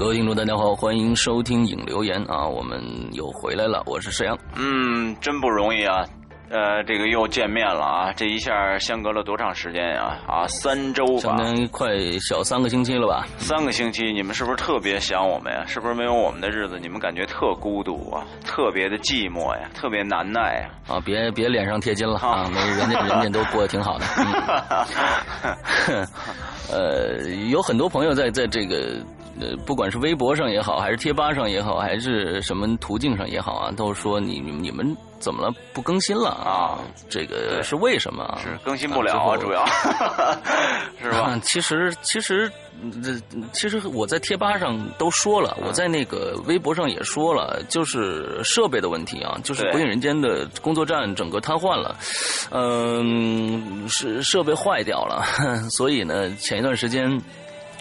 [0.00, 2.82] 各位听众，大家好，欢迎收听影留言啊，我们
[3.12, 4.34] 又回来了，我是沈阳。
[4.56, 6.02] 嗯，真不容易啊，
[6.48, 10.18] 呃，这个又见面了啊，这一下相隔了多长时间呀？
[10.26, 11.86] 啊，三周吧，相当于快
[12.18, 13.26] 小三个星期了吧？
[13.36, 15.66] 三个星期，你们是不是特别想我们呀？
[15.66, 20.94] 是不是没有我们的日子，你们感觉特孤独啊，特别的寂寞呀，特别难耐呀？
[20.94, 24.06] 啊，别别脸上贴金了啊，没人家 人家都过得挺好的。
[25.88, 26.08] 嗯、
[26.72, 28.96] 呃，有很多朋友在在这个。
[29.40, 35.52] 呃，不管是微博上也好，还是贴吧上也好，还是什么途径上也好啊，都说你你们怎么了？
[35.72, 36.78] 不更新了啊？
[37.08, 38.38] 这个是为什么？
[38.42, 39.64] 是更新不了啊，主要
[41.02, 41.38] 是吧？
[41.42, 42.50] 其实其实
[43.02, 43.14] 这
[43.52, 51.96] 其实我在贴吧上都说了，我在那个微博上也说了，就是设备的问题啊，就是《鬼影人间》的工作站整个瘫痪了，
[52.50, 55.24] 嗯，是设备坏掉了，
[55.70, 57.20] 所以呢，前一段时间。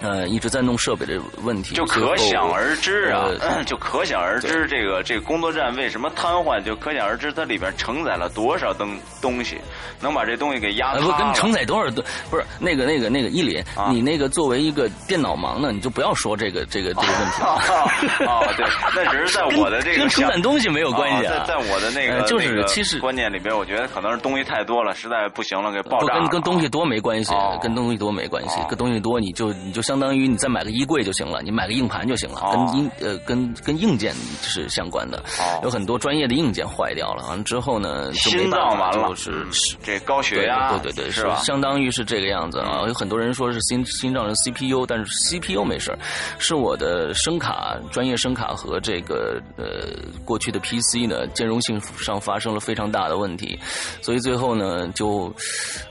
[0.02, 3.28] 呃，一直在弄设备的问题，就可想而知啊，
[3.66, 9.60] 就可想而知这个这个工作站为什么瘫痪，就可想而知它里边承载了多少东东西，
[10.00, 12.02] 能把这东西给压塌不跟承载多少东？
[12.30, 18.30] 不是那个那个那个伊林，你那个作为一个电脑盲呢，你就不要说这个这个这个问题了。
[18.32, 26.14] 啊，对，那只是在我的这个跟承载东西没有关系啊，在我的那个就是其实观念里边，我觉得可能是东西太多了，实在不行了，给爆炸。
[26.14, 29.84] 跟跟东西多没关系，跟东西多没关系，跟东西多你就你就。
[29.90, 35.24] 相当于你再买个衣柜就行了，你买个硬盘就行了，跟硬呃跟跟硬件是相关的，
[35.64, 39.44] 有很多专业的硬件坏掉了，完了之后呢，心脏完了，是
[39.82, 41.38] 这高血压，对对对，是吧？
[41.38, 42.84] 相当于是这个样子啊。
[42.88, 45.92] 有很多人说是心心脏是 CPU，但是 CPU 没事
[46.38, 49.90] 是我的声卡专业声卡和这个呃
[50.24, 53.58] 过去的 PC 呢兼容性上发生了非常大的问题，
[54.04, 55.34] 所以最后呢就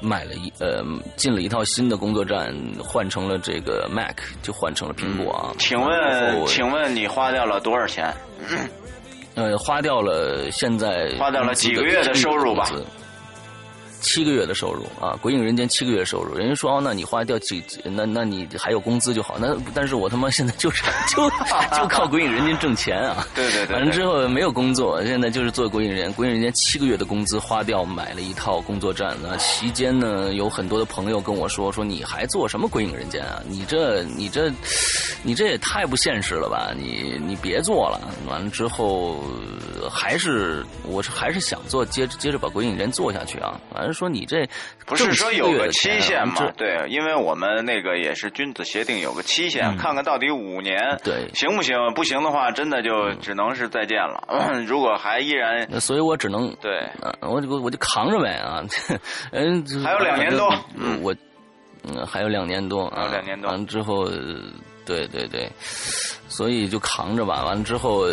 [0.01, 0.85] 买了一呃
[1.17, 3.87] 进了一套新的工作站，换成了这个。
[3.91, 5.55] Mac 就换成了苹果啊？
[5.59, 8.13] 请问，请问你花掉了多少钱？
[9.35, 12.71] 呃，花掉了现在花掉了几个月的收入吧？
[14.01, 19.37] 七个月的收入啊，《鬼影人间》七个月收入，人家说哦，那你花掉几，那那你还有工资就好。
[19.39, 21.29] 那但是我他妈现在就是 就
[21.77, 23.27] 就靠《鬼影人间》挣钱啊！
[23.35, 26.11] 对对对，完了之后没有工作，现在就是做《鬼影人间》。
[26.15, 29.17] 《鬼影人间》七个月的工资花掉买了一套工作站。
[29.23, 33.43] 那期间呢，有很多的朋友跟我说说你还做什么《鬼影人间》啊？
[33.49, 34.51] 你这你这
[35.23, 36.73] 你这也太不现实了吧？
[36.77, 38.01] 你你别做了。
[38.29, 39.25] 完了之后
[39.91, 43.59] 还是我是还是想做，接着接着把《鬼影人间》做下去啊！
[43.75, 43.88] 完。
[43.93, 44.49] 说你这
[44.87, 46.35] 不是说有个期限吗？
[46.57, 51.77] 对，因为我们那个也是君子协定，有个期限，看看到底五年对行不行？
[51.95, 54.23] 不行的话，真的就只能是再见了。
[54.67, 56.89] 如果还依然，所以我只能对，
[57.21, 58.63] 我我我就扛着呗啊。
[59.33, 60.49] 嗯，还有两年多，
[61.03, 61.15] 我
[61.85, 64.09] 嗯还有两年多啊，两年多完了之后。
[64.89, 65.47] 对对对，
[66.39, 67.43] 所以就扛着吧。
[67.45, 68.07] 完了之后，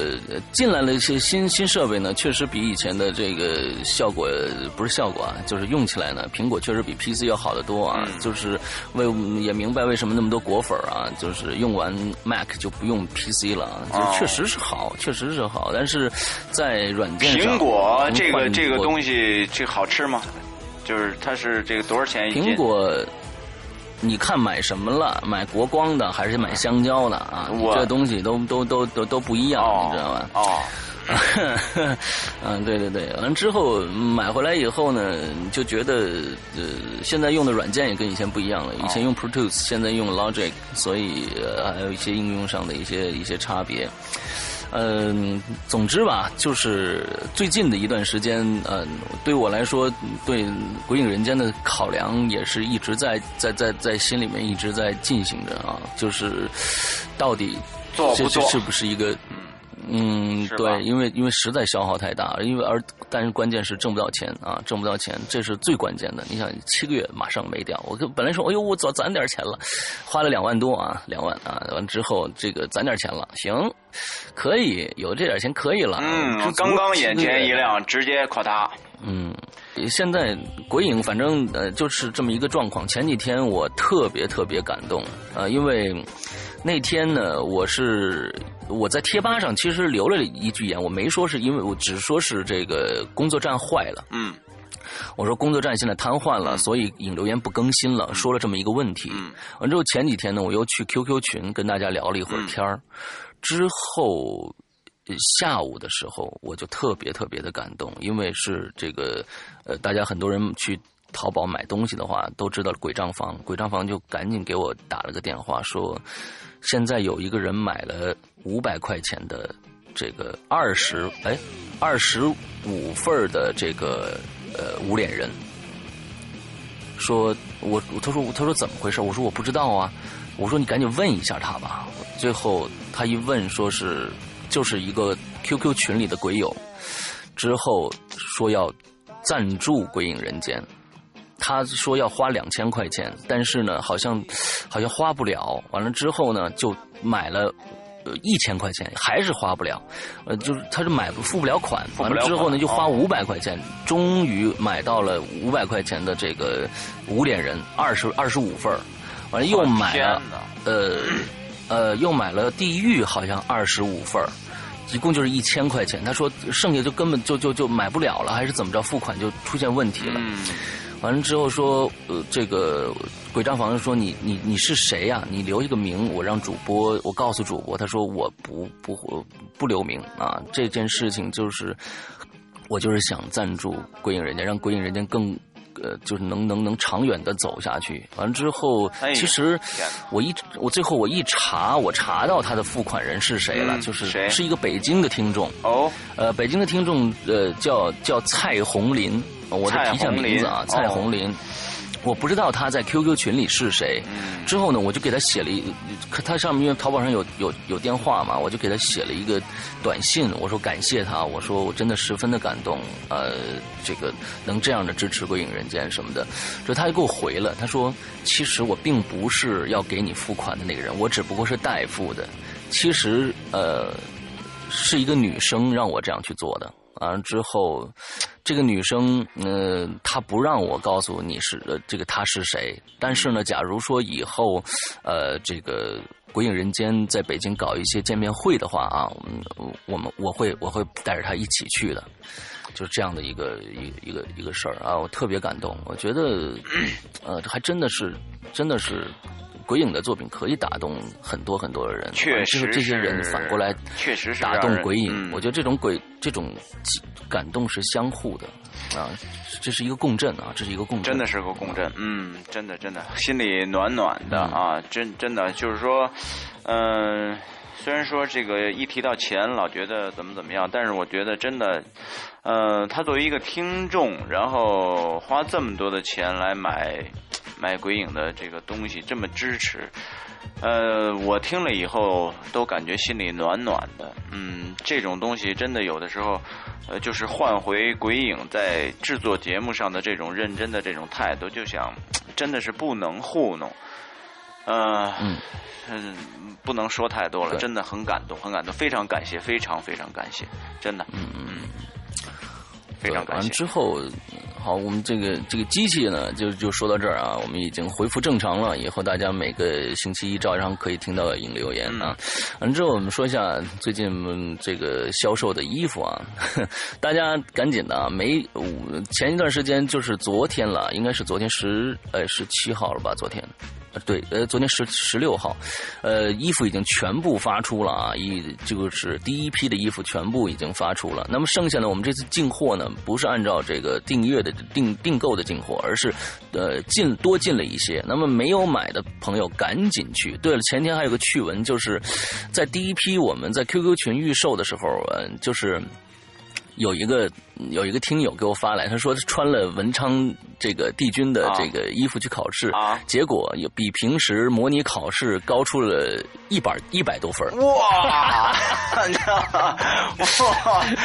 [0.51, 4.27] 进来了一些新新设备呢，确实比以前的这个效果
[4.75, 8.07] 不是效果啊，就是用起来呢，苹果确实比 PC 要好得多啊。
[8.19, 8.59] 就是
[8.93, 9.05] 为
[9.43, 15.69] 也明白为什么那么多果粉啊，就是用完 Mac 就不用 PC 了，就确实是好，确实是好。
[15.71, 16.11] 但是
[16.49, 20.23] 在软件上，苹果这个这个东西这好吃吗？
[20.83, 22.41] 就是它是这个多少钱一斤？
[22.41, 22.91] 苹果。
[24.01, 25.23] 你看买什么了？
[25.25, 27.49] 买国光的还是买香蕉的啊？
[27.73, 30.29] 这东西都都都都都不一样，你知道吧？
[30.33, 30.59] 哦，
[32.43, 35.17] 嗯， 对对对，完之后买回来以后呢，
[35.51, 36.09] 就觉得
[36.55, 36.63] 呃，
[37.03, 38.73] 现在用的软件也跟以前不一样了。
[38.75, 41.27] 以前用 Pro Tools，现在用 Logic，所以
[41.63, 43.89] 还有一些应用上的一些一些差别。
[44.71, 48.87] 嗯，总之吧，就是最近的一段时间，嗯，
[49.23, 49.91] 对我来说，
[50.25, 50.43] 对
[50.87, 56.49] 《鬼影人间》的考量也是一直在在在在心里面一直在进行着啊，就是
[57.17, 57.57] 到底
[58.15, 59.15] 这这是不是一个？
[59.87, 66.23] 嗯，对，因为因为实在消耗太大，因为而但是关键是挣不到钱啊，挣不到钱，这是最关键的。
[66.29, 69.59] 你想七个月马上没掉，我本来说，哎呦，我早攒点钱了，
[70.05, 73.53] 花了两万多啊，两万啊，完之后这个攒点钱了，行，
[74.33, 75.99] 可以有这点钱可以了。
[76.01, 78.69] 嗯，刚刚眼前一亮，直接垮塌。
[79.01, 79.35] 嗯，
[79.89, 80.35] 现在
[80.67, 82.87] 鬼影反正呃就是这么一个状况。
[82.87, 85.03] 前几天我特别特别感动
[85.35, 85.93] 啊，因为
[86.63, 88.33] 那天呢，我是。
[88.67, 94.03] 我在贴吧上其实留了一句言，我没说是因为我只说是这个工作站坏了。
[94.11, 94.33] 嗯，
[95.15, 99.11] 我说工作站现在瘫痪了，所以引留言不更新了，说了这么一个问题。
[99.13, 102.81] 嗯，完之后前几天呢，我又去 QQ 群跟大家聊了一会儿天儿，
[103.41, 104.55] 之后
[105.39, 109.23] 下午的时候我就特别特别的感动，因为是这个
[109.65, 110.79] 呃，大家很多人去。
[111.13, 115.97] 淘宝买东西的话，都知道鬼账房，鬼账房就赶紧给我打了个电话，说
[116.59, 118.13] 现在有一个人买了
[118.45, 119.53] 五百块钱的
[119.93, 121.37] 这个二十哎
[121.79, 122.23] 二十
[122.65, 124.17] 五份的这个
[124.53, 125.29] 呃无脸人，
[126.97, 129.01] 说我他说他说怎么回事？
[129.01, 129.91] 我说我不知道啊，
[130.37, 131.85] 我说你赶紧问一下他吧。
[132.17, 134.09] 最后他一问，说是
[134.49, 136.55] 就是一个 QQ 群里的鬼友，
[137.35, 138.71] 之后说要
[139.21, 140.57] 赞助《鬼影人间》，
[141.37, 144.23] 他说要花两千块钱，但是呢，好像
[144.69, 145.61] 好像花不了。
[145.71, 147.53] 完了之后呢，就买了
[148.21, 149.81] 一千块钱，还是花不了。
[150.25, 156.69] 呃，就是他是买不付不了款，完了之后呢，就花五百块钱，终于买到了五百块钱的这个
[157.07, 158.71] 无脸人二十二十五份
[159.31, 160.21] 完了又买了
[160.65, 161.01] 呃。
[161.67, 164.23] 呃，又买了地狱，好像二十五份
[164.93, 166.05] 一共就是一千块钱。
[166.05, 168.83] 他说剩下就根本就就就买不了了，还是怎么着？
[168.83, 170.21] 付款就出现问题了。
[171.01, 172.93] 完了之后说，呃，这个
[173.35, 175.27] 鬼账房说你你你是谁呀？
[175.29, 177.77] 你留一个名，我让主播我告诉主播。
[177.77, 179.25] 他说我不不
[179.57, 180.41] 不留名啊。
[180.53, 181.75] 这件事情就是
[182.69, 185.37] 我就是想赞助鬼影人家，让鬼影人家更。
[185.83, 188.01] 呃，就是能能能长远的走下去。
[188.15, 189.59] 完了之后，其实
[190.09, 195.51] 我一我最后我一查，我查到他的付款人是谁了，就是是一个北京的听众。
[195.63, 201.29] 哦，呃，北京的听众，呃，叫叫蔡红林，我的提一下名字啊，蔡红林。
[202.05, 204.01] 我不知道他在 QQ 群里是谁，
[204.45, 205.63] 之后呢，我就给他写了一，
[206.23, 209.41] 他上面因为淘宝上有有有电话嘛，我就给他写了一个
[209.81, 212.79] 短信，我说感谢他，我说我真的十分的感动，
[213.09, 213.33] 呃，
[213.83, 214.13] 这个
[214.45, 216.25] 能这样的支持《鬼影人间》什么的，
[216.67, 217.91] 就他就给我回了，他说
[218.23, 222.29] 其实我并不是要给你付款的那个人，我只不过是代付的，
[222.69, 223.91] 其实呃
[224.69, 226.71] 是一个女生让我这样去做的。
[227.01, 227.89] 完了之后，
[228.43, 232.81] 这个女生，呃，她不让我告诉你是呃，这个她是谁。
[232.99, 234.63] 但是呢，假如说以后，
[235.03, 235.99] 呃，这个
[236.31, 242.03] 鬼影人间在北京搞一些见面会的话啊，嗯，我们我会我会带着她一起去的，
[242.73, 245.77] 就是这样的一个一一个一个事儿啊，我特别感动。
[245.85, 246.57] 我觉得，
[247.23, 248.15] 呃，还真的是，
[248.53, 249.07] 真的是。
[249.65, 255.31] 鬼影的作品可以打动很多很多的人，确实，这些人反过来确实是打动鬼影。
[255.31, 256.53] 我觉得这种鬼这种
[257.29, 258.47] 感动是相互的
[258.97, 259.09] 啊，
[259.61, 261.91] 这是一个共振啊，这是一个共振，真的是个共振。
[261.97, 266.09] 嗯，真的真的心里暖暖的啊，真真的就是说，
[266.63, 267.37] 嗯，
[267.75, 271.83] 虽然说这个一提到钱老觉得怎么怎么样，但是我觉得真的，
[272.45, 277.03] 呃，他作为一个听众，然后花这么多的钱来买。
[277.57, 279.89] 买鬼影的这个东西这么支持，
[280.61, 284.13] 呃，我听了以后都感觉心里暖暖的。
[284.29, 286.39] 嗯，这种东西真的有的时候，
[286.89, 291.93] 呃，就是换回鬼影在制作节目上的这种认真的这种态度，就想
[292.35, 293.71] 真的是不能糊弄。
[294.65, 295.13] 呃，
[295.89, 296.13] 嗯，
[296.61, 300.45] 不能说太多了，真的很感动，很感动，非常感谢，非常非常感谢，
[300.81, 301.57] 真的，嗯嗯，
[302.99, 303.47] 非常感谢。
[303.47, 303.99] 完之后。
[304.57, 308.79] 好，我们这个这个机器呢，就就说到这儿啊，我们已经恢复正常了。
[308.79, 312.17] 以后大家每个星期一照常可以听到影留言啊。
[312.59, 316.19] 完之后，我们说一下最近这个销售的衣服啊，
[316.99, 318.41] 大家赶紧的啊，没
[319.11, 323.13] 前一段时间就是昨天了，应该是昨天十呃十七号了吧？
[323.15, 323.47] 昨天。
[324.05, 325.55] 对，呃，昨天十十六号，
[326.01, 331.27] 呃，衣服已经全部发出了啊，一就是第一批的衣服全部已经发出了。
[331.29, 336.13] 那么剩下的我们这次进货呢，不是按照这个订阅的订订购的进货，而是
[336.51, 338.03] 呃进多进了一些。
[338.07, 340.37] 那么没有买的朋友赶紧去。
[340.37, 342.01] 对了，前天还有个趣闻，就是
[342.51, 345.81] 在第一批我们在 QQ 群预售的时候，嗯，就是
[346.75, 347.29] 有一个。
[347.69, 352.71] 有一个听友给我发来，他说他穿了文昌这个帝君的这个衣服去考试，
[353.07, 357.73] 结果有比平时模拟考试高出了一百一百多分哇！
[358.03, 358.55] 哇！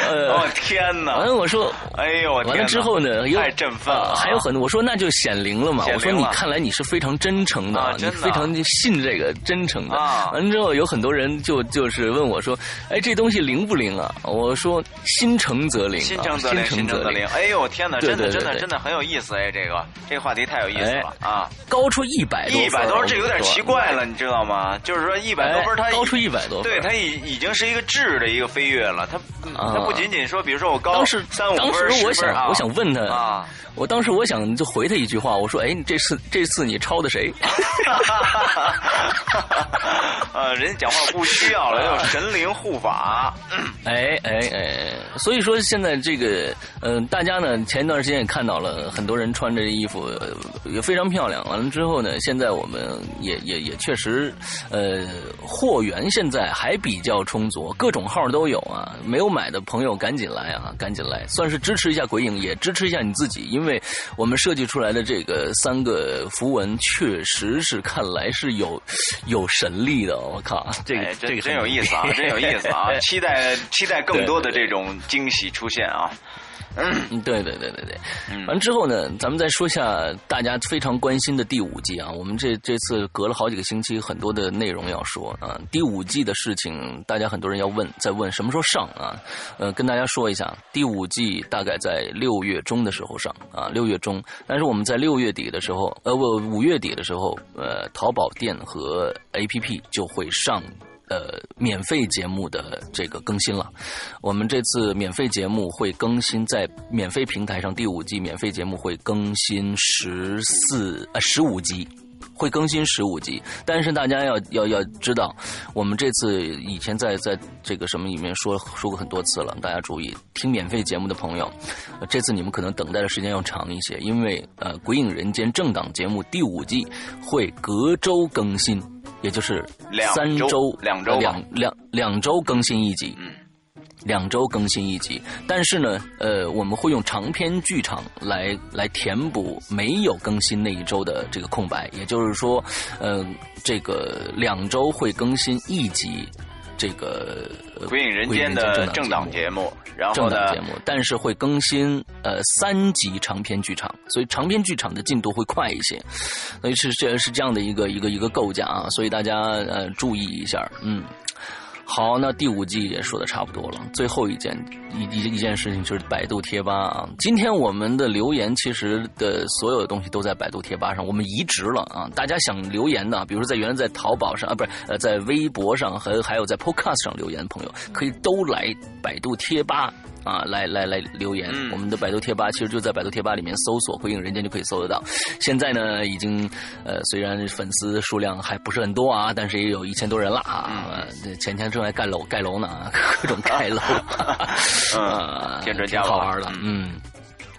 [0.03, 1.17] 哦天哪！
[1.19, 2.35] 完了我说，哎呦！
[2.35, 4.15] 完了之后呢，太振奋了。
[4.17, 5.85] 还有很多，我说那就显灵了嘛。
[5.93, 9.97] 我说你看来你是非常真诚的，你非常信这个真诚的。
[10.33, 14.15] 完了之后有很多人就就是问我说，哎，这东西灵不灵啊？
[14.25, 15.91] 我说心诚则灵。
[15.91, 17.27] 则灵，心诚则灵。
[17.35, 19.51] 哎呦，天哪，真的，真的，真的很有意思哎！
[19.51, 21.49] 这个，这个话题太有意思了啊！
[21.69, 24.79] 高出一百多，一百多，这有点奇怪了，你知道吗？
[24.83, 29.09] 就是说一百多分，它高出一百多，对，它已已经是一个质的一个飞跃了。
[29.11, 29.19] 它
[29.55, 37.33] 它不仅仅说，比如说我高三五分，当时我想，我想问他啊，我当时我想就回他一句话，我说：“哎，你这次这次你抄的谁？”
[40.33, 43.35] 呃， 人家讲话不需要了， 有神灵护法。
[43.85, 46.30] 哎哎哎，所以说现在这个。
[46.31, 50.09] 对，嗯，大家呢前一段时间也看到了很多人穿着衣服
[50.65, 51.45] 也非常漂亮。
[51.49, 54.33] 完了之后呢，现在我们也也也确实，
[54.71, 55.07] 呃，
[55.41, 58.95] 货源现在还比较充足，各种号都有啊。
[59.05, 63.83] 没有买的朋友赶紧来啊，赶紧来，算是支持一下鬼影，也支持一下你自己，因为
[64.17, 68.81] 我们设计出来的这个三个符文确实是看来是有
[69.27, 70.19] 有神力的。
[70.19, 72.93] 我靠，这个这个真有意思啊，真有意思啊！
[73.01, 76.11] 期待期待更多的这种惊喜出现啊！
[76.77, 82.09] 嗯，对对对对对，完之后呢，咱们再说一下大家非常关心的第五季啊。
[82.09, 85.61] 我们这这次隔了好几个星期，很多的内容要说啊。
[85.73, 89.21] 第五季的事情，大家很多人要问，在问什么时候上啊？
[89.59, 94.23] 呃，跟大家说一下，第五季大概在六月中的时候上啊，六月中。
[94.47, 100.63] 但是我们在六月底的时候，呃不，五月底的时候，呃，淘宝店和 APP 就会上。
[101.11, 103.69] 呃，免费节目的这个更新了，
[104.23, 111.89] 我们这次免费节目会更新在免费平台上，第五季免费节目会更新十四呃十五集，
[112.33, 113.43] 会更新十五集。
[113.67, 115.35] 但是大家要要要知道，
[115.75, 121.51] 我们这次以前在在这个什么里面说说过很多次了，大家注意听免费节目的朋友，
[122.09, 126.87] 这次你们可能等待的时间要长一些，因为呃《鬼影人间》正档节目第五季
[127.21, 128.81] 会隔周更新。
[129.23, 129.65] 也就是
[130.15, 133.33] 三周，两周，两两两周更新一集，嗯，
[134.05, 135.21] 两周更新一集。
[135.47, 141.91] 但是呢，呃，我们会用长篇剧场来来填补没有更新那一周的这个空白。
[141.93, 142.63] 也就是说，
[142.99, 143.25] 呃，
[143.63, 146.27] 这个两周会更新一集。
[146.81, 147.47] 这个
[147.91, 156.01] 《鬼影人间》的正档节目，然后正档节目，但是会更新呃三集长篇剧场，所以长篇剧场的进度会快一些，
[156.63, 161.05] 所以是这是这样的一个一个一个构架啊，所以大家呃注意一下，嗯。
[161.93, 163.81] 好，那第五季也说的差不多了。
[163.93, 164.57] 最后一件
[164.95, 167.09] 一一一件事情就是百度贴吧啊。
[167.19, 172.09] 今天我们的留言其实的所有的东西都在百度贴吧上，我们移植了啊。
[172.15, 179.93] 大家想留言的，比如说在原来在淘宝上啊，不是呃在微博上和还有在 Podcast 上留言的朋友，可以都来百度贴吧。
[180.25, 181.51] 啊，来来来留言！
[181.73, 185.03] 我们的百度贴吧其实就在百度贴吧里面搜索“回应人间”就可以搜得到。
[185.41, 186.49] 现在呢，已经
[186.85, 190.71] 呃，虽然粉丝数量还不是很多啊，但是也有一千多人了啊。
[191.41, 192.91] 前天正在盖楼盖楼呢，
[193.23, 193.81] 各种盖楼，
[194.99, 196.91] 嗯， 挺好玩的，嗯。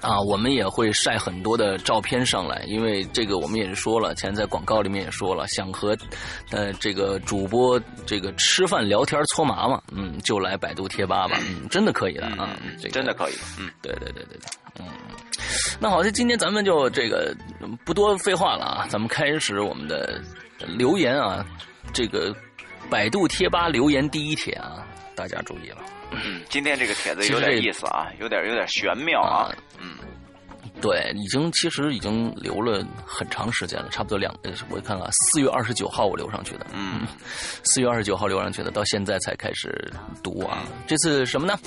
[0.02, 5.96] 啊，我们也会晒很多的照片上来，因为这个我们也是说了，前在广告里面也说了，想和
[6.50, 12.58] 呃这个主播这个吃饭聊天搓麻嘛，嗯，就来百度贴吧吧，嗯，真的可以的啊，
[12.92, 14.86] 真的可以，嗯，对对对对对，嗯，
[15.80, 17.36] 那好，那今天咱们就这个
[17.86, 20.20] 不多废话了啊，咱们开始我们的
[20.66, 21.46] 留言啊，
[21.94, 22.36] 这个
[22.90, 24.84] 百度贴吧留言第一帖啊，
[25.16, 25.78] 大家注意了。
[26.12, 29.50] 嗯，今天这个帖子有点意思啊，有点有点玄妙啊。
[29.80, 29.98] 嗯，
[30.82, 34.34] 对，已经其实已经留了很长时间了，差不多两，
[34.70, 36.68] 我看看，四月二十九号我留上去的。
[36.74, 37.02] 嗯，
[37.64, 39.92] 四月二十九号留上去的，到现在才开始
[40.22, 40.64] 读啊。
[40.86, 41.58] 这次什么呢？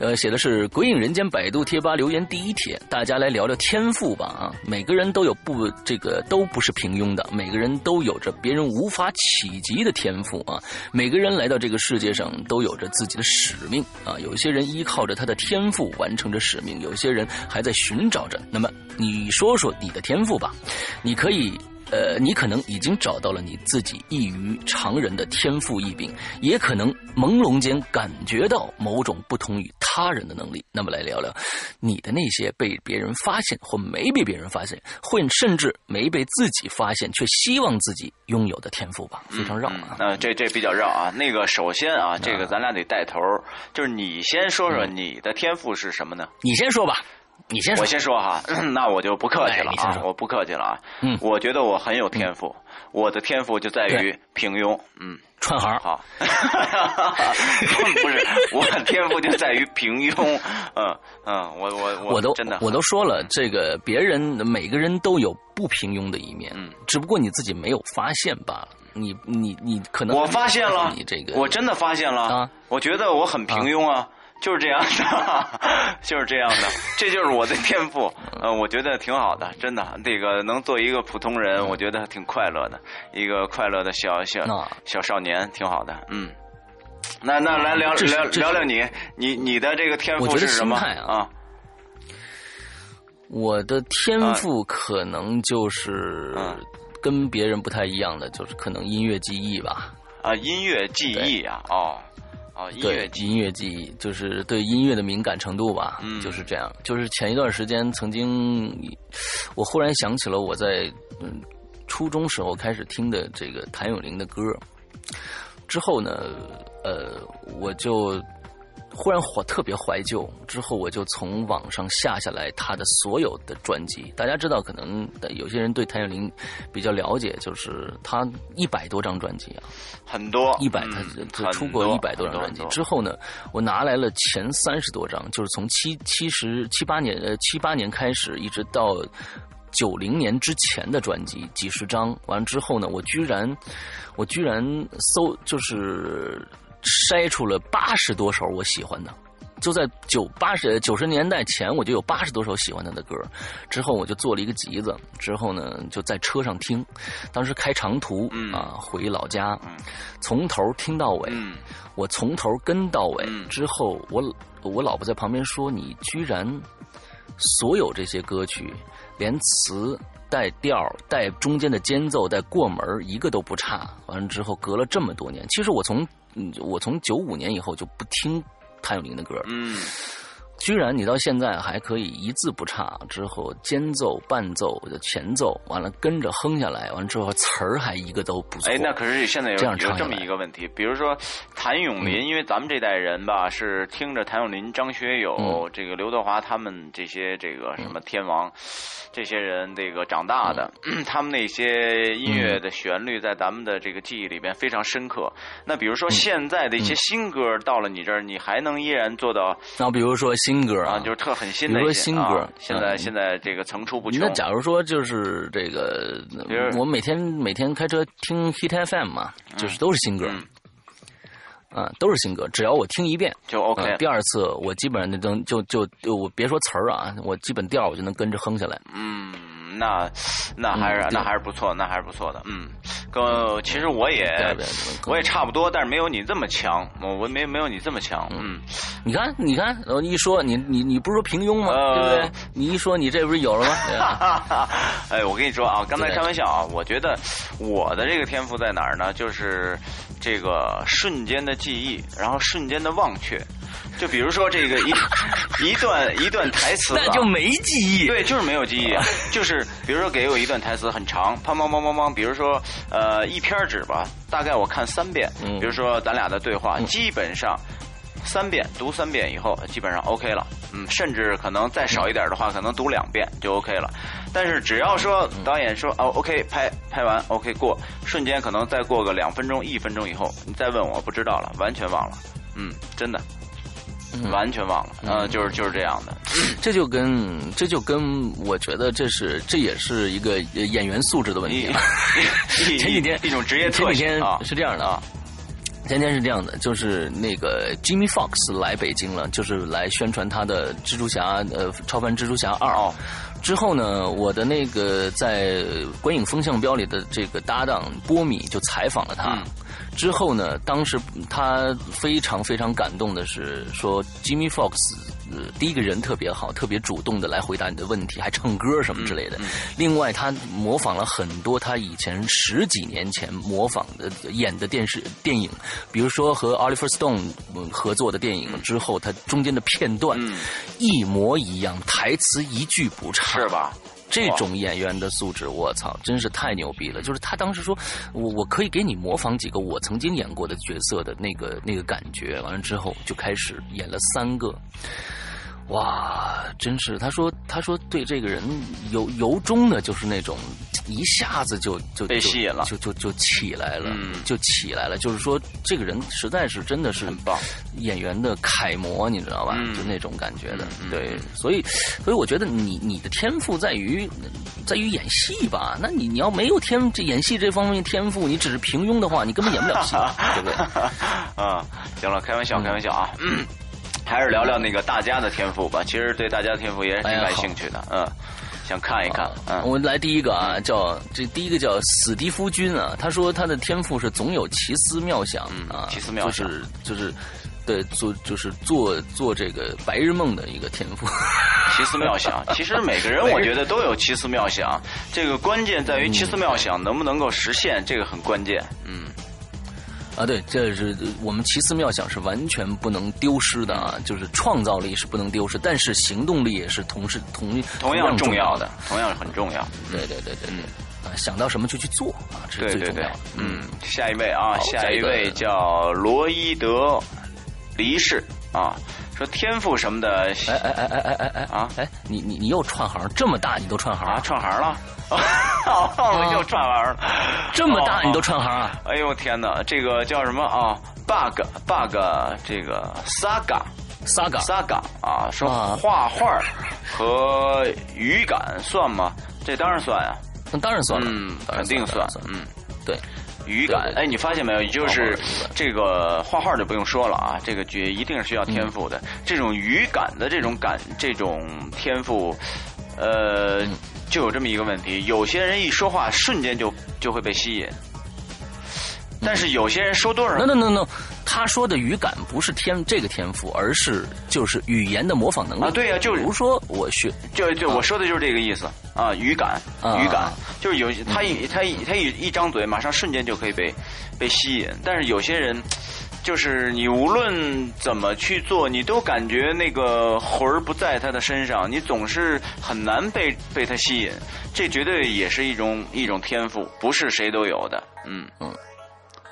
[0.00, 4.50] 呃，写的是《鬼影人间》百度贴吧留言第一帖，大家来聊聊天赋吧啊！
[4.66, 10.58] 每个人都有不这个都不是平庸的，每个人都有着别人无法企及的天赋啊！
[10.90, 14.16] 每个人来到这个世界上都有着自己的使命啊！
[14.20, 18.40] 有些人依靠着他的天赋完成着使命，有些人还在寻找着。
[18.50, 20.50] 那么，你说说你的天赋吧，
[21.02, 21.52] 你可以。
[21.90, 30.64] 呃，你可能已经找到了你自己异于常人的天赋异禀，也可能朦胧间感觉到某种不同于他人的能力。
[30.72, 31.32] 那么，来聊聊
[31.80, 39.22] 你的那些被别人发现或没被别人发现，或甚至没被自己发现却希望自己拥有的天赋吧。
[39.28, 39.96] 非常绕啊！
[39.98, 41.10] 那这这比较绕啊。
[41.10, 43.18] 那个，首先啊，这个咱俩得带头，
[43.74, 46.28] 就是你先说说你的天赋是什么呢？
[46.42, 47.04] 你先说吧。
[47.50, 48.40] 你先，我先说哈，
[48.72, 50.78] 那我就不客气了啊，我不客气了啊。
[51.00, 52.54] 嗯，我觉得我很有天赋，
[52.92, 54.78] 我的天赋就在于平庸。
[55.00, 55.78] 嗯，串行。
[55.80, 60.40] 好， 不是，我的天赋就在于平庸。
[60.76, 62.58] 嗯嗯，我我我都真的。
[62.60, 68.68] 我都说了，这个别人每个人都有不平庸的一面，嗯，只不过你自己没有发现罢了。
[68.92, 72.22] 你你你可能我发现了，你这个我真的发现了。
[72.22, 74.08] 啊，我觉得我很平庸啊。
[74.40, 75.60] 就是这样的，
[76.02, 78.12] 就是这样的，这就是我的天赋。
[78.40, 82.80] 呃，我觉得挺好的，真的，这个能做一个普通人，我觉得挺快乐的，
[83.12, 84.44] 一个快乐的小小
[84.84, 85.94] 小少年，挺好的。
[86.08, 86.30] 嗯，
[87.22, 88.82] 那那来聊聊聊聊你，
[89.16, 91.28] 你你的这个天赋是什么啊？
[93.28, 96.34] 我的天赋可能就是
[97.02, 99.92] 跟别人不太一样的，就是可能音乐记忆吧。
[100.22, 101.98] 啊，音乐记忆啊，哦。
[102.60, 106.70] 啊，音对乐记忆音乐记忆，就是对音乐的敏感程度吧，嗯就是这样。
[106.84, 108.70] 就是前一段时间曾经，
[109.54, 111.40] 我忽然想起了我在嗯
[111.86, 114.42] 初中时候开始听的这个谭咏麟的歌，
[115.66, 116.20] 之后呢，
[116.84, 117.18] 呃，
[117.58, 118.22] 我就
[118.92, 124.12] 忽然怀特别怀旧，之后我就从网上下下来他的所有的专辑。
[124.16, 126.30] 大家知道，可能有些人对谭咏麟
[126.72, 129.62] 比较了解，就是他一百多张专辑啊，
[130.04, 133.16] 很多一百，嗯他他出过一百多张专辑之后呢，
[133.52, 138.96] 我拿来了前三十多张，就是从七七十七八年呃七八年开始，一直到
[139.72, 142.16] 九零年之前的专辑几十张。
[142.26, 143.56] 完了之后呢，我居然
[144.16, 144.62] 我居然
[145.14, 146.44] 搜就是
[146.82, 149.12] 筛出了八十多首我喜欢的。
[149.60, 153.14] 就在九八十九十年代前，我就有八十多首喜欢他的歌。
[153.68, 156.82] 之后我就做了一个集子，之后呢就在车上听。
[157.30, 159.76] 当时开长途、嗯啊，回老家，嗯
[160.22, 161.58] 从头听到尾，嗯
[161.94, 163.24] 我从头跟到尾。
[163.28, 164.22] 嗯之后我
[164.62, 166.46] 我老婆在旁边说：“你居然
[167.36, 168.72] 所有这些歌曲，
[169.18, 169.98] 连词
[170.30, 178.42] 带调、带中间的间奏、带过门一个都不差。”完了之后，隔了这么多年，其实我从嗯嗯我从九五年以后就不听
[178.82, 179.44] 谭咏麟的歌了。
[179.46, 179.76] 嗯，
[180.60, 188.70] 居然你到现在还可以一字不差，之后间奏、伴奏的前奏，完了跟着哼下来，完了之后词儿还一个都不错。
[188.70, 191.16] 哎，那可是现在有这样有这么一个问题，比如说
[191.56, 198.50] 谭咏麟，因为咱们这代人吧是听着谭咏麟、张学友、嗯这个刘德华他们这些这个什么天王。
[199.12, 200.72] 这些人这个长大的，
[201.04, 205.32] 他们那些音乐的旋律在咱们的这个记忆里边非常深刻。
[205.64, 212.98] 那比如说现在的一些新歌到了你这儿，你还能依然做到那比如说新歌啊，就是特很新的比如一些说新歌啊现在嗯。
[212.98, 214.20] 现在这个层出不穷。
[214.20, 216.22] 那假如说就是这个
[216.76, 220.42] 我每天每天开车听 Hit FM 嘛，就是都是新歌，嗯
[221.74, 222.48] 啊，都是新歌。
[222.52, 228.78] 只要我听一遍，就 OK 呃第二次我基本上就能就就就我别说词儿啊，我基本调我就能跟着哼下来。
[228.94, 229.32] 嗯，
[229.78, 230.10] 那
[230.56, 232.42] 那还是、嗯那还是不错，那还是不错的。
[232.44, 232.68] 嗯，
[233.10, 233.22] 跟
[233.62, 234.26] 其实我也
[235.06, 238.28] 我也差不多，但是没有你这么强，我我没没有你这么强。
[238.30, 238.60] 嗯，
[239.04, 241.68] 你看，你看，我一说你你你不是说平庸吗？
[241.72, 242.30] 呃对不对？
[242.54, 244.68] 你一说你这不是有了吗？
[245.10, 247.16] 哎，我跟你说啊，刚才开玩笑啊，我觉得
[247.58, 249.12] 我的这个天赋在哪儿呢？
[249.12, 249.78] 就是
[250.20, 253.40] 这个瞬间的记忆，然后瞬间的忘却。
[253.98, 254.92] 就比如说这个一
[255.64, 258.06] 一段一段台词吧，那就没记忆。
[258.06, 258.94] 对，就是没有记忆，
[259.32, 265.58] 就是比如说给我一段台词很长，砰砰砰砰砰，比如说呃一篇纸吧，大概我看三遍，嗯。
[265.60, 267.58] 比如说咱俩的对话，基本上
[268.24, 273.90] 三遍读三遍以后，基本上 OK 了，嗯，甚至可能再少一点的话，可能读两遍就 OK 了。
[274.32, 282.18] 但是只要说导演说哦 OK 拍拍完 OK 过，瞬间可能再过个两分钟一分钟以后，你再问我不知道了，完全忘了，
[282.54, 283.20] 嗯，真的。
[284.12, 284.28] 嗯。
[284.32, 286.12] 完全忘了，嗯，就是就是这样的，
[286.60, 291.68] 这就跟这就跟我觉得这是这也是一个演员素质的问题
[292.48, 295.00] 前几天一种职业特性啊，是这样的啊，
[295.90, 302.72] 前天是这样的，就是那个 Jimmy Fox 来北京了，就是来宣传他的蜘蛛侠呃超凡蜘蛛侠二。
[302.72, 302.94] 哦
[303.42, 305.64] 之后呢，我的那个在
[306.00, 309.42] 观影风向标里的这个搭档波米就采访了他。
[310.00, 314.72] 之后呢，当时他非常非常感动的是说，Jimmy Fox
[315.30, 319.38] 呃第一个人特别好，特别主动的来回答你的问题，还唱歌什么之类的。
[319.76, 325.50] 另外，他模仿了很多他以前十几年前模仿的演的电视电影，
[325.92, 327.20] 比如说和 Oliver Stone
[327.54, 330.34] 嗯合作的电影之后，他中间的片段、嗯
[330.78, 333.46] 一模一样，台词一句不差，是？
[333.48, 333.74] 吧？
[334.10, 337.00] 这种演员的素质，我操，真是太牛逼了！
[337.00, 337.78] 就是他当时说，
[338.12, 344.54] 我我可以给你模仿几个我曾经演过的角色的那个那个感觉，完了之后就开始演了三个。
[345.70, 346.98] 哇，真是！
[346.98, 348.42] 他说，他说对这个人
[348.90, 350.36] 由由衷的，就是那种
[350.86, 354.98] 一下子就就就被吸引了就就就起来了，嗯就起来了。
[354.98, 357.38] 就是说，这个人实在是真的是很棒
[357.78, 359.54] 演员的楷模，你知道吧？
[359.58, 360.64] 嗯就那种感觉的。
[360.82, 361.62] 嗯嗯对，所以，
[362.04, 364.10] 所以我觉得你你的天赋在于
[364.66, 365.78] 在于演戏吧？
[365.80, 369.94] 那你你要没有天这演戏这方面天赋，你只是平庸的话，你根本演不了戏，
[370.34, 370.54] 对不对？
[371.40, 371.64] 啊，
[372.00, 373.10] 行了，开玩笑，嗯开玩笑啊。
[374.04, 375.82] 嗯，还是聊聊那个大家的天赋吧。
[375.84, 378.06] 其实对大家的天赋也是挺感兴趣的，嗯，
[378.68, 387.12] 想看一看，嗯，我们来第一个啊，叫这第一个叫史蒂夫君啊，他说他的天赋是总有奇思妙想嗯啊，奇思妙想就是就是
[387.66, 391.06] 对做就是做做这个白日梦的一个天赋。
[391.76, 392.44] 奇思妙想。
[392.54, 394.80] 其实每个人我觉得都有奇思妙想，
[395.12, 398.60] 这个关键在于奇思妙想能不能够实现，这个很关键。
[398.84, 399.04] 嗯
[400.20, 409.66] 啊，对，这是我们奇思妙想是完全不能丢失的啊，就是创造力是不能丢失，但是行动力也是同时同同样重要的，同样很重要。
[409.90, 413.16] 对对对对对，啊，想到什么就去做啊，这是最重要的。
[413.38, 417.00] 嗯，下一位啊，下一位叫罗伊德
[417.78, 418.76] 离世啊。
[419.16, 421.68] 说天赋什么的，哎哎哎哎哎哎哎啊！
[421.76, 424.18] 哎，你你你又串行，这么大你都串行啊？
[424.20, 424.74] 串行了，
[425.66, 426.96] 我 又串行了，
[427.52, 428.72] 这么大你都串行啊？
[428.84, 431.96] 哎呦天哪，这个叫什么啊？bug bug
[432.44, 433.60] 这个 saga
[434.06, 436.40] saga saga 啊，说画画
[436.96, 439.12] 和语感算吗？
[439.44, 440.14] 这当然算呀，
[440.52, 442.40] 那当然算了，嗯，肯定算，嗯，
[442.84, 442.98] 对。
[443.46, 444.62] 语感，哎，你发现没有？
[444.66, 445.18] 就是
[445.56, 449.00] 这个画画就不用说了啊，这个绝一定是需要天赋的。
[449.24, 451.40] 这种语感的这种感，这种
[451.72, 452.36] 天赋，
[452.96, 453.62] 呃，
[454.10, 457.66] 就有这么一个问题：有些人一说话，瞬间就就会被吸引。
[459.22, 460.88] 但是有些人说多少？no no no no，
[461.26, 465.70] 他说的语感不是天这个天赋，而是就是语言的模仿能力啊。
[465.70, 469.14] 对呀，就比如说我学，就就我说的就是这个意思啊。
[469.14, 469.60] 语感，
[470.02, 473.72] 语感就是有他一他一他一一张嘴，马上瞬间就可以被
[474.18, 474.66] 被吸引。
[474.82, 475.54] 但是有些人
[476.22, 484.12] 就是你无论怎么去做，你都感觉那个魂儿不在他的身上，你总是很难被被他吸引。
[484.54, 487.82] 这绝对也是一种一种天赋，不是谁都有的。
[488.06, 488.54] 嗯嗯。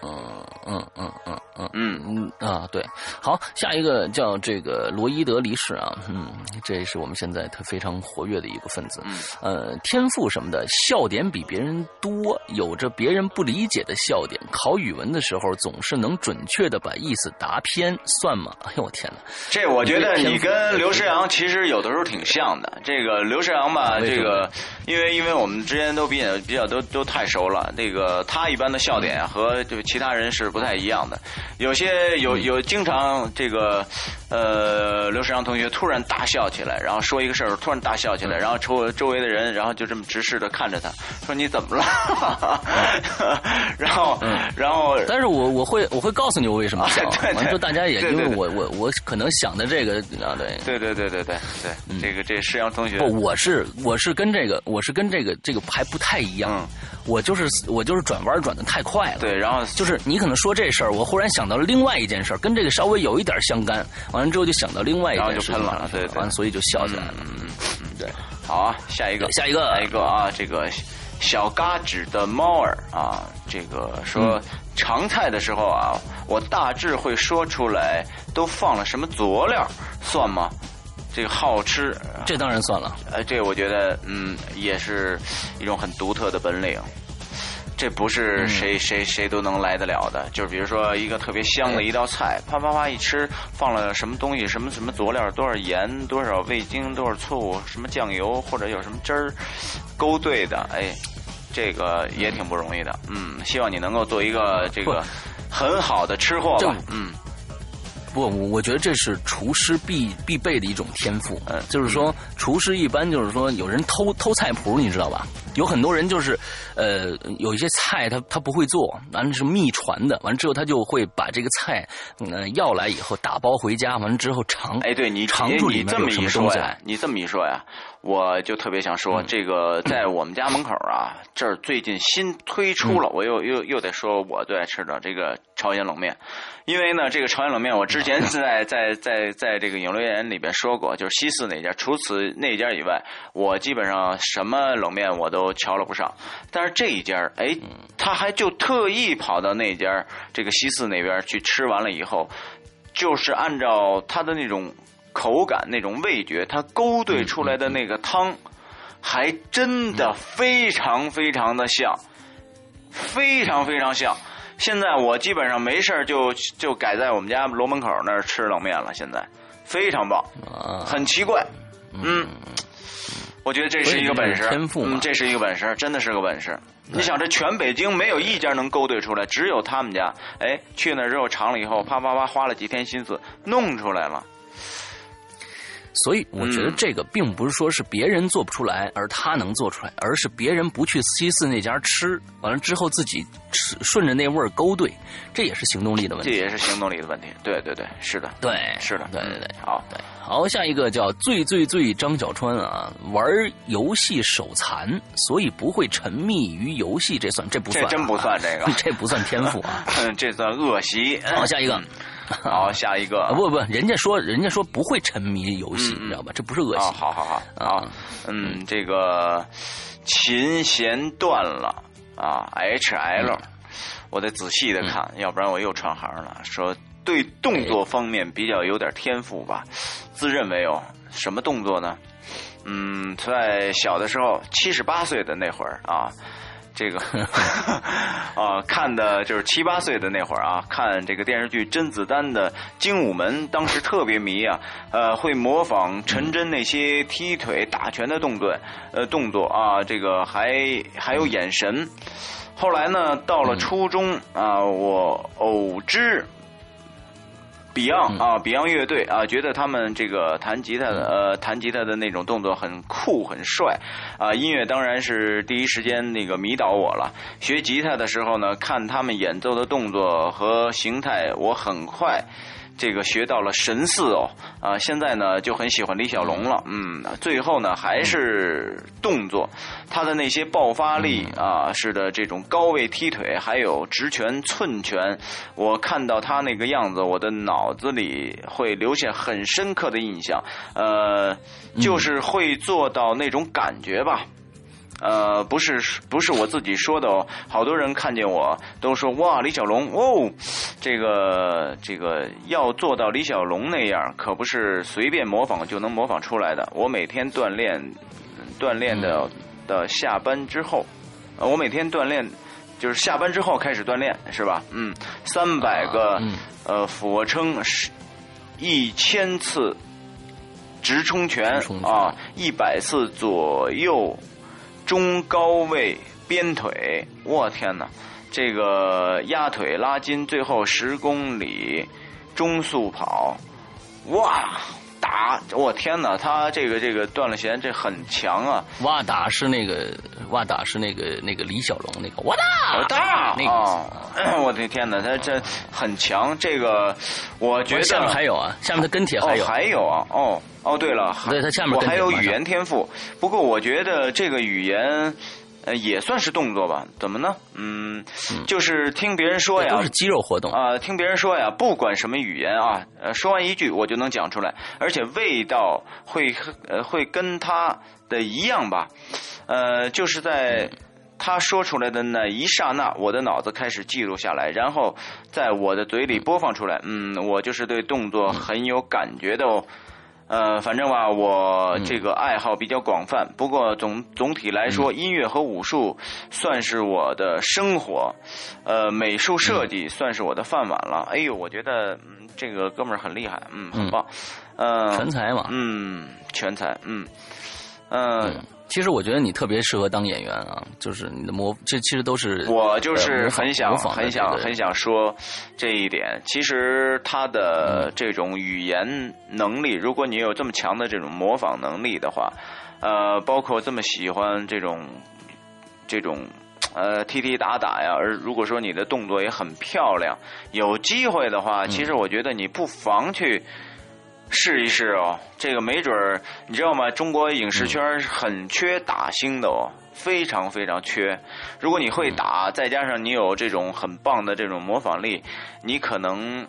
[0.02, 2.02] 嗯嗯嗯嗯嗯嗯。
[2.06, 2.32] 嗯。
[2.38, 2.84] 啊，对，
[3.20, 6.28] 好，下一个叫这个罗伊德离世啊，嗯，
[6.62, 9.02] 这也是我们现在他非常活跃的一个分子，
[9.42, 18.54] 呃，天赋什么的，笑点比别人多，有着别人不理解的笑点，考语文的时候总是能准确的把意思答偏，算吗？
[18.64, 19.18] 哎呦我天哪，
[19.50, 24.48] 这我觉得你跟刘诗阳其实有的时候挺像的，这个刘诗阳吧，这个
[24.86, 29.78] 因为因为我们之间都比较比较都都太熟了，那个他一般的笑点和就。
[29.88, 31.18] 其他人是不太一样的，
[31.58, 33.86] 有些有有经常这个，
[34.28, 40.90] 呃，刘世阳同学突然大笑起来，然后说一个事儿，突然大笑起来，然后周周围的人，然后就这么直视的看着他，
[41.24, 41.84] 说你怎么了？
[43.78, 44.18] 然后，
[44.56, 52.98] 然后，但是我我会我会告诉你我为什么笑，完了之后大家也因为我我我可能想的这个啊对，对对对对对对，这个这世阳同学。
[52.98, 56.68] 不，我是我是跟这个我是跟这个这个还不太一样，
[57.08, 59.64] 我就是我就是转弯转的太快了，对，然后。
[59.74, 63.84] 就是你可能说这事儿，我忽然想到了另外一件事儿，跟这个稍微有一点相干。
[64.12, 67.14] 完了之后就想到另外一件事，喷了，对，完了所以就笑起来了。
[67.20, 67.46] 嗯
[67.80, 68.08] 嗯，对，
[68.46, 70.68] 好啊，下一个，下一个，下一个啊，这个
[71.20, 74.40] 小嘎子的猫儿啊，这个说
[74.76, 79.66] 尝菜的时候啊，我大致会说出来都放了什么佐料，
[80.02, 80.50] 算吗？
[81.14, 82.96] 这个好吃，这当然算了。
[83.10, 85.18] 呃，这我觉得嗯，也是
[85.58, 86.80] 一种很独特的本领。
[87.78, 99.32] 这不是谁谁谁都能来得了的，就是比如说一个特别香的一道菜，啪啪啪一吃，放了什么东西，什么什么佐料，多少盐，多少味精，多少醋，什么酱油或者有什么汁儿，
[99.96, 100.92] 勾兑的，哎，
[101.54, 102.98] 这个也挺不容易的。
[103.08, 105.04] 嗯，希望你能够做一个这个
[105.48, 106.74] 很好的吃货吧。
[106.90, 107.14] 嗯。
[108.12, 111.40] 不，我我觉得这是厨师必必备的一种天赋。
[111.46, 115.26] 嗯，就是说，厨师一般就是说，有人偷偷菜谱，你知道吧？
[115.54, 116.38] 有很多人就是，
[116.76, 121.88] 呃，有一些菜他他不会做，完了是秘传的，完了之后他就会把这个菜，
[122.20, 124.78] 嗯，要来以后打包回家，完了之后尝。
[124.80, 127.64] 哎，对你尝出你这么一说呀，你这么一说呀，
[128.00, 136.16] 我就特别想说，这个在我们家门口啊，这儿最近新推出了，我又又又得说我最爱吃的这个朝鲜冷面。
[136.64, 141.72] 因为呢，这个朝鲜冷面我之前在在在在这个影留言里边说过，就是西四那家。
[141.72, 146.14] 除此那家以外，我基本上什么冷面我都瞧了不上。
[146.52, 147.56] 但是这一家，哎，
[147.96, 152.28] 他还就特意跑到那家这个西四那边去吃完了以后，
[152.92, 154.72] 就是按照他的那种
[155.12, 158.36] 口感、那种味觉，它勾兑出来的那个汤，
[159.00, 161.98] 还真的非常非常的像，
[162.90, 164.16] 非常非常像。
[164.58, 168.92] 现在我基本上没事就就改在我们家楼门口那儿吃冷面了。
[168.92, 169.24] 现在
[169.64, 170.24] 非常棒，
[170.84, 171.46] 很奇怪，
[171.92, 172.26] 嗯，
[173.44, 176.58] 我觉得这是一个本事，天赋这是一个本事，真的是个本事。
[176.90, 180.12] 你想，这全北京没有一家能勾兑出来，只有他们家。
[180.40, 184.24] 哎，去那之后尝了以后，啪啪啪花了几天心思弄出来了。
[186.04, 194.92] 所以我觉得这个并不是说是别人做不出来，而他能做出来，而是别人不去西四那家吃，完了之后自己吃顺着那味儿勾兑，
[195.34, 196.30] 这也是行动力的问题。
[196.30, 197.26] 这也是行动力的问题。
[197.42, 203.24] 对对对，是的，对，是的，对对对，好，对，好，下一个叫最最最张小川啊，玩
[203.66, 207.84] 游戏手残，所以不会沉迷于游戏，这算这不算？
[207.84, 209.84] 这真不算这个， 这不算天赋啊，
[210.16, 211.20] 这算恶习。
[211.34, 211.80] 好，下一个。
[212.42, 216.32] 好， 下一个不不，人家说人家说不会沉迷游戏，你知道吧？
[216.34, 216.92] 这不是恶习。
[216.94, 217.88] 好好好啊，
[218.26, 219.46] 嗯，这个
[220.04, 221.82] 琴弦断了
[222.16, 223.36] 啊，H L，
[224.10, 226.40] 我得仔细的看，要不然我又串行了。
[226.44, 229.64] 说对动作方面比较有点天赋吧，
[230.12, 231.96] 自认为有，什么动作呢？
[232.64, 236.12] 嗯，在小的时候，七十八岁的那会儿啊。
[236.78, 236.98] 这个
[238.40, 244.60] 啊， 看的就是七八岁的那会儿啊，看这个电视剧《甄子丹的精武门》，当时特别迷啊，
[244.92, 248.56] 呃，会模仿陈真那些踢腿、打拳的动作，
[248.92, 250.54] 呃，动作啊，这个还
[250.96, 251.88] 还有眼神。
[252.54, 256.24] 后来呢，到了初中啊，我偶知。
[257.78, 263.78] Beyond 啊，Beyond 乐队啊，觉得他们这个弹吉他的呃，弹吉他的那种动作很酷很帅
[264.18, 267.12] 啊，音乐当然是第一时间那个迷倒我了。
[267.38, 272.24] 学吉他的时候呢，看他们演奏的动作和形态，我很快。
[272.78, 279.50] 这个学到了神似哦啊，现在呢就很喜欢李小龙了，嗯，最后呢还是动作，
[279.90, 285.18] 他的那些爆发力啊，是的这种高位踢腿，还有直拳寸拳，
[285.56, 290.42] 我看到他那个样子，我的脑子里会留下很深刻的印象，
[290.74, 291.36] 呃，
[291.80, 294.24] 就是会做到那种感觉吧。
[295.00, 297.24] 呃，不是，不是我自己说的哦。
[297.48, 300.28] 好多人看见我都说哇，李小龙哦，
[300.80, 306.68] 这个这个要做到李小龙那样，可不是随便模仿就能模仿出来的。
[306.74, 307.80] 我每天锻炼，
[308.58, 309.30] 锻炼的
[309.68, 310.84] 的下班之后，
[311.38, 312.28] 呃我每天锻炼
[312.80, 314.62] 就是下班之后开始锻炼，是吧？
[314.72, 314.92] 嗯，
[315.24, 316.20] 三百个
[316.64, 317.88] 呃俯卧撑，是
[318.58, 319.76] 一千次
[320.82, 324.18] 直冲拳啊，一百次左右。
[324.88, 327.86] 中高位鞭腿，我天哪！
[328.30, 331.86] 这个压腿拉筋，最后十公里
[332.34, 333.36] 中速跑，
[334.06, 334.58] 哇！
[335.08, 336.16] 打，我天哪！
[336.18, 338.64] 他这个这个断了弦，这很强啊！
[338.82, 339.86] 哇打是那个
[340.30, 345.00] 哇打是那个那个李小龙那个哇打哇打那个， 我的天哪！
[345.00, 345.40] 他这
[345.72, 346.94] 很强，这个
[347.38, 355.14] 我觉得下面还有啊，下面的跟帖还有还有啊，哦哦对了，对他下面我还有语言天赋，不过我觉得这个语言。
[355.68, 356.86] 呃，也算是动作吧？
[356.98, 357.36] 怎么呢？
[357.54, 358.02] 嗯，
[358.46, 360.78] 就是听别人说呀，都是肌肉活动啊。
[360.78, 366.34] 听别人说呀，不管什么语言啊，呃，说完一句我就能讲出来，而且味道会
[366.66, 367.78] 呃会跟他
[368.08, 368.88] 的一样吧？
[369.46, 370.70] 呃，就是在
[371.18, 374.96] 他说出来的那一刹那，我的脑子开始记录下来，然后
[375.30, 376.80] 在我的嘴里播放出来。
[376.84, 379.64] 嗯，我就是对动作很有感觉的哦。
[380.28, 383.26] 呃，反正吧，我这个爱好比较广泛。
[383.36, 385.96] 不过总总体来说，音乐和武术
[386.30, 388.14] 算是我的生活，
[388.64, 391.08] 呃，美术设计算是我的饭碗了。
[391.10, 391.98] 哎呦，我觉得
[392.36, 394.04] 这个哥们儿很厉害，嗯，很棒，
[394.56, 397.08] 呃，全才嘛，嗯，全才，嗯，
[397.88, 398.34] 嗯。
[398.68, 405.14] 其实我觉得你特别适合当演员啊，就是你的模，这其实都是我就是很想很想很想说
[405.56, 406.20] 这一点。
[406.24, 412.32] 其实他的这种语言能力，如果你有这么强的这种模仿能力的话，
[412.80, 414.86] 呃，包括这么喜欢这种
[415.86, 416.26] 这种
[416.74, 420.16] 呃踢踢打打呀，而如果说你的动作也很漂亮，
[420.52, 423.42] 有机会的话，其实我觉得你不妨去。
[424.30, 426.90] 试一试哦，这个没准儿，你知道吗？
[426.90, 431.18] 中国影视圈很缺打星的哦，非常非常缺。
[431.58, 435.22] 如果你会打，再加上你有这种很棒的这种模仿力，
[435.62, 436.46] 你可能，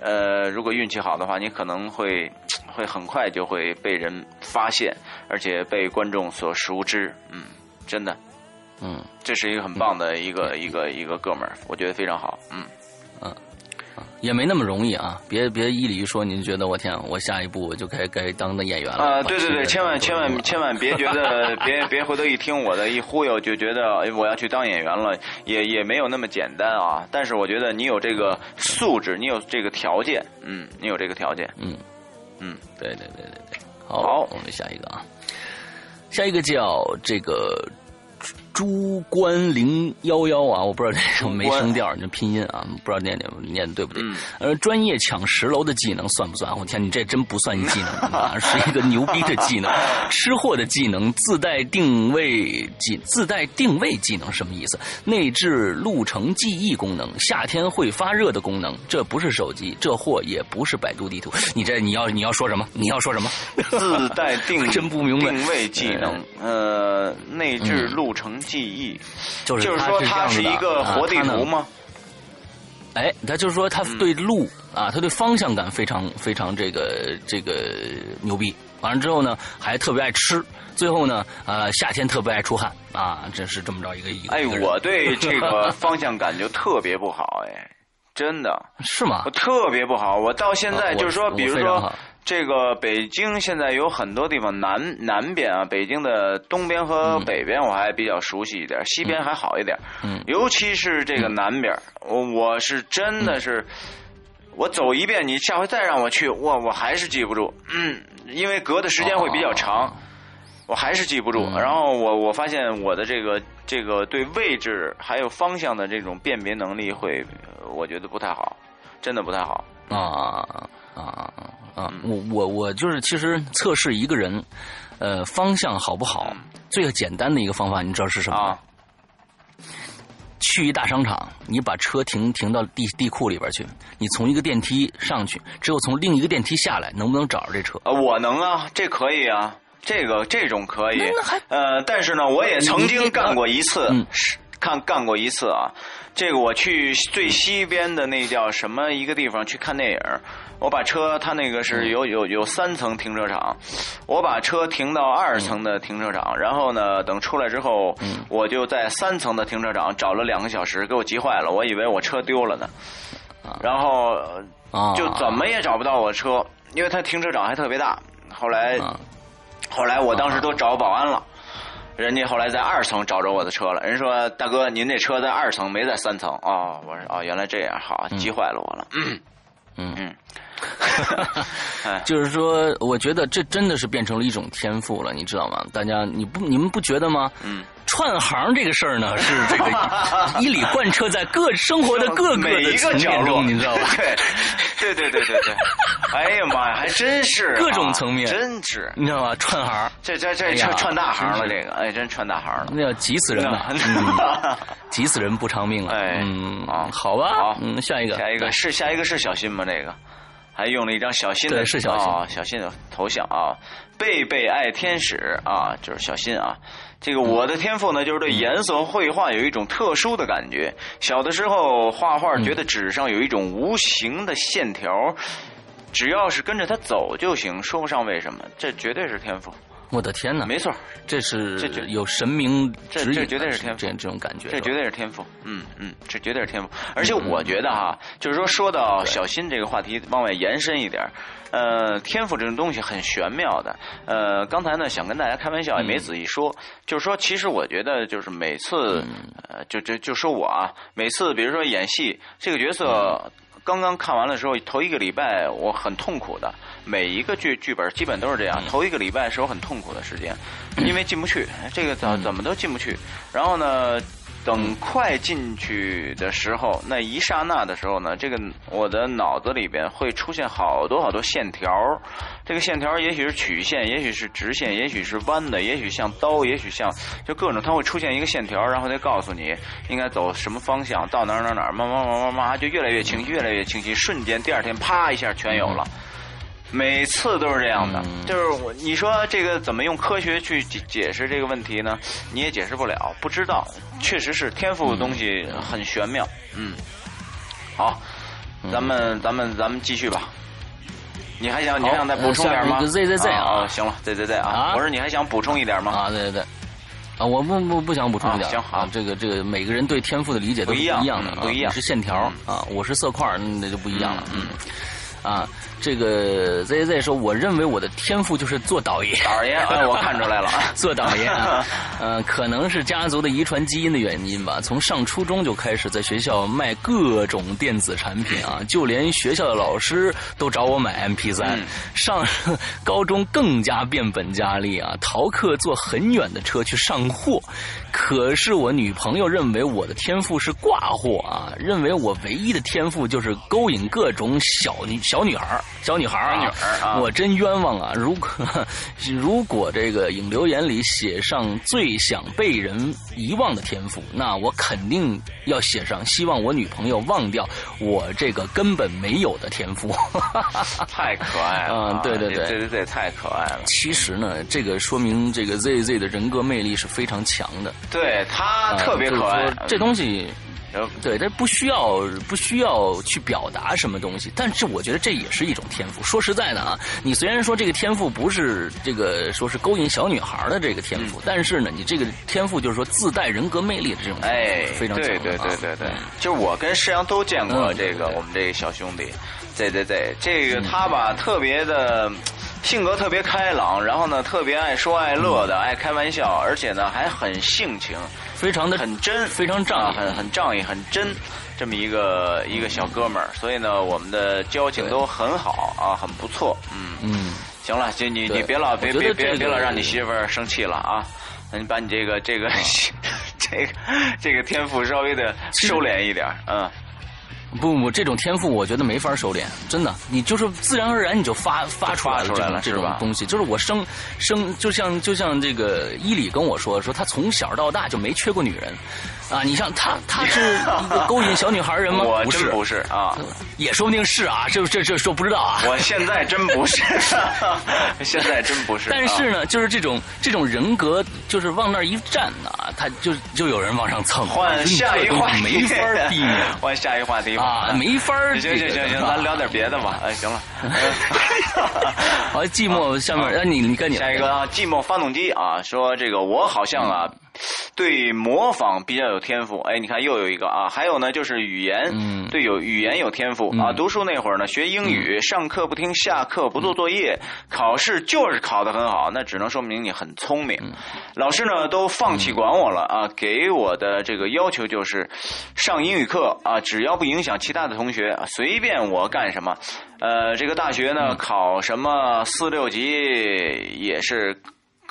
[0.00, 2.30] 呃，如果运气好的话，你可能会
[2.66, 4.94] 会很快就会被人发现，
[5.28, 7.14] 而且被观众所熟知。
[7.30, 7.44] 嗯，
[7.86, 8.16] 真的，
[8.80, 12.38] 嗯，这是一个很棒的一个一个一个哥们儿，我觉得非常好。
[12.52, 12.64] 嗯。
[14.20, 15.20] 也没那么容易啊！
[15.28, 19.22] 别别一理一说，您觉得我天，我下一步我就该该当的演员了啊！
[19.24, 27.06] 对对对，千万千万千万别觉得 别别回头一听我的一忽悠就觉得哎我要去当演员了，也也没有那么简单啊！
[27.10, 31.76] 但是我觉得你有这个素质，你有这个条件，嗯，你有这个条件，嗯
[32.38, 35.04] 嗯，对对对对对，好，我们下一个啊，
[36.10, 37.68] 下一个叫这个
[38.52, 44.02] 朱关零幺幺啊，我不知道这个没声调，这拼音啊，不知道念念念对不对？
[44.38, 46.56] 呃，专业抢十楼的技能算不算？
[46.58, 49.70] 我天，你这真不算一技能啊，是一个牛逼的技能，
[50.10, 54.78] 吃货的技能，自带定位技，自带定位技能什么意思？
[55.04, 61.32] 内置路程记忆功能，夏天会发热的功能，这不是手机，这货也不是百度地图。
[61.54, 62.68] 你这你要你要说什么？
[62.74, 63.30] 你要说什么？
[63.70, 68.41] 自带定 真不明白定位技能，呃，内置路程。
[68.42, 69.00] 记忆，
[69.44, 71.66] 就是就是说它是一个活地图吗？
[72.94, 77.72] 哎，他就是说他对路啊，他对方向感非常非常这个这个
[78.20, 78.54] 牛逼。
[78.82, 80.44] 完了之后呢，还特别爱吃。
[80.76, 84.34] 最后呢，呃，夏天特别爱出汗啊，这是这么着一个一个。
[84.34, 87.70] 哎，我对 这个方向感就特别不好，哎，
[88.14, 89.22] 真的是吗？
[89.24, 91.90] 我特别不好，我到现在就是说，比如说。
[92.24, 99.76] 这个北京现在有很多地方南南边啊，北京的东边和北边我还比较熟悉一点，西边还好一点。
[100.04, 103.66] 嗯，尤其是这个南边，我我是真的是，
[104.54, 107.52] 我走一遍，你下回再让我去，我我还是记不住。
[107.74, 109.92] 嗯，因为隔的时间会比较长，
[110.68, 111.40] 我还是记不住。
[111.58, 117.24] 然后我我发现我的这个这个对位置还有方向的这种辨别能力会，
[117.74, 118.56] 我觉得不太好，
[119.00, 119.64] 真的不太好。
[119.88, 120.46] 啊
[120.94, 121.32] 啊！
[121.74, 124.44] 啊，我我我就是其实测试一个人，
[124.98, 126.36] 呃，方向好不好，
[126.68, 128.58] 最简单的一个方法，你知道是什么吗？
[130.38, 133.64] 去一大商场，你把车停停到地地库里边去，
[133.96, 137.80] 你从一个电梯上去，只有从另一个电梯下来，能不能找着这车？
[137.84, 141.00] 呃，我能啊，这可以啊，这个这种可以。
[141.48, 145.72] 呃，但是呢，我也曾经干过一次，是看干过一次啊。
[146.14, 149.98] 这个我去最西边的那叫什么一个地方去看电影。
[150.62, 153.56] 我把车，他那个是有有有三层停车场，
[154.06, 157.92] 我把车停到二层的停车场，然后呢，等出来之后，
[158.28, 162.68] 我就在三层的停车场找了两个小时，给我急坏了，我以为我车丢了呢，
[163.60, 164.16] 然后
[164.94, 167.98] 就怎么也找不到我车，因为他停车场还特别大。
[168.32, 168.78] 后来，
[169.68, 171.20] 后来我当时都找保安了，
[171.96, 176.30] 人家后来在二层找着我的车了，人说大哥，您那车在二层，没在三层。
[176.42, 179.20] 哦，我说哦，原来这样，好，急坏了我了，嗯。
[179.96, 180.14] 嗯。
[182.04, 185.64] 就是说，我觉得这真的是变成了一种天赋了，你知道吗？
[185.72, 187.30] 大家，你不你们不觉得吗？
[187.42, 189.64] 嗯，串行这个事儿呢，是这个
[190.40, 193.82] 一理贯彻在各生活的各个 的层面中，你知道吧？
[193.96, 194.14] 对，
[194.78, 195.54] 对对对对对。
[196.12, 199.34] 哎呀妈呀，还真是各种层面，真是你知道吗？
[199.36, 203.74] 串行，这这这串串大行了，这个哎，真串大行了，那要急死人了，
[204.90, 205.94] 急死人不偿命了。
[205.94, 209.64] 哎，嗯，好吧，好，嗯，下一个，下一个是下一个是小新吗？
[209.64, 209.94] 这个。
[210.52, 213.56] 还用了一张小新的是小啊，小新的头像啊，
[213.98, 216.56] 贝贝爱天使啊，就是小新啊。
[217.00, 220.72] 这个我的天赋呢，就是对颜色绘画有一种特殊的感觉。
[221.00, 225.14] 小的时候画画，觉得纸上有一种无形的线条，
[225.92, 229.52] 只要是跟着它走就行，说不上为什么，这绝对是天赋。
[229.92, 230.46] 我的天哪！
[230.46, 230.72] 没错，
[231.06, 235.22] 这是这有神明指引，这绝对是天赋，这这种感觉，这绝对是天赋。
[235.44, 236.70] 嗯嗯，这绝对是天赋。
[236.96, 241.06] 而且我觉得哈，就是说说到小新这个话题，往外延伸一点，
[241.50, 243.78] 呃，天赋这种东西很玄妙的。
[244.06, 249.04] 呃，刚才呢想跟大家开玩笑，也没仔细说，就是说，其实我觉得就是每次，
[249.46, 253.30] 呃，就就就说我啊，每次比如说演戏，这个角色
[253.62, 256.50] 刚刚看完了之后，头一个礼拜我很痛苦的。
[256.84, 260.34] 每一个剧剧本基本都是这样，头一个礼拜是我很痛苦的时间，
[260.78, 262.96] 因为进不去，这个怎怎么都进不去。
[263.32, 264.00] 然后呢，
[264.44, 268.36] 等快进去的时候，那一刹那的时候呢，这个
[268.68, 271.70] 我的脑子里边会出现好多好多线条，
[272.44, 276.92] 这个线条也许是曲线，也许是直线，也许是弯的，也许像刀，也许像
[277.24, 279.54] 就各种，它会出现一个线条，然后再告诉你
[279.88, 285.86] 应该走什么方向，到哪儿哪儿哪儿，慢慢慢慢慢就越来越清晰，越来越清晰，瞬间第二天啪一下全有了。
[286.72, 291.98] 每次都是这样的，就是我你说这个怎么用科学去解解释这个问题呢？
[292.32, 293.66] 你也解释不了，不知道，
[294.00, 296.26] 确实是天赋的东西很玄妙。
[296.56, 296.72] 嗯，
[297.76, 298.00] 好，
[298.72, 300.30] 咱们咱们咱们继续吧。
[301.38, 305.92] 你还想你还想再补充点吗？Z Z Z 啊，行了，Z Z Z 啊，我说你还想补充一点吗？
[305.92, 306.40] 啊，对对对，
[307.18, 308.48] 啊，我不不不想补充一点。
[308.48, 314.24] 行好，这个这个每个人对天赋的理解都不一样的，不一样是线条啊，我是色块，那就不一样了。
[314.32, 314.46] 嗯。
[315.22, 315.48] 啊，
[315.80, 319.18] 这个 Z Z 说，我认为我的天赋就是做导演。
[319.24, 321.64] 导演，哎，我看出来了， 做导演啊，
[322.00, 324.60] 呃，可能是家族的遗传基因的原因吧。
[324.60, 331.60] 从上初中就开始在学校卖各种电子产品啊，就连学校的老师都找我买 MP 三。
[331.94, 332.26] 上
[332.82, 337.40] 高中更加变本加厉啊，逃课坐很远的车去上货。
[337.92, 346.18] 可是我女朋友认为我的天赋是挂货啊，认为我唯一的天赋就是勾引各种小女小女孩小女孩
[346.80, 347.92] 啊，我真冤枉啊！
[347.94, 348.30] 如果
[349.20, 357.46] 如果这个影留言里写上最想被人遗忘的天赋，那我肯定要写上希望我女朋友忘掉
[357.78, 359.94] 我这个根本没有的天赋。
[360.88, 363.60] 太可爱了，嗯，对对对对对对，太可爱了。
[363.66, 367.74] 其实呢，这个说明这个 Z Z 的人格魅力是非常强的。
[367.90, 370.26] 对他特别可爱，这东西，
[371.02, 376.02] 对，他不需要不需要去表达什么东西，但是我觉得这也是一种天赋。
[376.02, 385.88] 说实在的啊，你虽然说这个天赋不是这个说是勾引小女孩的这个天赋，但是呢，你这个天赋就是说自带人格魅力的这种，哎，非常对对对对对，
[386.20, 389.06] 就我跟石阳都见过这个我们这个小兄弟，
[389.56, 392.10] 对对对，这个他吧特别的。
[392.62, 397.98] 性格特别开朗，然后呢，特别爱说爱乐的，爱开玩笑，而且呢还很性情，
[398.42, 401.14] 非常的很真，非常仗义，很很仗义，很真，
[401.56, 403.30] 这么一个一个小哥们儿。
[403.34, 406.58] 所以呢，我们的交情都很好啊，很不错。
[406.74, 407.32] 嗯嗯，
[407.62, 411.06] 行了，就你你别老别别别别老让你媳妇儿生气了啊！
[411.52, 412.50] 那你把你这个这个
[413.38, 413.72] 这个
[414.20, 416.68] 这个天赋稍微的收敛一点，嗯。
[417.60, 423.84] 不不，这种天赋我觉得没法收敛，真的，你就是自然而然你就发发出来了，这种东西，就是我生
[424.18, 428.74] 生就像就像这个伊里跟我说说，他从小到大就没缺过女人。
[429.30, 432.04] 啊，你像他，他是一个勾引小女孩人吗？
[432.04, 433.16] 我真，不是啊，
[433.56, 435.62] 也说不定是啊，这这这说不知道啊。
[435.66, 436.82] 我现在真不是，
[438.04, 438.90] 现在真不是。
[438.90, 444.26] 但是呢，就是这种这种人格，就是往那一站呢，他就就有人往上蹭。
[444.28, 445.76] 换下一话题，没法
[446.08, 446.36] 避免。
[446.60, 449.98] 换下一话题啊，没法行行行行，咱聊点别的吧。
[450.04, 450.40] 哎，行了。
[452.32, 457.08] 好，寂寞下面，那你你跟你下一个啊，寂寞发动机啊，说这个我好像啊。
[457.74, 463.72] 对模仿比较有天赋，哎，你看又有一个啊，还有呢，就是语言，对有语言有天赋啊。
[463.72, 467.18] 读书那会儿呢，学英语，上课不听，下课不做作业，
[467.48, 470.58] 考试就是考得很好，那只能说明你很聪明。
[471.14, 475.08] 老师呢都放弃管我了啊，给我的这个要求就是
[475.56, 479.56] 上英语课啊，只要不影响其他的同学，随便我干什么。
[480.00, 482.82] 呃，这个大学呢考什么四六级
[483.78, 484.42] 也是。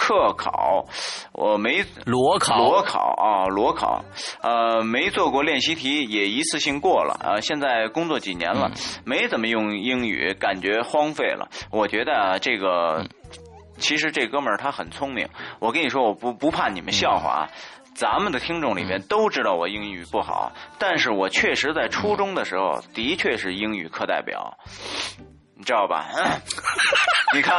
[0.01, 0.83] 课考，
[1.31, 4.03] 我没裸考，裸考啊，裸考，
[4.41, 7.39] 呃，没做过练习题，也一次性过了啊。
[7.39, 8.71] 现在工作几年了，
[9.05, 11.47] 没怎么用英语，感觉荒废了。
[11.69, 13.05] 我觉得啊，这个
[13.77, 15.29] 其实这哥们儿他很聪明。
[15.59, 17.49] 我跟你说，我不不怕你们笑话啊。
[17.93, 24.57] 咱们的听众里面都知道我英语不好，但是我确实在初中的时候的确是英语课代表。
[25.61, 26.07] 你知道吧？
[27.35, 27.55] 你看，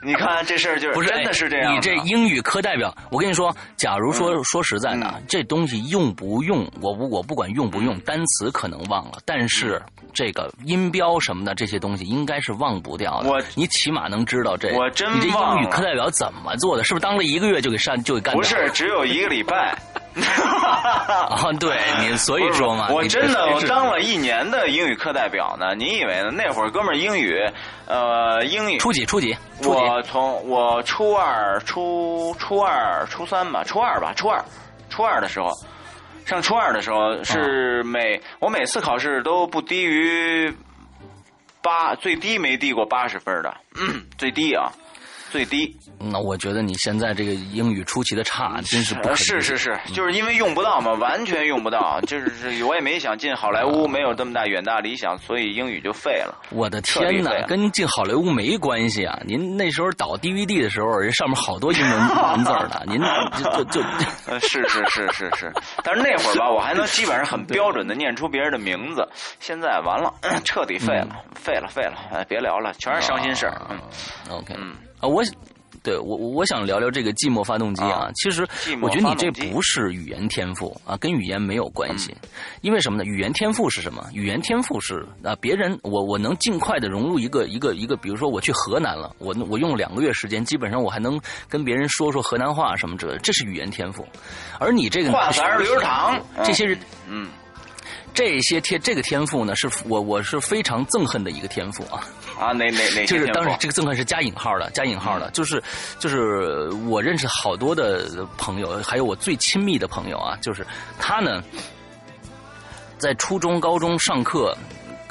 [0.00, 1.74] 你看这事儿就是真的是这样。
[1.74, 9.82] 你这英语课代表，我跟你说，假如说说实在的，这东西用不用，我不我不管用不用，单词可能忘了，但是
[10.14, 13.28] 这个音标什么的这些东西应该是忘不掉的。
[13.28, 14.72] 我你起码能知道这。
[14.76, 16.84] 我真你这英语课代表怎么做的？
[16.84, 18.40] 是不是当了一个月就给删就给干掉？
[18.40, 19.76] 不是，只有一个礼拜。
[20.20, 25.74] 啊，对你 所以说嘛，我真的我当了一年的英语课代表呢。
[25.74, 26.30] 你以为呢？
[26.30, 27.38] 那会儿哥们儿英语，
[27.86, 29.36] 呃，英语初几初几？
[29.64, 34.44] 我从我初二、初初二、初三吧，初二吧，初二，
[34.90, 35.50] 初二的时候，
[36.26, 40.54] 上初二的时候是每我每次考试都不低于
[41.62, 43.54] 八，最低没低过八十分的，
[44.18, 44.70] 最低啊。
[45.32, 56.38] 最低，那我觉得你现在这个英语出奇的差，真是不是是是，就是因为用不到嘛，完全用不到，就是我也没想进好莱坞，没有这么大远大理想，所以英语就废了。
[56.50, 59.18] 我的天哪，跟进好莱坞没关系啊！
[59.24, 61.98] 您那时候导 DVD 的时候，人上面好多英文
[62.34, 63.00] 文字呢，您
[63.42, 63.82] 就就就，
[64.46, 65.50] 是是是是是，
[65.82, 69.08] 但是那会儿吧，我还能基本上很标准的念出别人的名字，
[69.40, 70.12] 现在完了，
[70.44, 73.58] 彻底废了，废了废了，哎，别聊了，全是伤心事儿。
[73.70, 73.78] 嗯
[74.28, 74.74] ，OK，嗯。
[75.02, 75.20] 啊，我，
[75.82, 78.08] 对我我想聊聊这个寂寞发动机啊。
[78.14, 78.46] 其实
[78.80, 82.16] 我觉得你这不是语言天赋啊，跟语言没有关系。
[82.60, 83.04] 因为什么呢？
[83.04, 84.08] 语言天赋是什么？
[84.14, 94.06] 语言天赋是啊，别人我我能尽快的融入一个一个一个，比如说我去河南了，我我用两个月时间，基本上我还能跟别人说说河南话什么之类的，这是语言天赋。
[94.60, 96.78] 而你这个话匣儿流糖，这些人
[97.08, 97.28] 嗯。
[98.14, 102.06] 这些天这个天赋呢，是我我是非常憎恨的一个天赋啊。
[102.42, 105.62] 啊，哪哪哪些就是当然这个憎恨是加引号的，加引号的，就是
[105.98, 110.66] 就是我认识好多的朋友，还有我最亲密的朋友啊，就是
[110.98, 111.42] 他呢，
[112.98, 114.56] 在初中、高中上课。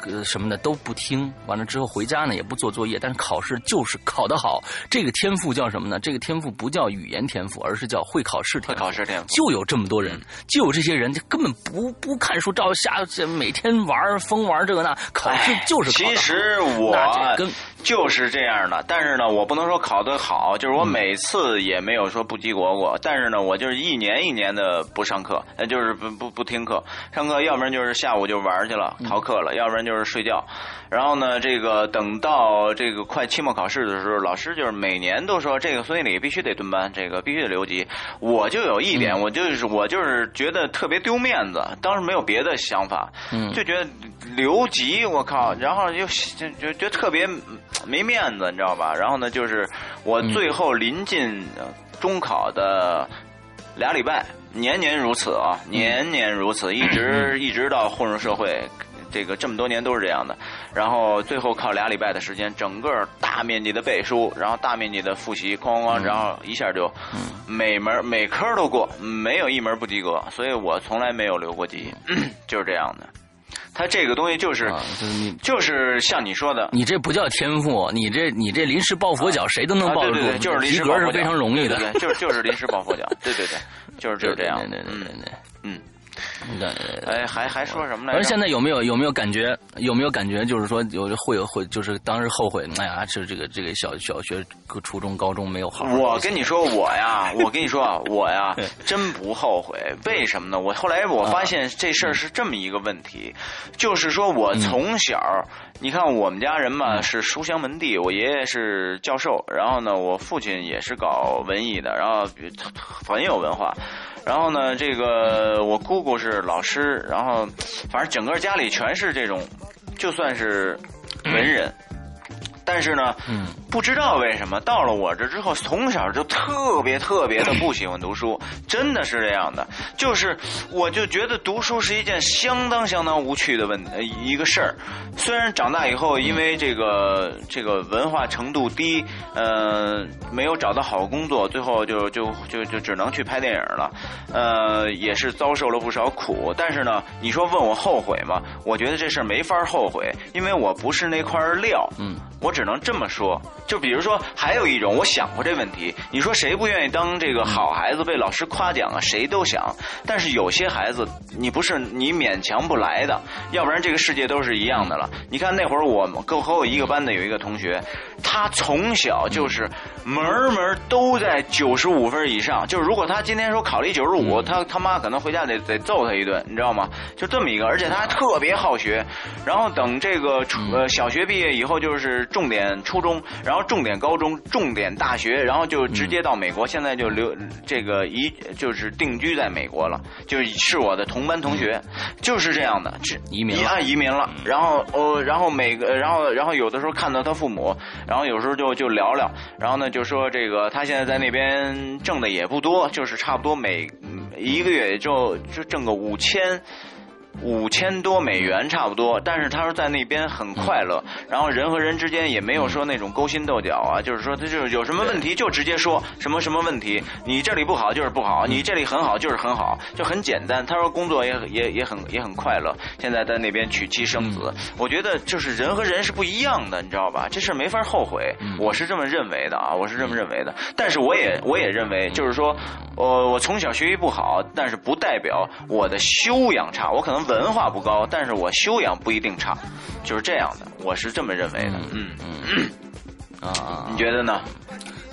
[0.06, 4.60] 呃，什么的都不听，完了之后回家呢也不做作业，但是考试就是考得好。
[4.90, 5.98] 这个天赋叫什么呢？
[6.00, 8.84] 这个天赋不叫语言天赋，而是叫会考试天赋会赋。
[8.84, 13.04] 考试天赋就有这么多人，就有这些人，就根本不不看书，照瞎
[13.38, 16.10] 每天玩疯玩这个那，考试就是考。
[16.10, 16.96] 其实我
[17.36, 17.48] 跟
[17.82, 26.82] 就是这样的，但是呢，我不能说考得好，就是我每次也没有说不及格过，但是呢，我就是一年一年的不上课，呃，就是不不不听课，
[27.12, 30.44] 上课要不然就是下午就玩去了，逃课了，要不然就是睡觉。
[30.90, 37.86] 然后呢，这个等到这个快期末考试的时候，老师就是每年都说这个孙经理必须得蹲班，这个必须得留级。
[38.20, 43.88] 我就有一点，我就是我就是觉得特别丢面子，当时没有别的想法，嗯就觉得
[44.36, 47.26] 留级，我靠，然后就就就觉得特别
[47.86, 48.92] 没面子，你知道吧？
[48.94, 49.66] 然后呢，就是
[50.04, 51.64] 我最后临近呃
[52.02, 53.08] 中考的
[53.76, 58.62] 俩礼拜，年年如此啊，年年如此，一直 一直到混入社会。
[59.12, 60.36] 这个这么多年都是这样的，
[60.74, 66.90] 然后最后靠俩礼拜的时间，整个大面积的背书，然后大面积的复习，哐哐哐，然后一下就
[67.46, 71.92] 每门每科都过，没有一门不及格，所以我从来没有留过级，
[72.48, 73.06] 就是这样的。
[73.74, 80.14] 他这个东西就是、啊，就是你就是像你说的，你这不叫天赋，你这你这临时抱佛脚，谁都能啊抱得住。
[80.16, 81.06] 对对对，就是临时抱佛脚。
[81.06, 81.76] 是非常容易的。
[81.78, 83.58] 对就是就是临时抱佛脚，对对对，
[83.98, 85.32] 就是就是这样，对对对对对
[85.62, 85.80] 嗯
[87.06, 88.18] 哎，还还说什么来着？
[88.18, 89.56] 而现在有没有有没有感觉？
[89.76, 90.44] 有没有感觉？
[90.44, 94.44] 就是说有会有会，就是当时后悔，哎呀，是这个这个小小学、
[94.82, 95.94] 初中、高中没有好好。
[95.96, 98.54] 我跟你说，我呀， 我跟你说啊，我呀，
[98.84, 99.78] 真不后悔。
[100.04, 100.60] 为什么呢？
[100.60, 103.34] 我后来我发现这事儿是这么一个问题，
[103.76, 105.18] 就是说我从小，
[105.82, 112.24] 你看我们家人嘛是书香门第，我爷爷是教授，然后呢，我父亲也是搞文艺的，然后
[113.04, 113.74] 很有文化。
[114.24, 117.44] 然后呢，这个我姑姑是老师，然后
[117.90, 119.42] 反正整个家里全是这种，
[119.98, 120.78] 就算是
[121.24, 121.68] 文人。
[122.64, 129.66] 但是呢，嗯，不知道为什么到了我这之后，从小就特别特别的不喜欢读书，真的是这样的。
[129.96, 130.36] 就是
[130.70, 134.74] 我就觉得读书是一件相当相当无趣的问呃一个事儿。
[135.16, 139.04] 虽然长大以后，因为这个这个文化程度低，
[139.34, 143.90] 呃，没有找到好工作，最后就就就就只能去拍电影了，
[144.32, 146.54] 呃，也是遭受了不少苦。
[146.56, 148.40] 但是呢，你说问我后悔吗？
[148.64, 151.88] 我觉得这事儿没法后悔，因为我不是那块料。
[151.98, 152.16] 嗯。
[152.40, 155.94] 我只能这么说，就比如说，还有一种，我想过这问题。
[156.10, 159.00] 你说谁不愿意当这个好孩子，被老师夸奖啊？
[159.00, 159.74] 谁都想。
[160.06, 161.06] 但是有些孩子，
[161.38, 163.20] 你不是你勉强不来的，
[163.52, 165.08] 要不然这个世界都是一样的了。
[165.30, 167.80] 你看那会儿我跟和我一个班的有一个同学，
[168.22, 169.68] 他从小就是
[170.04, 172.66] 门门都在九十五分以上。
[172.66, 176.88] 就是如果他今天说考了一九十五，他他妈可能回家得得揍他一顿，你知道吗？
[177.16, 179.04] 就这么一个，而且他还特别好学。
[179.44, 187.36] 然后等这个呃小学毕业以后，就是重点初中，然后重点高中，重点大学，然后就直接到美国，现在就留
[187.66, 191.80] 这个移就是定居在美国了，就是是我的同班同学，
[192.20, 192.94] 就是这样的，
[193.30, 197.76] 移民了啊移民了，然后呃然后每个然后然后有的时候看到他父母，
[198.06, 203.88] 然后有时候就就聊聊，然后呢就说这个他现在在那边挣的也不多，就是差不多每
[204.36, 206.62] 一个月也就就挣个五千。
[207.40, 220.64] 五千多美元差不多，但是他说在那边很快乐，然后人和人之间也没有说那种勾心斗角啊，就是说他就是有什么问题就直接说什么什么问题，你这里不好就是不好，你这里很好就是很好，就很简单。
[220.64, 227.28] 他说工作也也也很也很快乐，现在在那边娶妻生子，我觉得就是人和人是不一样的，你知道吧？
[227.30, 230.54] 这事没法后悔，我是这么认为的啊，我是这么认为的。
[230.76, 232.54] 但是我也我也认为，就是说，
[232.96, 239.56] 呃，我从小学习不好，但是不代表我的修养差，我可能文化不高，但是我修养不一定差，
[240.04, 241.80] 就是这样的，我是这么认为的。
[241.92, 242.26] 嗯，啊
[243.42, 244.40] 啊，你觉得呢？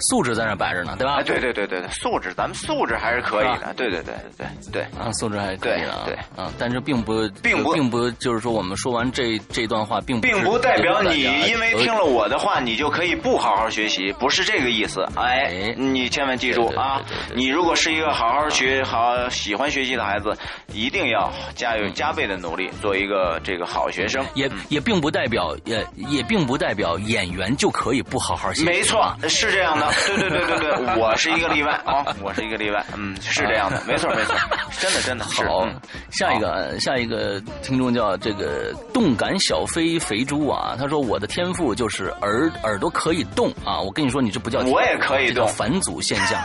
[0.02, 1.16] 素质在那摆着呢，对吧？
[1.16, 3.74] 哎，对对对对对，素质咱们素质还是可以的。
[3.76, 4.82] 对对对对对。
[4.98, 6.04] 啊，素质还可以的啊。
[6.06, 15.06] 对啊，但是并不并不并不就是说我们说完这这段话，并不并不代表你因为听了我的话，你就可以不好好学习，不是这个意思。
[15.18, 17.02] 哎，你千万记住啊！
[17.36, 20.34] 你如果是一个好好学、好喜欢学习的孩子，
[20.72, 24.26] 一定要加油加倍的努力，做一个这个好学生。
[24.34, 28.66] 也也并不代表也也并不代表演员就可以不不好好写。
[28.66, 29.88] 没错，是这样的。
[30.06, 32.86] 对对对对对， 我是一个例外啊，我是一个例外。
[32.98, 34.36] 嗯，是这样的， 没错没错，
[34.78, 35.66] 真的真的好。
[36.12, 43.80] 下一个下一个听众叫这个动感小飞肥猪啊，他说我的天赋就是耳耳朵可以动啊。
[43.80, 46.38] 我跟你说，你这不叫我也可以动，返祖现象，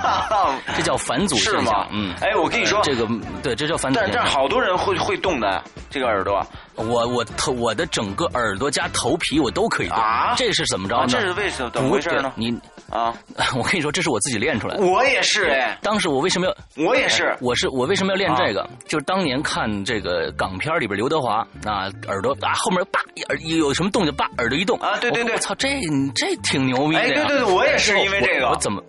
[0.77, 1.87] 这叫返祖现象。
[1.91, 3.05] 嗯，哎，我跟你说，这个
[3.43, 3.99] 对，这叫返祖。
[3.99, 5.61] 但但好多人会会动的
[5.91, 6.47] 这个耳朵。
[6.77, 9.99] 我我头我的整个耳朵加头皮我都可以动，
[10.37, 11.07] 这是怎么着呢？
[11.09, 11.71] 这是为什么？
[11.71, 12.33] 怎么回事呢？
[12.37, 12.51] 你
[12.91, 13.15] 啊，
[13.57, 14.83] 我跟你说，这是我自己练出来的。
[14.85, 16.85] 我也是哎，当时我为什么要？
[16.87, 18.69] 我也是，我是我为什么要练这个？
[18.87, 25.69] 就是当年看这个港片里边刘德华啊，耳朵啊后面叭耳有什么动静叭耳朵一动啊，对对对，我操，这
[26.15, 27.01] 这挺牛逼的。
[27.01, 28.49] 哎，对对对，我也是因为这个。
[28.49, 28.83] 我怎么？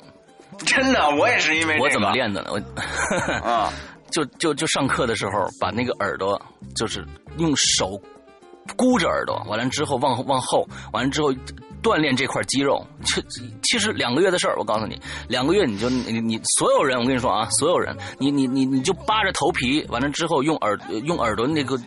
[0.66, 2.50] 真的，我也是因为这个我怎么练的呢？
[2.52, 3.72] 我啊，
[4.16, 6.42] 就就就上课的时候把那个耳朵
[6.74, 7.06] 就是
[7.38, 8.02] 用手。
[8.78, 11.32] 箍着耳朵，完了之后往往后，完了之后
[11.84, 13.22] 锻炼这块肌肉，其
[13.62, 14.56] 其实两个月的事儿。
[14.58, 21.78] 我告诉你，两个月你就你你所有人，我跟你说啊，所有人，你你你你就扒着头皮，完了之后用耳用耳朵那个。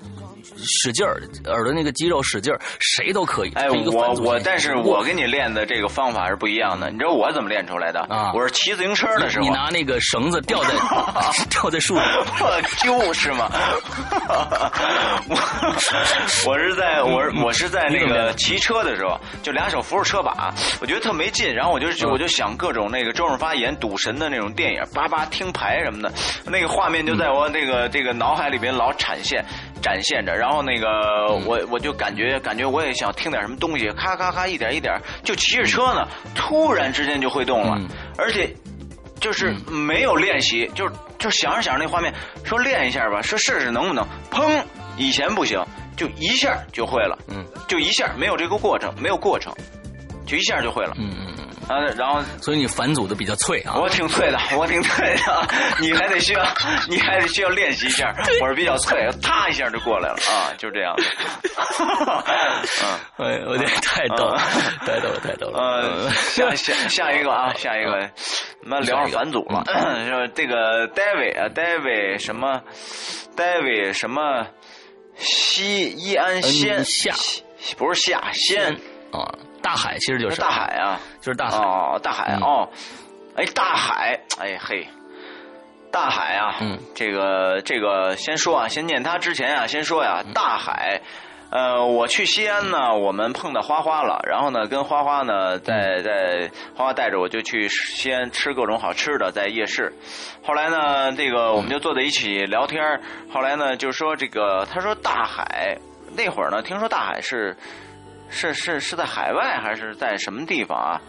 [0.64, 3.52] 使劲儿，耳朵那个肌肉使劲儿，谁都可以。
[3.54, 6.90] 哎，我我，但是我跟你练的这个方法是不一样的。
[6.90, 8.00] 你知道我怎么练出来的？
[8.08, 10.70] 啊，我是骑自行车的时候，你拿那个绳子吊在
[11.50, 12.04] 吊在树上，
[12.82, 13.50] 就是嘛。
[15.28, 15.36] 我
[16.46, 21.54] 我是在我我是在那个骑车的时候，就两手扶着车把，我觉得特没劲。
[21.54, 26.12] 然后我就我就想各种那个周润发演赌神的那种电影，叭叭听牌什么的，
[26.46, 29.44] 那个画面就在我那个这个脑海里边老闪现
[29.82, 30.34] 展现着。
[30.34, 37.78] 然后那个我我就感觉感觉我也想听点什么东西，咔咔咔一点一点，就骑着车呢，突然之间就会动了，
[38.16, 38.52] 而且
[39.20, 40.88] 就是没有练习，就
[41.18, 42.12] 就想着想着那画面，
[42.44, 44.62] 说练一下吧，说试试能不能，砰，
[44.96, 45.64] 以前不行，
[45.96, 49.52] 就一下就会了，嗯，就一下没有这个过程，没有过程，
[50.28, 51.44] 就一下就会了，嗯嗯嗯。
[51.68, 53.74] 啊，然后，所以你反祖的比较脆啊。
[53.76, 55.48] 我挺脆的， 我挺脆的，
[55.80, 56.42] 你还得需要，
[56.88, 58.14] 你还得需要练习一下。
[58.40, 60.94] 我是比较脆，啪一下就过来了啊，就这样。
[63.18, 64.38] 嗯，哎，我这太逗了，
[64.86, 65.58] 太逗了，太逗了。
[65.60, 68.10] 嗯，下下下一个啊，下一个，
[68.62, 69.64] 我们聊反祖了。
[70.08, 72.62] 说这个 David 啊，David 什么
[73.36, 74.46] ？David 什么？
[75.16, 77.12] 西伊安先夏，
[77.76, 78.72] 不是夏先
[79.10, 79.34] 啊。
[79.62, 81.58] 大海其实就是大海啊，就是大海。
[81.58, 82.68] 哦，大海哦，
[83.36, 84.86] 哎，大海，哎嘿，
[85.92, 91.00] 大海啊，嗯，这个这个先说啊，先念他之前啊，先说呀，大海，
[91.50, 99.92] 呃，我去西安呢，我们碰到花花了，然后呢，跟花花呢，在在花花带着我就去西安吃各种好吃的，在夜市，
[100.42, 103.00] 后来呢，这个我们就坐在一起聊天
[103.32, 105.78] 后来呢，就说这个，他说大海
[106.16, 107.56] 那会儿呢，听说大海是。
[108.30, 111.00] 是是是在海外还是在什么地方啊？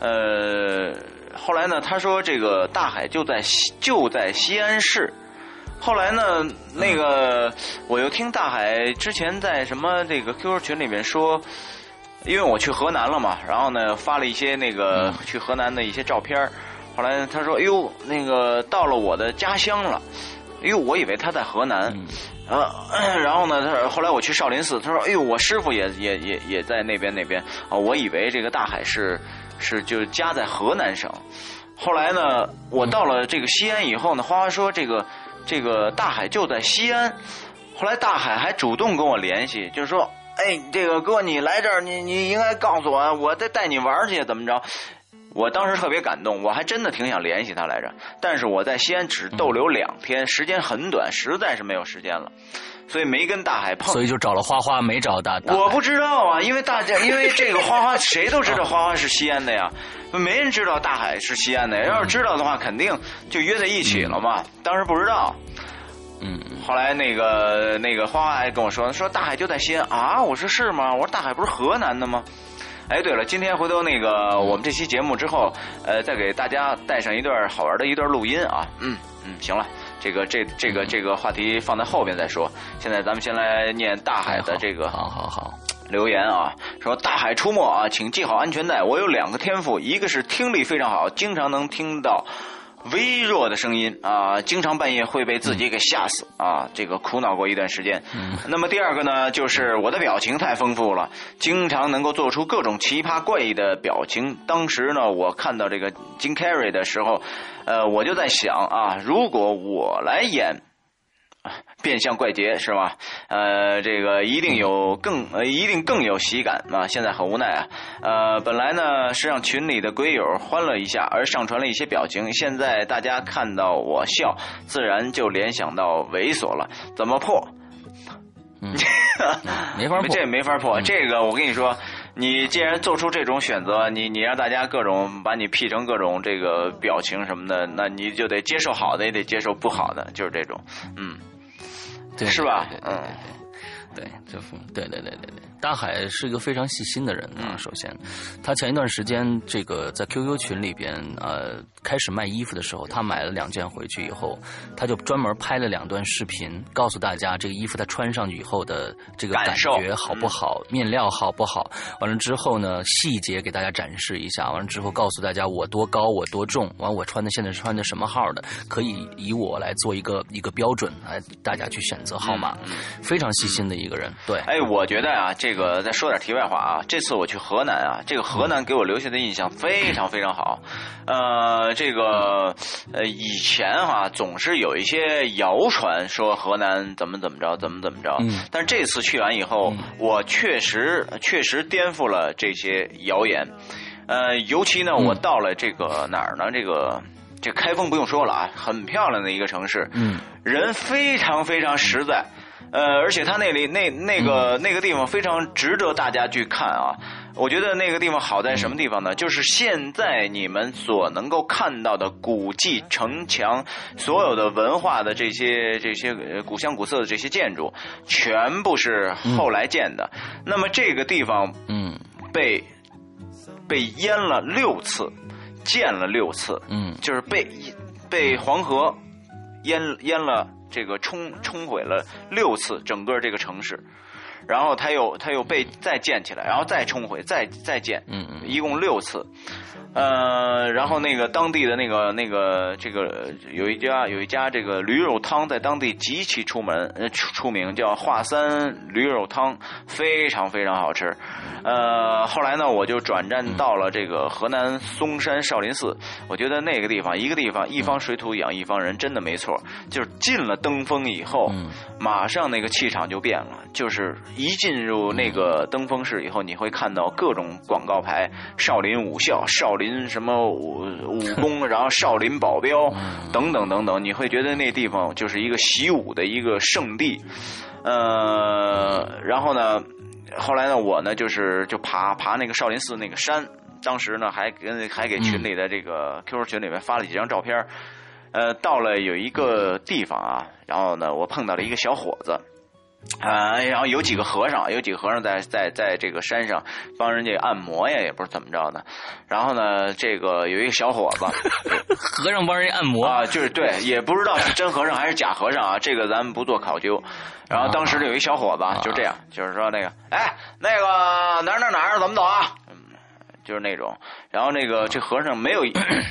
[0.00, 0.94] 呃，
[1.34, 5.12] 后来呢，他说这个大海就在西就在西安市。
[5.80, 7.52] 后来呢，那个
[7.88, 11.40] 我又听大海之前在什么这个 QQ 群里面说，
[12.24, 16.48] 因为我去河南了嘛，然后呢发了一些那个去河南的一些照片。
[16.96, 20.00] 后来他说：“哎呦，那个到了我的家乡了。”
[20.62, 21.88] 哎呦，我以为他在河南。
[21.88, 21.92] 啊，
[22.48, 23.62] 呃然后呢？
[23.82, 29.18] 他后来我去少林寺，他说：“哎呦，我师傅也也也也在那边那边啊。”我以为这个大海是
[29.58, 31.10] 是就家在河南省。
[31.76, 35.06] 后来呢，我到了这个西安以后呢，花花说这个
[35.46, 37.16] 这个大海就在西安。
[37.76, 44.62] 后来大海还主动跟我联系，就是说：“哎，这个哥，你来这儿，你你应该告诉我，我再带你玩去，怎么着？”
[45.34, 47.92] 我当时特别感动，我还真的挺想联系他来着。
[48.20, 52.30] 但是我在西安只逗留两天，时间很短，实在是没有时间了，
[52.86, 53.92] 所以没跟大海碰。
[53.92, 55.40] 所以就找了花花，没找大。
[55.46, 59.68] 我不知道啊，因为大家因为这个花花，谁都知道花花是西安的呀，
[60.12, 61.84] 没人知道大海是西安的。
[61.84, 62.96] 要是知道的话，肯定
[63.28, 64.44] 就约在一起了嘛。
[64.62, 65.34] 当时不知道，
[66.20, 66.40] 嗯。
[66.64, 70.22] 后来那个那个花花还跟我说，说大海就在西安啊。
[70.22, 70.94] 我说是吗？
[70.94, 72.22] 我说大海不是河南的吗？
[72.86, 75.50] 哎，对了，今天回头那个我们这期节目之后，
[75.86, 78.66] 呃，再给大家带上一段好玩的一段录音啊。
[78.78, 79.66] 嗯嗯，行了，
[79.98, 82.50] 这个这这个这个话题放在后边再说。
[82.78, 85.54] 现在咱们先来念大海的这个好好好
[85.88, 88.82] 留言啊，说大海出没啊，请系好安全带。
[88.82, 92.26] 我有两个天赋，一个是听力非常好，经常能听到。
[92.92, 98.02] 微弱的声音啊，经常半夜会被自己给吓死啊，这个苦恼过一段时间。
[98.48, 104.36] 那么第二个呢，就是我的表情太丰富了，经常能够做出各种奇葩怪异的表情。
[104.46, 107.22] 当时呢，我看到这个金凯瑞的时候，
[107.64, 110.60] 呃，我就在想啊，如果我来演
[111.82, 112.96] 变相怪杰是吧？
[113.28, 116.86] 呃，这个一定有更呃，一定更有喜感啊！
[116.88, 117.66] 现在很无奈啊。
[118.00, 122.32] 呃，本来呢是让群里的鬼友欢乐一下，而上传了一些表情。
[122.32, 124.36] 现在大家看到我笑，
[124.66, 126.70] 自然就联想到猥琐了。
[126.96, 127.46] 怎么破？
[128.62, 128.72] 嗯，
[129.76, 130.80] 没法破，这没法破。
[130.80, 131.76] 这个我跟你说，
[132.14, 140.58] 你既然做出这种选择，你你让大家各种把你 P 成各种这个表情什么的，那你就得接受好的，也得接受不好的，就是这种，
[140.96, 141.18] 嗯。
[142.16, 142.68] 对，是吧？
[142.82, 143.02] 嗯，
[143.94, 144.38] 对，这
[144.72, 145.43] 对对对对对。
[145.64, 147.56] 大海是一个非常细心的人啊。
[147.56, 147.90] 首先，
[148.42, 154.38] 他前一段时间这个在 QQ 群里边呃开始卖衣服的时候，他买了两件回去以后，
[154.76, 161.70] 他就专门拍了两段视频，告诉大家这个衣服他穿上去以后的这个感觉好不好，面料好不好。
[161.98, 164.50] 完了之后呢，细节给大家展示一下。
[164.50, 172.54] 完了之后告诉大家我多高，我多重，完我穿的现在穿的什么号的，可以以我来做一个一个标准来大家去选择号码。
[173.00, 174.12] 非常细心的一个人。
[174.26, 175.53] 对，哎，我觉得啊，这。
[175.54, 180.58] 这个再说点题外话啊，这次我去河南啊，这个河南给我留下的印象非常非常好。
[181.06, 182.56] 呃，这个
[182.92, 188.16] 呃以前哈总是有一些谣传说河南怎么怎么着，怎么怎么着。
[188.18, 188.40] 嗯。
[188.50, 193.46] 但这次去完以后，我确实确实颠覆了这些谣言。
[194.08, 196.50] 呃，尤其呢，我到了这个哪儿呢？
[196.50, 197.00] 这个
[197.40, 199.88] 这开封不用说了啊，很漂亮的一个城市。
[199.92, 200.18] 嗯。
[200.42, 202.24] 人非常非常实在。
[202.74, 206.98] 呃，而且它那里那那个那个地方非常值得大家去看啊！
[207.36, 209.14] 我觉得那个地方好在什么地方呢？
[209.14, 213.64] 就是现在你们所能够看到的古迹、城墙，
[213.96, 217.72] 所有的文化的这些这些古香古色的这些建筑，
[218.06, 220.10] 全部是后来建的。
[220.44, 221.96] 那么这个地方，嗯，
[222.32, 222.64] 被
[223.68, 225.08] 被淹了六次，
[225.62, 227.46] 建了六次，嗯，就是被
[228.10, 228.92] 被黄河
[229.62, 230.48] 淹淹了。
[230.74, 233.78] 这个冲冲毁了六次整个这个城市，
[234.48, 239.24] 然后他又他又被再建起来，然后再冲毁，再再建，嗯嗯，一共六次。
[239.94, 251.16] 呃，然后那个当地的那个那个这个有一家有一家这个驴肉汤在当地极其出门呃出出名，叫华三驴肉汤，非常非常好吃。
[251.62, 255.96] 呃，后来呢，我就转战到了这个河南嵩山少林寺，
[256.28, 259.62] 我觉得那个地方一个地方一方水土养一方人，真的没错。
[259.90, 261.52] 就是进了登封以后，
[262.00, 268.28] 马上那个气场就变了，就是一进入那个登封室以后，你会看到各种广告牌，
[268.58, 269.83] 少林武校少林。
[269.84, 272.90] 林什么武武功，然后少林保镖
[273.32, 277.20] 等等等等，你会觉得那地方就是一个习武的一个圣地。
[277.84, 279.82] 呃，然后呢，
[280.38, 283.46] 后来呢，我呢就是就爬爬那个少林寺那个山，
[283.82, 287.66] 当时呢还跟还给群里的这个 QQ 群里面发了几张照片。
[288.32, 292.40] 呃，到了有一个地方啊，然后呢，我碰到了一个小伙子。
[293.20, 296.62] 啊，然后有几个和尚，有几个和尚在在在这个山上
[296.98, 298.84] 帮人家按摩呀，也不是怎么着的。
[299.28, 301.24] 然后呢，这个有一个小伙子，
[301.96, 307.02] 和尚帮人按摩啊，就是对，也不知道是真和尚还是假和尚啊，这个咱们不做考究。
[307.48, 312.52] 然后当时有一小伙子就这样，就是说那个，哎，那个哪哪哪怎么走啊？
[312.68, 312.76] 嗯，
[313.44, 313.96] 就是那种。
[314.30, 315.64] 然后那个这和尚没有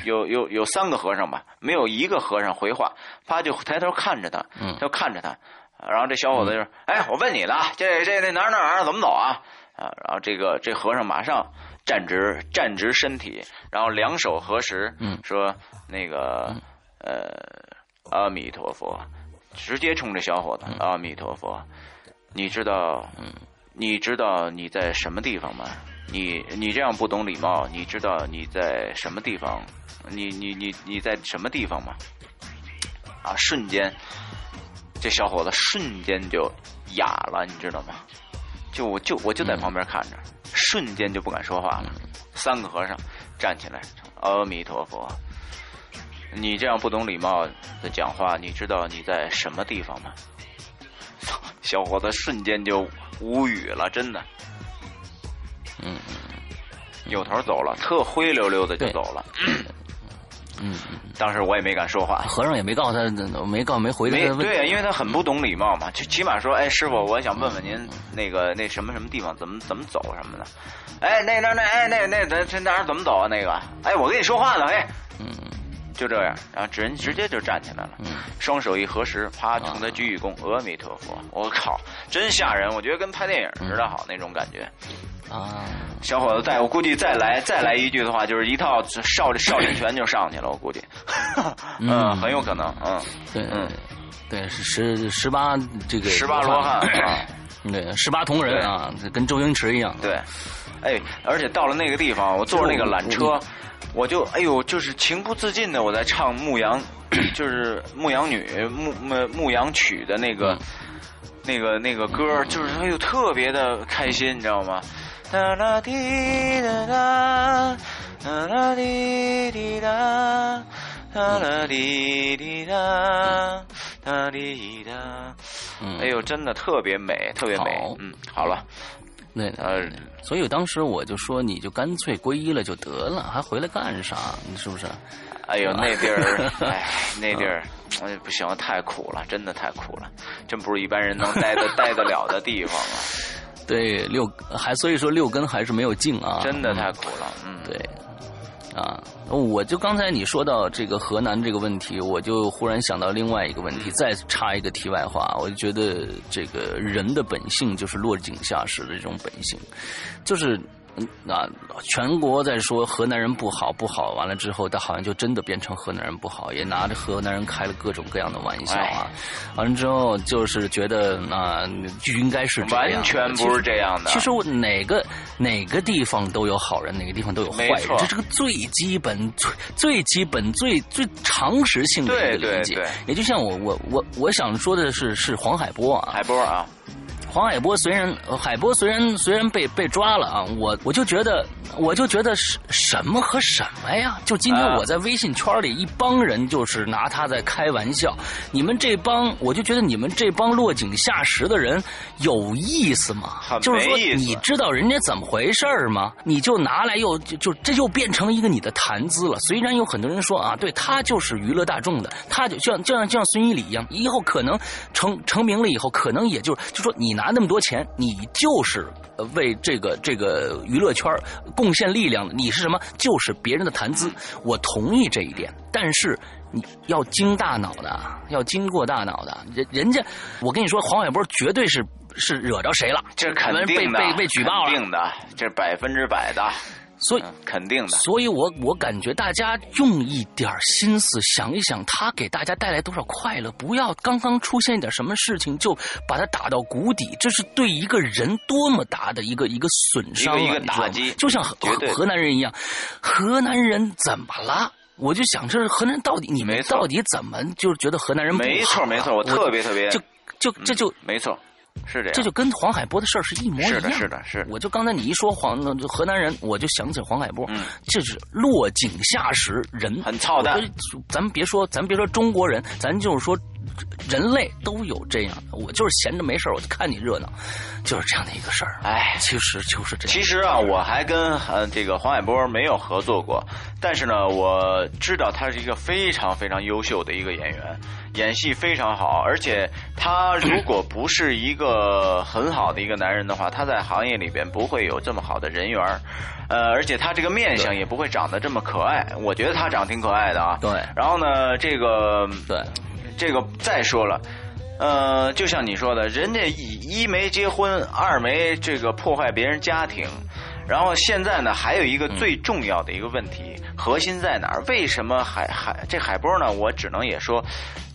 [0.06, 2.94] 有有有三个和尚吧，没有一个和尚回话，
[3.26, 5.36] 他就抬头看着他他，就看着他。
[5.90, 9.42] 然后这小伙子就说：“哎，我问你了，这这那哪哪哪怎么走啊？”
[9.76, 11.52] 啊，然后这个这和尚马上
[11.84, 15.56] 站直站直身体，然后两手合十，说
[15.90, 16.56] ：“那个
[17.00, 17.28] 呃，
[18.12, 19.00] 阿弥陀佛，
[19.56, 21.60] 直接冲着小伙子，阿弥陀佛，
[22.34, 23.10] 你知道，
[23.74, 25.66] 你知道你在什么地方吗？
[26.08, 29.60] 你你这样不懂礼貌，你知道你在什么地方？
[30.10, 31.96] 你你你你在什么地方吗？
[33.24, 33.92] 啊，瞬间。”
[35.04, 36.50] 这小伙子瞬间就
[36.96, 37.94] 哑了，你知道吗？
[38.72, 40.18] 就我就我就在旁边看着，
[40.54, 41.92] 瞬间就不敢说话了。
[42.34, 42.96] 三个和尚
[43.38, 43.82] 站起来，
[44.22, 45.06] 阿弥陀佛，
[46.32, 47.46] 你这样不懂礼貌
[47.82, 50.14] 的讲话，你知道你在什么地方吗？
[51.62, 52.88] 小伙子瞬间就
[53.20, 54.24] 无语了，真的。
[55.82, 56.16] 嗯嗯，
[57.04, 59.26] 扭头走了，特灰溜溜的就走了。
[60.62, 60.76] 嗯，
[61.18, 64.18] 当时我也没敢说话，和尚也没告诉他，没告没回他。
[64.36, 70.46] 对，因为他很不懂礼貌嘛，就起码说，哎，师傅，我想问问您，那个那什么什么地方怎么怎么走什么的。
[71.02, 73.28] 哎，那那那哎那那咱这哪怎么走啊？
[73.30, 74.88] 那个，哎，我跟你说话呢，哎，
[75.20, 75.26] 嗯，
[75.94, 78.08] 就这样，然后人直接就站起来了，嗯。
[78.40, 81.80] 双手一合十，啪，冲他鞠一躬，阿弥陀佛，我靠，
[82.10, 84.70] 真吓人，我觉得跟拍电影似的，好那种感觉。
[85.32, 85.64] 啊，
[86.02, 90.84] 小伙子，再我估计再来再来一句的话，就是一套少少林拳就上去了，我估计，
[91.80, 93.02] 嗯， 很有可能，嗯，
[93.34, 93.68] 对，嗯，
[94.30, 95.56] 对，是十十八
[95.88, 97.26] 这个十八罗汉啊，
[97.72, 99.96] 对，十八铜人啊，跟周星驰一样。
[100.02, 100.20] 对，
[100.84, 103.40] 哎，而且到了那个地方，我坐着那个缆车，
[103.94, 106.82] 我就哎呦，就是情不自禁的我在唱牧羊，
[107.34, 110.58] 就是牧羊女牧牧牧羊曲的那个
[111.46, 114.82] 那个那个歌，就是哎呦特别的开心，你知道吗？
[115.32, 115.92] 哒啦滴
[116.62, 117.78] 哒哒，
[118.24, 120.64] 哒啦滴滴哒，
[121.12, 123.64] 哒啦滴滴哒，
[124.04, 124.92] 哒滴哒。
[125.82, 127.96] 嗯，哎呦，真的特别美，特别美。
[127.98, 128.64] 嗯，好了，
[129.36, 129.88] 对，呃，
[130.22, 134.16] 所以当时我就说，你就干脆皈依了就得了，还回来干啥？
[134.50, 134.86] 你是不是？
[135.48, 137.62] 哎呦，那地儿， 哎，那地儿，
[138.02, 140.10] 哎，不行，太苦了，真的太苦了，
[140.48, 142.96] 真不是一般人能待得 待得了的地方啊，
[143.68, 144.26] 对，六
[144.56, 147.28] 还所以说六根还是没有净啊，真的太苦了。
[147.46, 147.78] 嗯，对，
[148.76, 159.60] 啊，我就刚才你说到这个河南这个问题，我就忽然想到另外一个问题，再插一个题外话，我就觉得这个人的本性就是落井下石的这种本性，
[160.26, 160.60] 就是。
[160.96, 161.48] 嗯啊，
[161.84, 169.10] 全国在说河南人不好不好，完了之后，他好像就真的变成河南人不好，也拿着河南人开了各种各样的玩笑啊。
[169.56, 171.64] 完了之后，就是觉得啊，
[172.02, 174.12] 就应该是这样，完全不是这样的。
[174.12, 175.04] 其实我哪个
[175.38, 182.84] 哪个地方都有好人，哪个地方都有坏人，这是个最基本、最最基本、最最常识性的一个理解。
[183.08, 186.66] 也就像我我我我想说的是，是黄海波啊，海波啊。
[187.34, 191.44] 黄海波虽然海波虽然虽然被被抓了啊，我我就觉得
[191.76, 194.20] 我就觉得什什么和什么呀？
[194.24, 198.16] 就今天我在微信圈里一帮人就是拿他在开玩笑，
[198.52, 201.84] 你们这帮我就觉得你们这帮落井下石的人
[202.20, 203.40] 有意思吗？
[203.60, 206.14] 就是说你知道人家怎么回事吗？
[206.24, 209.40] 你就拿来又就就这就变成一个你的谈资了。
[209.40, 214.56] 虽然有很多人说啊，对他就是娱乐大众的，他就像就像就像孙一礼一样，以后可能
[214.94, 217.23] 成成名了以后，可能也就就说你拿。
[217.24, 218.86] 拿那么多钱，你就是
[219.34, 221.10] 为这个这个娱乐圈
[221.56, 222.34] 贡献力量的。
[222.34, 222.78] 你是什么？
[222.98, 224.12] 就是别人的谈资。
[224.44, 226.20] 我同意这一点，但是
[226.52, 227.98] 你要经大脑的，
[228.28, 229.38] 要经过大脑的。
[229.56, 230.04] 人人家，
[230.42, 231.82] 我跟你说，黄海波绝对是
[232.18, 235.00] 是惹着谁了，这肯定被被被举报了，肯定的，
[235.38, 236.44] 这百分之百的。
[237.04, 245.74] 所以肯定的，所以我我感觉大家用一点心思想一想，他给大家带来多少快乐，不要刚刚出现一点什么事情就
[246.08, 250.40] 把他打到谷底，这是对一个人多么大的一个一个损伤啊！
[250.40, 251.56] 一个打击，就像河
[251.94, 252.54] 河南人一样，
[253.02, 254.72] 河南人怎么了？
[254.96, 260.00] 我就想，这是河南人到底你们到底怎么就是觉得河南人没错没错，我特别特别就
[260.40, 261.38] 就这就没错。
[261.86, 263.74] 是这样，这就跟黄海波的事儿是一模一样。
[263.74, 264.46] 是的，是的，是。
[264.50, 267.46] 我就刚才你一说黄河南人，我就想起黄海波。
[267.50, 270.60] 嗯，这是落井下石，人很操蛋。
[271.10, 273.38] 咱们别说，咱别说中国人，咱就是说，
[274.10, 275.58] 人类都有这样的。
[275.58, 277.28] 我就是闲着没事我就看你热闹，
[277.84, 278.80] 就是这样的一个事儿。
[278.84, 280.14] 哎，其实就是这样。
[280.14, 283.46] 其实啊，我还跟呃这个黄海波没有合作过，
[283.80, 287.80] 但是呢，我知道他是一个非常非常优秀的一个演员。
[288.16, 289.68] 演戏非常好，而且
[289.98, 295.82] 他如果不是一个很好的一个男人的话，他在行业里边不会有这么好的人缘
[296.48, 299.04] 呃，而且他这个面相也不会长得这么可爱。
[299.18, 300.60] 我觉得他长挺可爱的啊。
[300.62, 300.70] 对。
[300.96, 302.62] 然后呢，这个对，
[303.18, 304.22] 这个再说了，
[304.80, 310.08] 呃，就像你说的，人家一一没结婚，二没这个破坏别人家庭。
[310.66, 314.64] 然后现在呢，还有一个最重要的一个问题，核心在哪儿？
[314.68, 316.50] 为什么海海这海波呢？
[316.52, 317.44] 我只能也说，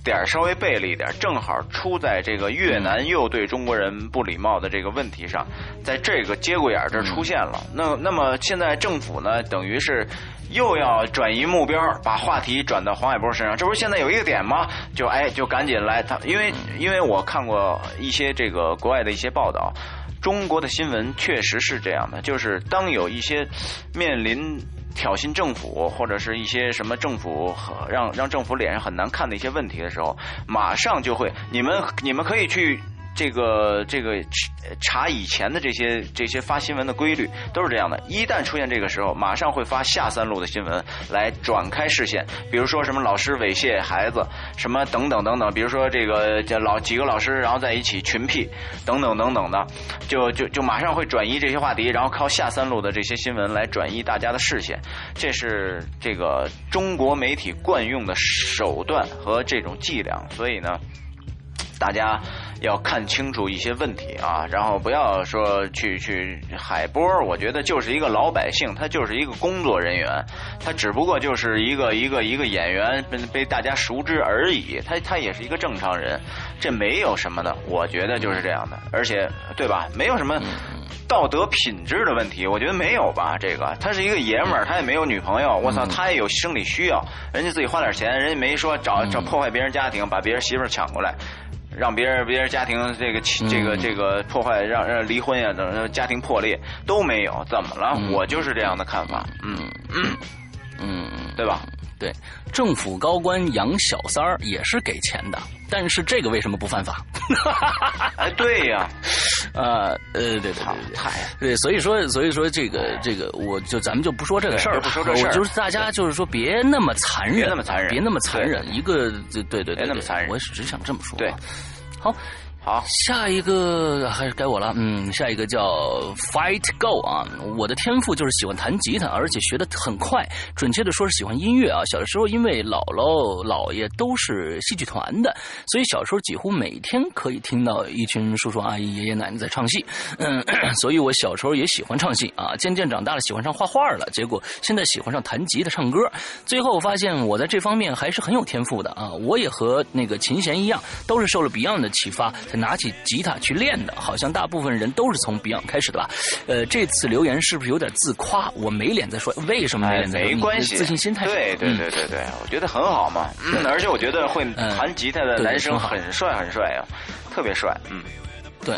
[0.04, 5.46] 点儿稍微背了一点，正好出在这个越南又对中国人不礼貌的这个问题上，
[5.84, 7.60] 在这个节骨眼儿这出现了。
[7.74, 10.06] 那那么现在政府呢，等于是
[10.50, 13.56] 又要转移目标，把话题转到黄海波身上。
[13.56, 14.66] 这不是现在有一个点吗？
[14.94, 19.72] 就哎，就赶紧来他，因为因为我看过一些这个国外的一些报道。
[20.20, 23.46] 中国的新闻确实是这样的，就是当有一些
[23.94, 24.58] 面临
[24.94, 27.54] 挑衅政府或者是一些什么政府
[27.88, 30.16] 让让政府脸上很难看的一些问题的时候，
[30.46, 32.80] 马上就会，你们你们可以去。
[33.18, 34.22] 这个这个
[34.80, 44.24] 查以前的这些这些发新闻的规律都是这样的，一旦出现这个时候，马上会发下三路的新闻来转开视线，比如说什么老师猥亵孩子，
[44.56, 48.48] 什么等等等等，比如说这个这老几个老师然后在一起群 P
[48.86, 49.66] 等等等等的，
[50.06, 54.78] 就就就马上会转移这些话题，然后靠下三路的这些新闻来转移大家的视线，
[55.14, 60.78] 这是这个中国媒体惯用的手段和这种伎俩，所以呢。
[61.80, 62.20] 大家
[62.60, 70.24] 要看清楚一些问题啊，然后不要说去去海波，我觉得就是一个老百姓，他就是一个工作人员，
[70.58, 76.20] 他只不过就是一个一个一个演员被被大家熟知而已，他他也是一个正常人，
[76.60, 79.88] 这没有什么的，我觉得就是这样的，而且对吧？
[79.94, 80.40] 没有什么。
[81.06, 83.38] 道德品质的问题，我觉得没有吧。
[83.40, 85.56] 这个他是一个爷们儿，他也没有女朋友。
[85.56, 87.02] 我操，他也有生理需要，
[87.32, 91.14] 人家自己花点钱，人家没说找找破坏别人家庭，把别人媳妇儿抢过来，
[91.78, 97.44] 让别人别人家庭这个这个这个破坏，让让离婚呀等家庭破裂都没有。
[97.48, 97.96] 怎么了？
[98.12, 99.24] 我就是这样的看法。
[99.42, 99.56] 嗯
[99.94, 100.16] 嗯
[100.80, 101.60] 嗯，对吧？
[101.98, 102.12] 对，
[102.52, 105.38] 政府高官养小三儿也是给钱的，
[105.68, 107.04] 但是这个为什么不犯法？
[108.16, 108.88] 哎，对呀，
[109.52, 110.96] 呃呃，对对对对，
[111.40, 121.18] 对，所以说所以说这个这个，我就咱们就不说这个事儿，不说这事儿，就是大家就是说别那么残忍，别那么残忍，别那么残忍，一个对对对，别那么残忍，我只想这么说。
[121.18, 121.32] 对，
[121.98, 122.14] 好。
[122.60, 124.74] 好，下一个还是该我了。
[124.76, 127.24] 嗯，下一个叫 Fight Go 啊。
[127.56, 130.28] 我的天赋就是喜欢弹吉他，而且学的很快。
[130.54, 131.80] 准确的说是喜欢音乐啊。
[131.90, 135.34] 小的时候因为姥姥姥爷都是戏剧团的，
[135.68, 139.82] 所以小时候几乎每天可以听到一群叔叔阿姨爷爷奶奶在唱戏。
[140.18, 140.44] 嗯，
[140.76, 142.54] 所以我小时候也喜欢唱戏啊。
[142.56, 144.06] 渐渐长大了，喜欢上画画了。
[144.12, 146.00] 结果现在喜欢上弹吉他唱歌。
[146.44, 149.10] 最后发现我在这方面还是很有天赋的啊。
[149.12, 152.30] 我也和那个琴弦一样，都是受了 Beyond 的启发。
[152.52, 156.08] 拿起吉他去练的，好像大部分人都是从 Beyond 开始的吧？
[156.46, 158.50] 呃，这次留言是不是有点自夸？
[158.54, 160.28] 我没脸再说，为什么没脸再说？
[160.28, 163.28] 没关系，自信心太对对对对对，我觉得很好嘛。
[163.44, 164.44] 嗯，而且我觉得会
[164.76, 166.84] 弹吉他的男生很帅很帅啊，
[167.34, 167.76] 特别帅。
[167.90, 168.02] 嗯，
[168.64, 168.76] 对。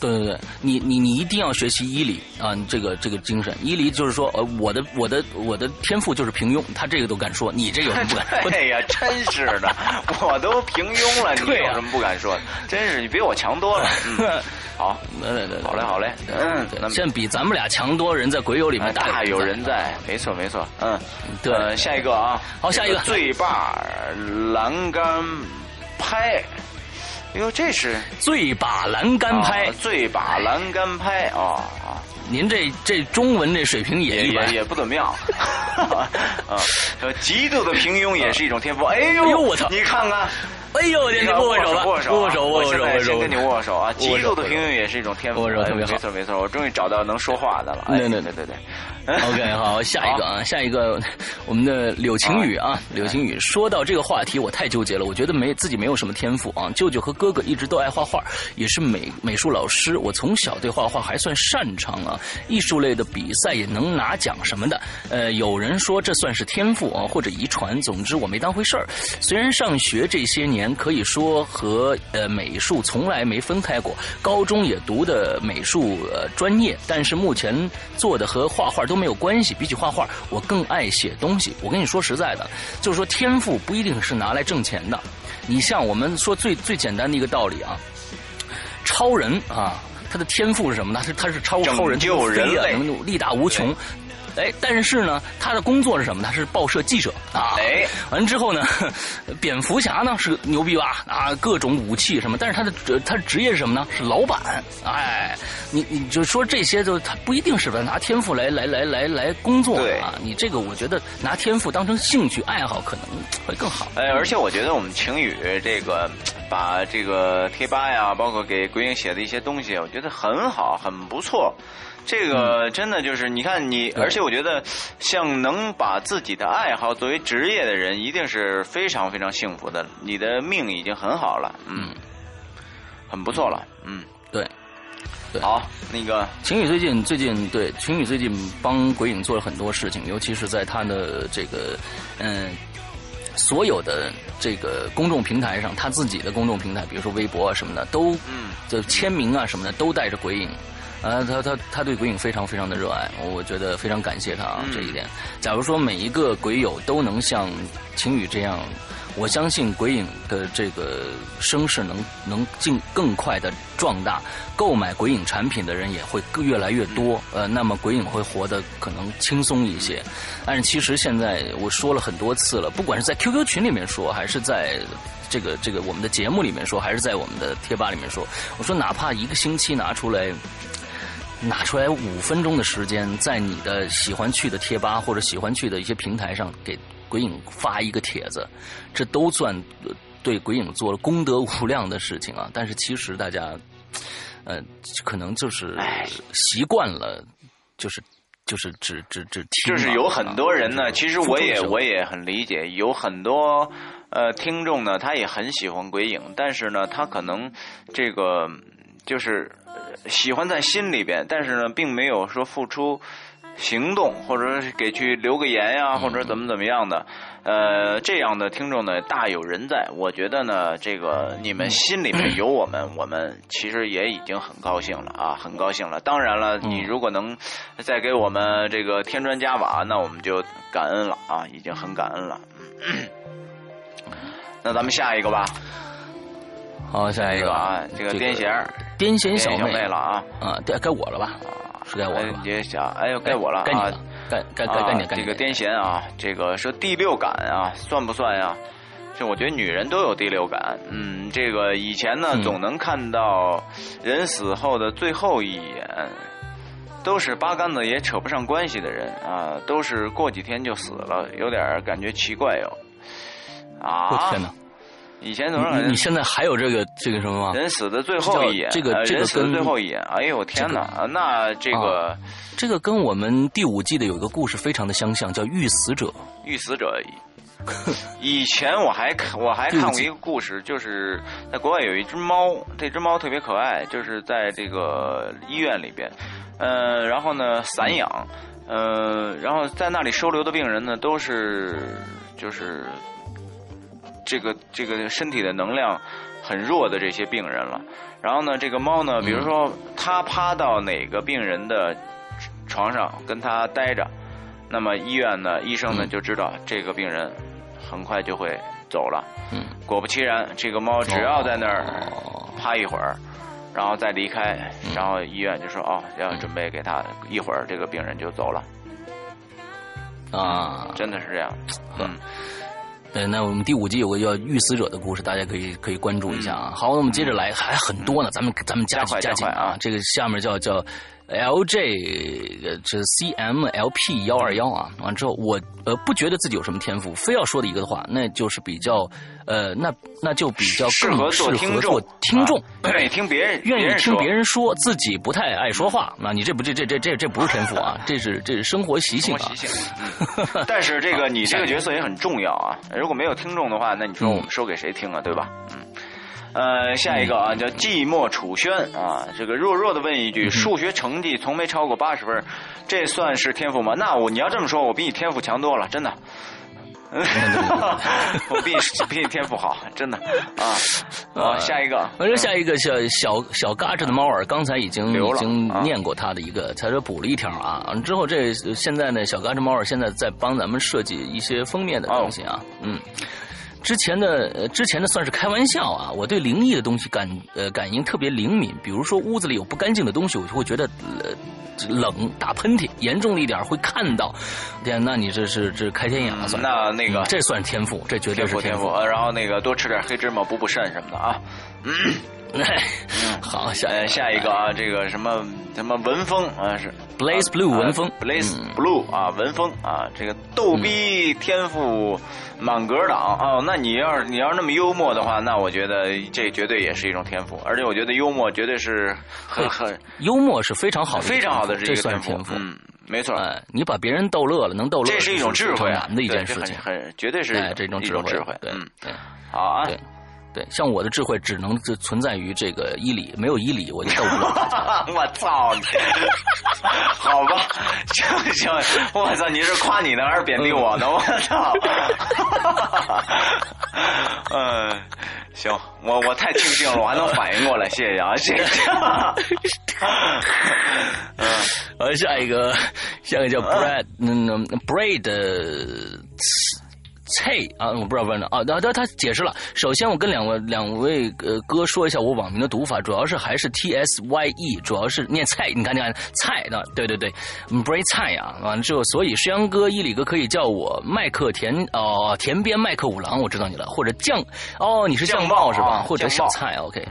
[0.00, 2.54] 对对对，你你你一定要学习伊犁啊！
[2.68, 8.50] 这个这个精神，伊犁就是说，呃，我的我的我的天赋就是平庸，他这个都敢说，你这有什么不敢说？
[8.50, 9.74] 对呀，真是的，
[10.20, 12.38] 我都平庸了，你有什么不敢说？
[12.68, 13.88] 真是你比我强多了。
[14.18, 14.42] 嗯，
[14.76, 20.98] 好，对对对，好嘞好嘞，嗯，现在比咱们俩强多人在鬼友里面大有人在，没错没错，嗯，
[21.42, 23.80] 对，下一个啊，好，下一个醉霸
[24.52, 25.24] 栏杆
[25.98, 26.42] 拍。
[27.34, 31.98] 哎呦，这是醉把栏杆拍，醉把栏杆拍啊啊！
[32.30, 35.12] 您这这中文这水平也也也不怎么样
[35.76, 35.98] 啊！
[37.20, 38.84] 极度的平庸也是一种天赋。
[38.84, 39.68] 哎呦，我操！
[39.68, 40.28] 你看看。
[40.74, 43.92] 哎呦，你握手了，握手，握手，握手，握手，跟你握手啊！
[43.92, 47.84] 极度的平庸也是一种天赋，握手特别好，没错没错，我终于找到能说话的了。
[47.88, 48.56] 对对对对对
[49.06, 51.00] ，OK， 好，下一个啊，下一个，
[51.46, 56.70] 我们的柳晴雨啊，柳晴雨，说到这个话题，我太纠结了，我觉得没自己没有什么天赋啊。
[56.74, 58.22] 舅舅和哥哥一直都爱画画，
[58.56, 64.80] 也是美美术老师，我从小对画画还算擅长啊，艺术类的比赛也能拿奖什么的。
[65.08, 68.86] 呃，有人说这算是天赋啊，或者遗传，总之我没当回事儿。
[69.20, 70.74] 虽然上学这些年。
[70.76, 77.54] 可以说和呃美术从来没分开过，高中也读的美术呃专业，但是目前
[77.96, 79.54] 做的和画画都没有关系。
[79.54, 81.52] 比起画画，我更爱写东西。
[81.62, 82.48] 我跟你说实在的，
[82.80, 84.98] 就是说天赋不一定是拿来挣钱的。
[85.46, 87.76] 你像我们说最最简单的一个道理啊，
[88.84, 91.02] 超人啊，他的天赋是什么呢？
[91.02, 92.74] 是他是超超人，救人类，
[93.04, 93.74] 力大无穷。
[94.36, 96.22] 哎，但是呢，他的工作是什么？
[96.22, 97.54] 他是报社记者啊。
[97.58, 98.66] 哎，完了之后呢，
[99.40, 101.04] 蝙蝠侠呢是牛逼吧？
[101.06, 102.36] 啊，各种武器什么？
[102.38, 102.72] 但是他的
[103.04, 103.86] 他的职业是什么呢？
[103.96, 104.40] 是老板。
[104.84, 105.36] 哎，
[105.70, 110.14] 你你就说这些，就他不一定是拿天赋来来来来来工作啊。
[110.22, 113.06] 你这个我觉得拿天赋当成兴趣爱好可能
[113.46, 113.86] 会更好。
[113.94, 116.10] 哎，而且我觉得我们晴雨这个
[116.48, 121.54] 把这个贴吧呀，包括给鬼影写的一些东西，我觉得很好，很不错。
[122.06, 124.62] 这个真的就是，你看你，而且我觉得，
[124.98, 129.86] 像能把自己的爱好作为职业的人，一定是非常非常幸福的。
[130.02, 131.88] 你的命已经很好了，嗯，
[133.08, 134.46] 很不错了，嗯，对，
[135.32, 135.40] 对。
[135.40, 136.28] 好，那个。
[136.42, 138.30] 晴雨最近最近对晴雨最近
[138.60, 141.78] 帮鬼影做了很多事情，尤其是在他的这个
[142.18, 142.54] 嗯
[143.34, 148.50] 所有的这个公众平台上，他自己的公众平台，比如说微博啊什么的，都嗯。
[148.68, 150.48] 就签名啊什么的都带着鬼影。
[151.04, 155.06] 啊，他他他对鬼影非常非常的热爱，我觉得非常感谢他啊这一点。
[155.38, 157.50] 假如说每一个鬼友都能像
[157.94, 158.58] 晴雨这样，
[159.14, 161.02] 我相信鬼影的这个
[161.40, 164.18] 声势能能进更快的壮大，
[164.56, 167.22] 购买鬼影产品的人也会越来越多。
[167.34, 170.02] 呃，那么鬼影会活得可能轻松一些。
[170.46, 174.80] 但是其实现在我说了很多次了，不管是在 QQ 群里面说，还是在
[175.28, 178.26] 这个这个我们的节目里面说，还是在我们的贴吧里面说，
[178.56, 180.32] 我说哪怕一个星期拿出来。
[181.44, 186.78] 拿出来五分钟的时间，在你的喜欢去的贴吧或者喜欢去的一些平台上，给
[187.08, 188.46] 鬼影发一个帖子，
[188.92, 189.54] 这都算
[190.22, 193.56] 对鬼影做了功德无量的事情啊，但是其实大家，
[194.44, 194.60] 呃，
[195.04, 195.78] 可能就是
[196.32, 197.24] 习惯了，
[197.76, 198.02] 就是
[198.46, 203.70] 就是只只只听，就是有很多人呢，其实我也我也很理解，有很多
[204.10, 207.52] 呃听众呢，他也很喜欢鬼影，但是呢，他可能
[207.92, 208.48] 这个
[209.06, 209.50] 就是
[210.06, 213.00] 喜欢在心里边，但是呢，并没有说付出。
[213.56, 217.06] 行动，或者是给去留个言呀，或者怎么怎么样的，
[217.44, 219.90] 呃，这样的听众呢大有人在。
[219.94, 226.00] 我觉得呢，这个你们心里面有我们，我们其实也已经很高兴了啊，很高兴了。
[226.00, 227.36] 当然了，你如果能
[227.78, 230.42] 再给我们这个添砖加瓦，那我们就
[230.72, 232.40] 感恩了啊，已经很感恩了。
[234.64, 235.44] 那咱们下一个吧。
[236.90, 238.66] 好，下一个啊，这个癫痫，
[239.04, 241.36] 癫痫小妹了啊啊，该该我了吧？
[241.84, 243.64] 是该我了，你想，哎呦，该我了啊！
[244.30, 248.56] 该该该该你，这个癫痫啊，这个说第六感啊，算不算呀？
[249.18, 253.62] 就我觉得女人都有第六感，嗯，这个以前呢，总能看到
[254.02, 256.08] 人死后的最后一眼，
[257.04, 262.72] 都是八竿子也扯不上关系的人啊，都是过几天就死了，有点感觉奇怪哟。
[263.80, 264.08] 啊！
[264.10, 264.48] 我天哪！
[265.24, 265.90] 以前多少人？
[265.90, 267.52] 你现在还有这个这个什么吗？
[267.54, 271.06] 人死的最后一眼，这个这个跟最后一眼，哎呦天哪！
[271.10, 272.14] 那这个
[272.58, 276.06] 这个跟我们第五季的有一个故事非常的相像，叫《遇死者》。
[276.44, 277.00] 遇死者，
[278.20, 281.18] 以前我还看我还看过一个故事，就是
[281.50, 286.10] 在国外有一只猫，这只猫特别可爱，就是在这个医院里边，
[286.58, 288.06] 呃，然后呢散养，
[288.68, 291.96] 呃，然后在那里收留的病人呢都是
[292.36, 292.84] 就是。
[294.24, 296.00] 这个这个身体的能量
[296.42, 297.80] 很弱的这些病人了，
[298.20, 301.96] 然后呢，这个猫呢，比如说它趴到哪个病人的
[302.66, 304.06] 床上跟他待着，
[304.68, 307.30] 那么医院呢，医生呢就知道这个病人
[307.78, 308.48] 很快就会
[308.90, 309.24] 走了。
[309.52, 311.84] 嗯，果不其然，这个猫只要在那儿
[312.58, 313.16] 趴一会儿，
[313.74, 318.62] 然后再离开，然后医院就说哦，要准备给他一会儿，这个病人就走了。
[320.32, 321.50] 啊，真的是这样，
[321.98, 322.10] 嗯。
[323.14, 326.72] 对，那我们第五集有个叫《遇死者》的故事，大家可以可以关注一下啊。
[326.74, 329.76] 好，那我们接着来，还很多呢，咱们咱们加紧加紧啊。
[329.78, 330.84] 这个下面叫叫。
[331.26, 339.08] L J，这 C M L P 幺二幺啊，完之后我呃不觉得自己有什么天赋，非要说的一个的话，那就是比较
[339.46, 339.90] 呃那
[340.22, 342.62] 那就比较适合做听众，听众
[342.92, 349.50] 愿意听别人愿意听别人说，自己不太爱说话，那你这不这这这这这不是天赋啊，这是这是生活习性啊。
[349.54, 349.92] 习性。
[350.68, 355.48] 但是这个你这个角色也很重要啊，如果没有听众的话，那你说我们说给谁听啊，对吧？
[355.74, 355.78] 嗯。
[356.54, 362.42] 呃，下一个啊，叫寂寞楚轩啊，这个弱弱的问一句，数学成绩从没超过八十分，
[362.86, 363.94] 这算是天赋吗？
[363.96, 366.14] 那我你要这么说，我比你天赋强多了，真的。
[368.50, 370.18] 我比你 比你天赋好，真的
[370.56, 370.74] 啊。
[371.34, 377.94] 啊，下一个，反正下一个小小小嘎吱的猫儿，刚才已经已经念过他的一个，他说补了一条啊。
[378.04, 382.98] 之后这现在呢，小嘎吱猫儿现在在帮咱们设计一些封面的东西啊，嗯。
[383.84, 390.88] 之前的之前的算是开玩笑啊，我对灵异的东西感呃感应特别灵敏，比如说屋子里有不干净的东西，我就会觉得
[391.22, 391.30] 呃
[391.88, 394.34] 冷，打喷嚏，严重了一点会看到。
[394.82, 396.62] 天，那你这是这开天眼了算？
[396.62, 398.88] 那那个这算天赋，这绝对是天赋。
[399.04, 401.38] 然后那个多吃点黑芝麻补补肾什么的啊。
[403.42, 405.44] 好，下下一个啊，这个什么
[405.74, 412.18] 什么文风啊是 Blaze Blue 文风，Blaze Blue 啊文风啊，这个逗逼天赋
[412.58, 422.76] 满格党啊，那你要是你要是那么幽默的话，那我觉得这绝对也是一种天赋，而且我觉得幽默绝对是很很幽默是非常好的非常好的这个天赋，嗯，
[423.06, 428.86] 没错，哎，你把别人逗乐了，能逗乐，这是一种智慧，难的一件事情，很绝对是这种智慧，对，嗯，
[429.50, 429.88] 好啊。
[430.54, 435.04] 对，像我的智慧只能存在于这个伊里，没有伊里我就斗不了。
[435.12, 435.82] 我操你！
[437.18, 437.66] 好吧，
[438.12, 438.24] 行
[438.54, 438.72] 行，
[439.12, 441.10] 我操，你是夸你呢还是贬低我呢？
[441.10, 441.72] 我操！
[444.50, 445.02] 嗯，
[445.54, 448.90] 行，我我太庆幸了，我还能反应过来，谢谢啊，谢谢。
[451.36, 451.46] 嗯，
[451.98, 452.72] 呃，下一个，
[453.24, 455.28] 下一个叫 Brad，嗯，Brad。
[457.36, 459.54] 菜啊，我不知道问了啊，那他他解释了。
[459.74, 465.70] 首先，我跟两位两位呃哥说一下我网名的读法，主要是还是 T S Y E，主要是念菜。
[465.74, 467.30] 你看，你看菜的，对对对
[467.68, 468.54] ，Bray 菜呀。
[468.62, 473.86] 完了之后，所以石阳哥、伊里哥可以叫我麦克田哦，田边麦克五郎，我知道你了。
[473.86, 474.42] 或者酱
[474.78, 476.02] 哦，你是酱爆是吧？
[476.02, 477.06] 或者小菜，OK。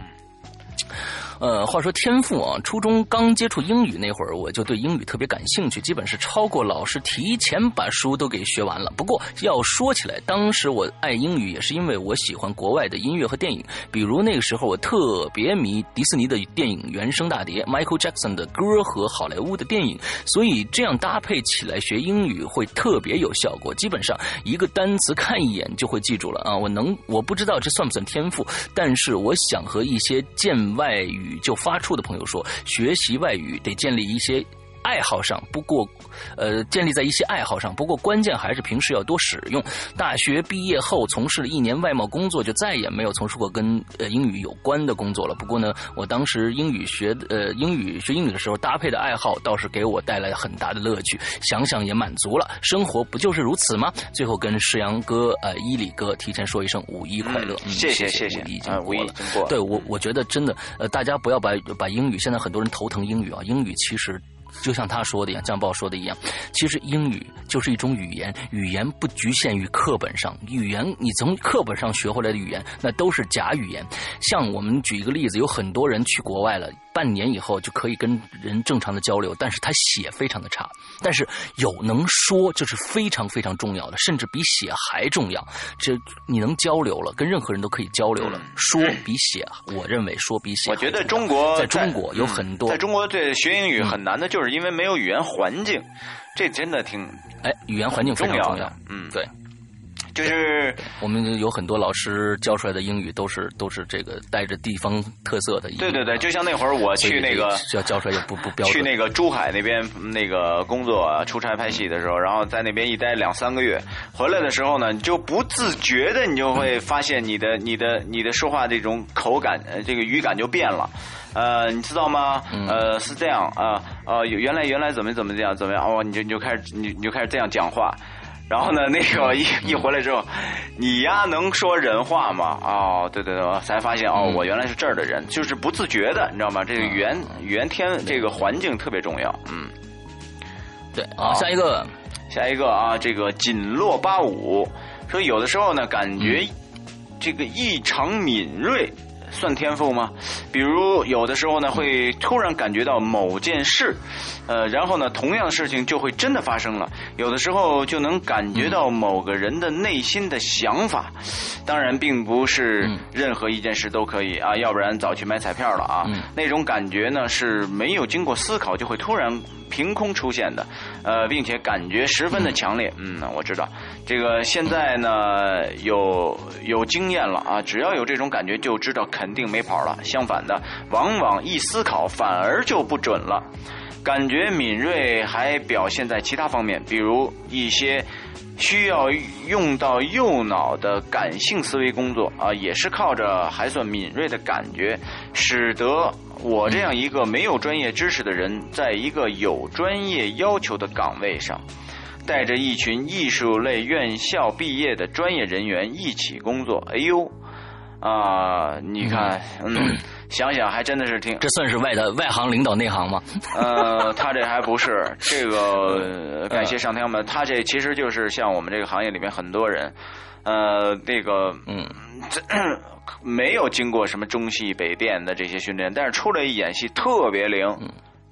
[1.43, 8.89] 呃，话说天赋啊，初中刚接触英语那会儿，我就对英语特别感兴趣，基本是超过老师，提前把书都给学完了。
[8.95, 13.61] 不过要说起来，当时我爱英语也是因为我喜欢国外的音乐和电影，
[13.91, 23.75] 比如那个时候我特别迷迪士尼的电影原声大碟、Michael Jackson 的歌和好莱坞的电影，所以这样搭配起来学英语会特别有效果。
[23.75, 26.55] 基本上一个单词看一眼就会记住了啊！
[26.55, 34.46] 我能，我不知道这算不算天赋，但是我想和一些见外语就发出的朋友说，学习外语得建立一些。
[34.84, 35.88] 爱好上，不过，
[36.38, 37.74] 呃，建立在一些爱好上。
[37.74, 39.64] 不过关键还是平时要多使用。
[39.97, 45.34] 大学毕业后从事了一年外贸工作，就再也没有从事过跟呃英语有关的工作了。
[45.36, 51.20] 不过呢，我当时英语学呃英语学英语的时候搭配的爱好，倒是给我带来很大的乐趣。
[51.42, 53.92] 想想也满足了，生活不就是如此吗？
[54.14, 59.14] 最后跟世阳哥呃伊里哥提前说一声五一快乐，谢谢谢谢，五一已经过了。
[59.47, 64.22] 对我我觉得真的呃大家不要把把英语，现在很多人头疼英语啊，英语其实。
[64.62, 66.16] 就像他说的一样，江报说的一样，
[66.54, 73.86] 其实英语就是一种语言，语言不局限于课本上，语言你从课本上学回来的语言，那都是假语言。
[74.21, 76.70] 像我们举一个例子，有很多人去国外了。
[76.93, 80.70] 半年以后就可以跟人正常的交流，但是他写非常的差。
[81.01, 85.43] 但是有能说，这是非常非常重要的，甚至比写还重要。
[85.80, 85.97] 这
[86.28, 88.39] 你能交流了，跟任何人都可以交流了。
[88.55, 89.43] 说比写，
[89.75, 90.70] 我认为说比写。
[90.70, 95.82] 我觉得中国在中国有很多，在中国这学英语很难的，就是因为没有语言环境。
[96.36, 97.07] 这真的挺
[97.43, 98.74] 哎，语言环境非常重要的。
[98.89, 99.24] 嗯，对。
[100.13, 105.69] 就是我们有很多老师教出来的英语都是都是这个带着地方特色的。
[105.79, 108.73] 对对对，就像那会儿我去那个教教出来也不不标准。
[108.73, 113.81] 去那个珠海那边那个工作出差拍戏的时候，然后在那边一待两三个月，
[114.13, 120.89] 回来的时候呢，你就不自觉的你就会发现你的你的你的说话这种口感这个语感就变了。
[121.33, 122.43] 呃，你知道吗？
[122.67, 127.91] 呃，是这样啊呃，原来原来怎么怎么这样怎么样哦，你就你就开始你你就开始这样讲话。
[128.49, 130.24] 然后呢，那个一一回来之后，
[130.78, 132.59] 你呀能说人话吗？
[132.61, 136.63] 哦，对对对，才发现哦，我原来是这儿的人，就是不自觉的，你知道吗？
[136.63, 139.70] 这个语言语言天这个环境特别重要，嗯，
[140.93, 141.07] 对。
[141.17, 141.86] 好，下一个，
[142.29, 144.67] 下一个啊，这个锦落八五
[145.07, 146.45] 说，有的时候呢，感觉
[147.20, 148.91] 这个异常敏锐。
[149.34, 150.12] 算天赋吗？
[150.51, 153.96] 比如有的时候呢，会突然感觉到某件事，
[154.47, 156.89] 呃，然后呢，同样的事情就会真的发生了。
[157.18, 161.12] 有的时候就能感觉到某个人的内心的想法，
[161.66, 166.05] 当然并不是任何一件事都可以啊，要不然早去买彩票了啊。
[166.36, 169.42] 那种感觉呢是没有经过思考就会突然。
[169.70, 170.64] 凭空出现的，
[171.04, 172.93] 呃，并且感觉十分的强烈。
[172.96, 173.68] 嗯，我知道，
[174.05, 179.97] 这个现在呢有有经验了啊，只要有这种感觉，就知道肯定没跑了。
[180.04, 180.62] 相反的，
[180.92, 183.42] 往往一思考反而就不准了。
[184.04, 188.04] 感觉敏锐还表现在其他方面，比如一些
[188.58, 189.09] 需要
[189.47, 195.00] 用到右脑的感性思维工作啊，也是靠着还算敏锐的感觉，
[195.34, 196.13] 使得。
[196.42, 201.62] 我这样一个没有专业知识的人，在一个有专业要求的岗位上，
[202.25, 206.86] 带着一群艺术类院校毕业的专业人员一起工作。
[206.91, 207.29] 哎呦，
[208.00, 209.95] 啊，你看，嗯，
[210.29, 211.37] 想想还真的是挺……
[211.39, 213.21] 这算是外的外行领导内行吗？
[213.55, 217.21] 呃， 他这还不是这个，感谢上天吧。
[217.24, 219.93] 他这其实就是像我们这个行业里面很多人，
[220.43, 221.87] 呃，那个，嗯，
[222.29, 222.41] 这。
[223.21, 227.67] 没有经过什么中戏、北电的这些训练，但是出来一演戏特别灵，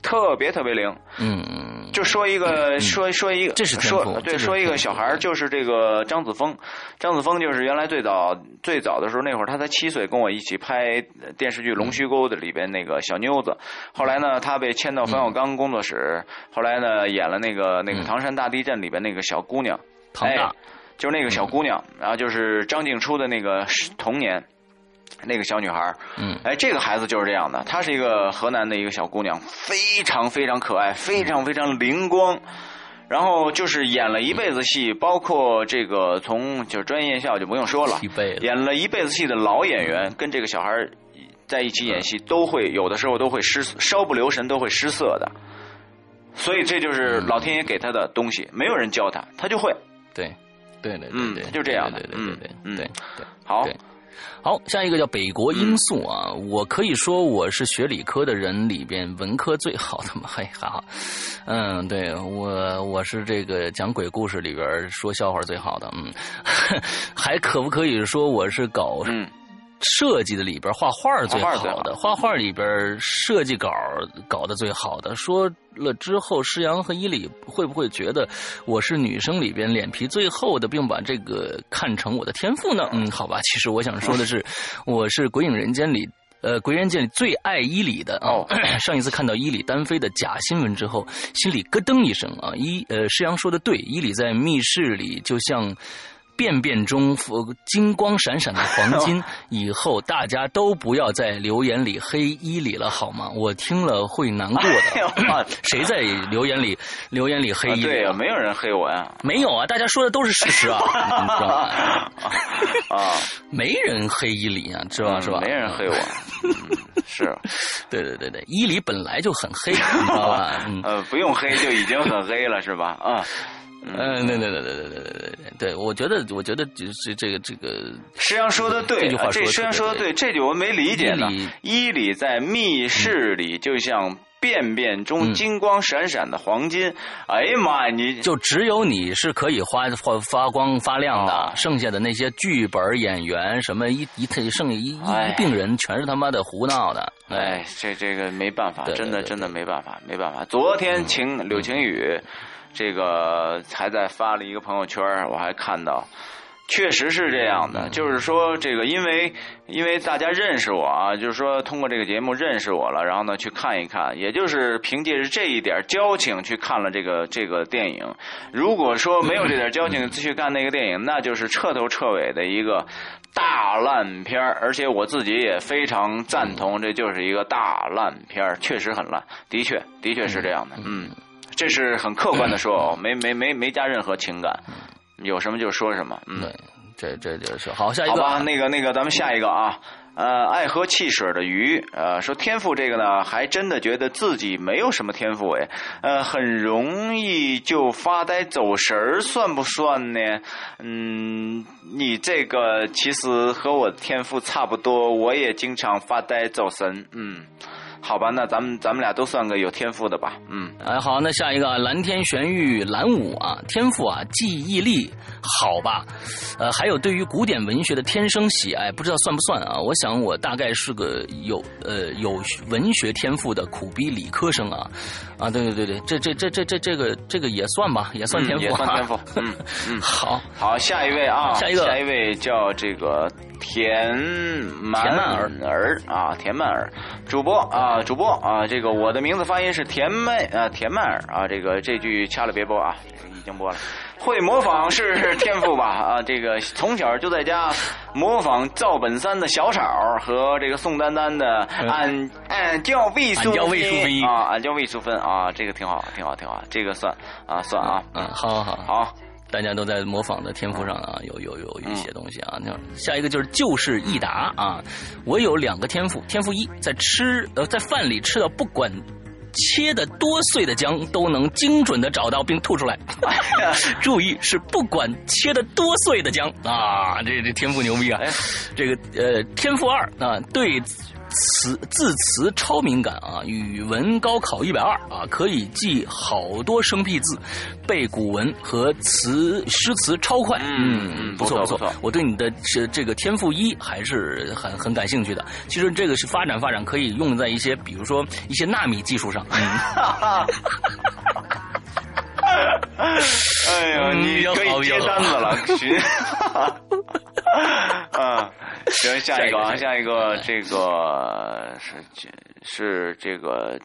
[0.01, 0.95] 特别特别灵。
[1.19, 6.57] 嗯，就说一个，说说一个，这是说对，说一个小孩就是这个张子枫。
[6.99, 11.01] 张子枫就是原来最早最早的时候，那会儿他才七岁，跟我一起拍
[11.37, 13.55] 电视剧《龙须沟》的里边那个小妞子。
[13.93, 16.23] 后来呢，他被迁到冯小刚工作室，
[16.53, 19.79] 后来呢，演了那个那个唐山大地震里边那个小姑娘，
[20.13, 20.51] 唐大，
[20.97, 23.65] 就是那个小姑娘，然后就是张静初的那个
[23.97, 24.43] 童年。
[25.23, 27.63] 那个小女孩嗯，哎，这个孩子就是这样的。
[27.65, 32.39] 她是一个河南的一个小姑娘，非常非常可爱，非常非常灵光。
[33.07, 37.99] 然后就是演了一辈子戏，包括这个从就是专业院校就不用说了，
[38.39, 40.87] 演了一辈子戏的老演员，跟这个小孩
[41.45, 45.29] 在一起演戏，都会有的时候都会失稍不留神都会失色的。
[46.33, 49.75] 所以这就是老天爷给他的东西，没有人教他，他就会。
[50.13, 50.33] 对，
[50.81, 51.99] 对对对对，就这样的。
[51.99, 52.85] 对对对对，嗯对
[53.17, 53.67] 对，好。
[54.41, 60.83] 好，下一个叫北国罂粟啊，我可以说我是学理科的人里边文科最好的嘛， 嘿，还好，
[61.45, 66.11] 嗯，对我我是这个讲鬼故事里边说笑话最好的，嗯，
[67.15, 69.03] 还可不可以说我是搞
[69.81, 72.65] 设计的里边画画最好的，画画里边
[72.99, 73.69] 设计稿
[74.27, 75.15] 搞得最好的。
[75.15, 78.27] 说了之后，施阳和伊里会不会觉得
[78.65, 82.89] 我是女生里边脸皮最厚的，并把这个看成我的天赋呢？
[82.91, 84.45] 嗯，好吧，其实我想说的是，
[84.85, 86.07] 我是《鬼影人间》里。
[86.43, 88.43] 呃，《鬼人界》里最爱伊里的哦。
[88.81, 91.05] 上一次看到伊里单飞的假新闻之后，
[91.35, 92.51] 心里咯噔一声啊！
[92.55, 95.75] 伊呃，施阳说的对，伊里在密室里就像
[96.35, 97.15] 便便中
[97.65, 99.23] 金光闪闪的黄金。
[99.49, 103.29] 以后大家都不要在留言里黑伊里了，好吗？
[103.35, 105.47] 我听了会难过的。
[105.63, 105.97] 谁在
[106.29, 106.77] 留言里
[107.09, 107.81] 留言里黑伊里？
[107.83, 109.11] 对呀，没有人黑我呀。
[109.23, 110.79] 没有啊，大家说的都是事实啊。
[112.89, 113.13] 啊，
[113.51, 115.39] 没人黑伊里啊，知道是吧？
[115.41, 115.95] 没人黑我。
[117.05, 117.35] 是，
[117.89, 120.65] 对对对对，伊里本来就很黑，你知道吧？
[120.83, 122.97] 呃，不用黑就已经很黑了，是吧？
[123.01, 123.23] 啊，
[123.83, 127.67] 嗯，对对对对对对对对对，我觉得，我觉得就是这个这个，
[128.15, 131.29] 实际上说的对，这句话说实际上说的对，这句我没理解呢。
[131.61, 134.17] 伊犁在密室里就像。
[134.41, 136.95] 便便中金光闪闪的黄金，
[137.27, 137.93] 哎呀妈呀！
[137.93, 147.13] 你就只有你是可以发发发光发亮的，剩下的那些剧本演员什么一一剩一一病人全是他妈的胡闹的。
[147.29, 150.43] 哎，这这个没办法，真的真的没办法，没办法。
[150.45, 152.19] 昨天晴柳晴雨，
[152.73, 156.05] 这个还在发了一个朋友圈，我还看到。
[156.67, 159.33] 确实是这样的，就是说这个，因为
[159.67, 168.15] 因为大家认识我啊，就是说通过这个节目认识我了，然后呢去看一看，也就是凭借着这一点交情去看了这个这个电影。
[168.53, 172.85] 如果说没有这点交情去干那个电影，那就是彻头彻尾的一个
[173.33, 181.09] 大烂片而且我自己也非常赞同，这就是一个大烂片确实很烂，的确的确是这样的，嗯，
[181.61, 184.51] 这是很客观的说，没没没没加任何情感。
[185.17, 186.51] 有什么就说什么，嗯，
[186.97, 187.93] 这这就是好。
[187.93, 189.77] 下一个，好吧，那个那个，咱们下一个啊，
[190.15, 195.69] 呃，爱喝汽水的鱼，呃，说天赋这个呢，还真的觉得自己没有什么天赋哎，
[196.01, 200.19] 呃，很容易就发呆走神儿，算不算呢？
[200.79, 201.63] 嗯，
[201.93, 207.45] 你这个其实和我天赋差不多，我也经常发呆走神，嗯。
[208.01, 215.09] 好吧，那咱们咱们俩都算个有天赋的吧，嗯，哎，好，那下一个蓝天玄玉蓝武啊，天赋啊，记忆力
[215.41, 216.05] 好吧，
[216.59, 219.79] 呃，还有对于古典文学的天生喜爱，不知道算不算啊？
[219.79, 224.89] 我想我大概是个有呃有文学天赋的苦逼理科生啊，
[225.37, 229.53] 啊，对对对对，这这这这这这个这个也算吧，也算天赋，也算天赋，嗯
[229.87, 233.31] 嗯，好，好，下一位啊，下一个，下一位叫这个。
[233.61, 234.17] 田
[234.81, 235.01] 曼
[235.63, 236.91] 儿啊，田曼儿，
[237.25, 241.21] 主播啊，主播啊，这个我的名字发音是田曼啊，田曼儿。
[241.27, 242.95] 啊，这个这句掐了别播啊，
[243.33, 243.77] 已经播了。
[244.19, 247.71] 会模仿是天赋吧啊，这个从小就在家
[248.13, 249.81] 模仿赵本山的小草
[250.19, 257.11] 和这个宋丹丹的俺俺叫魏淑芬啊，俺叫魏淑芬啊，这个挺好，挺好，挺好，这个算
[257.47, 258.75] 啊，算啊，嗯，好好。
[258.85, 259.13] 好。
[259.51, 262.57] 大家都在模仿的天赋上啊，有有有一些东西啊。
[262.63, 264.81] 那下一个就是就是益达啊，
[265.25, 268.91] 我有两个天赋，天赋一在吃呃在饭里吃到不管
[269.53, 272.97] 切的多碎的姜都能精准的找到并吐出来，
[274.01, 278.21] 注意是不管切的多碎的姜啊，这这天赋牛逼啊！
[278.75, 280.81] 这个呃天赋二啊对。
[281.31, 287.37] 词字词超敏感啊，语文高考一百二啊，可以记好多生僻字，
[287.87, 290.59] 背古文和词诗词超快。
[290.61, 295.45] 嗯，不错不错，我对你的这这个天赋一还是很很感兴趣的。
[295.67, 299.45] 其实这个是发展发展，可以用在一些比如说一些纳米技术上。
[302.97, 305.97] 哎呦，你可以接单子了，行。
[308.13, 308.49] 啊。
[308.87, 311.93] 行，下一个啊，下一个，这个是
[312.63, 313.79] 是这个。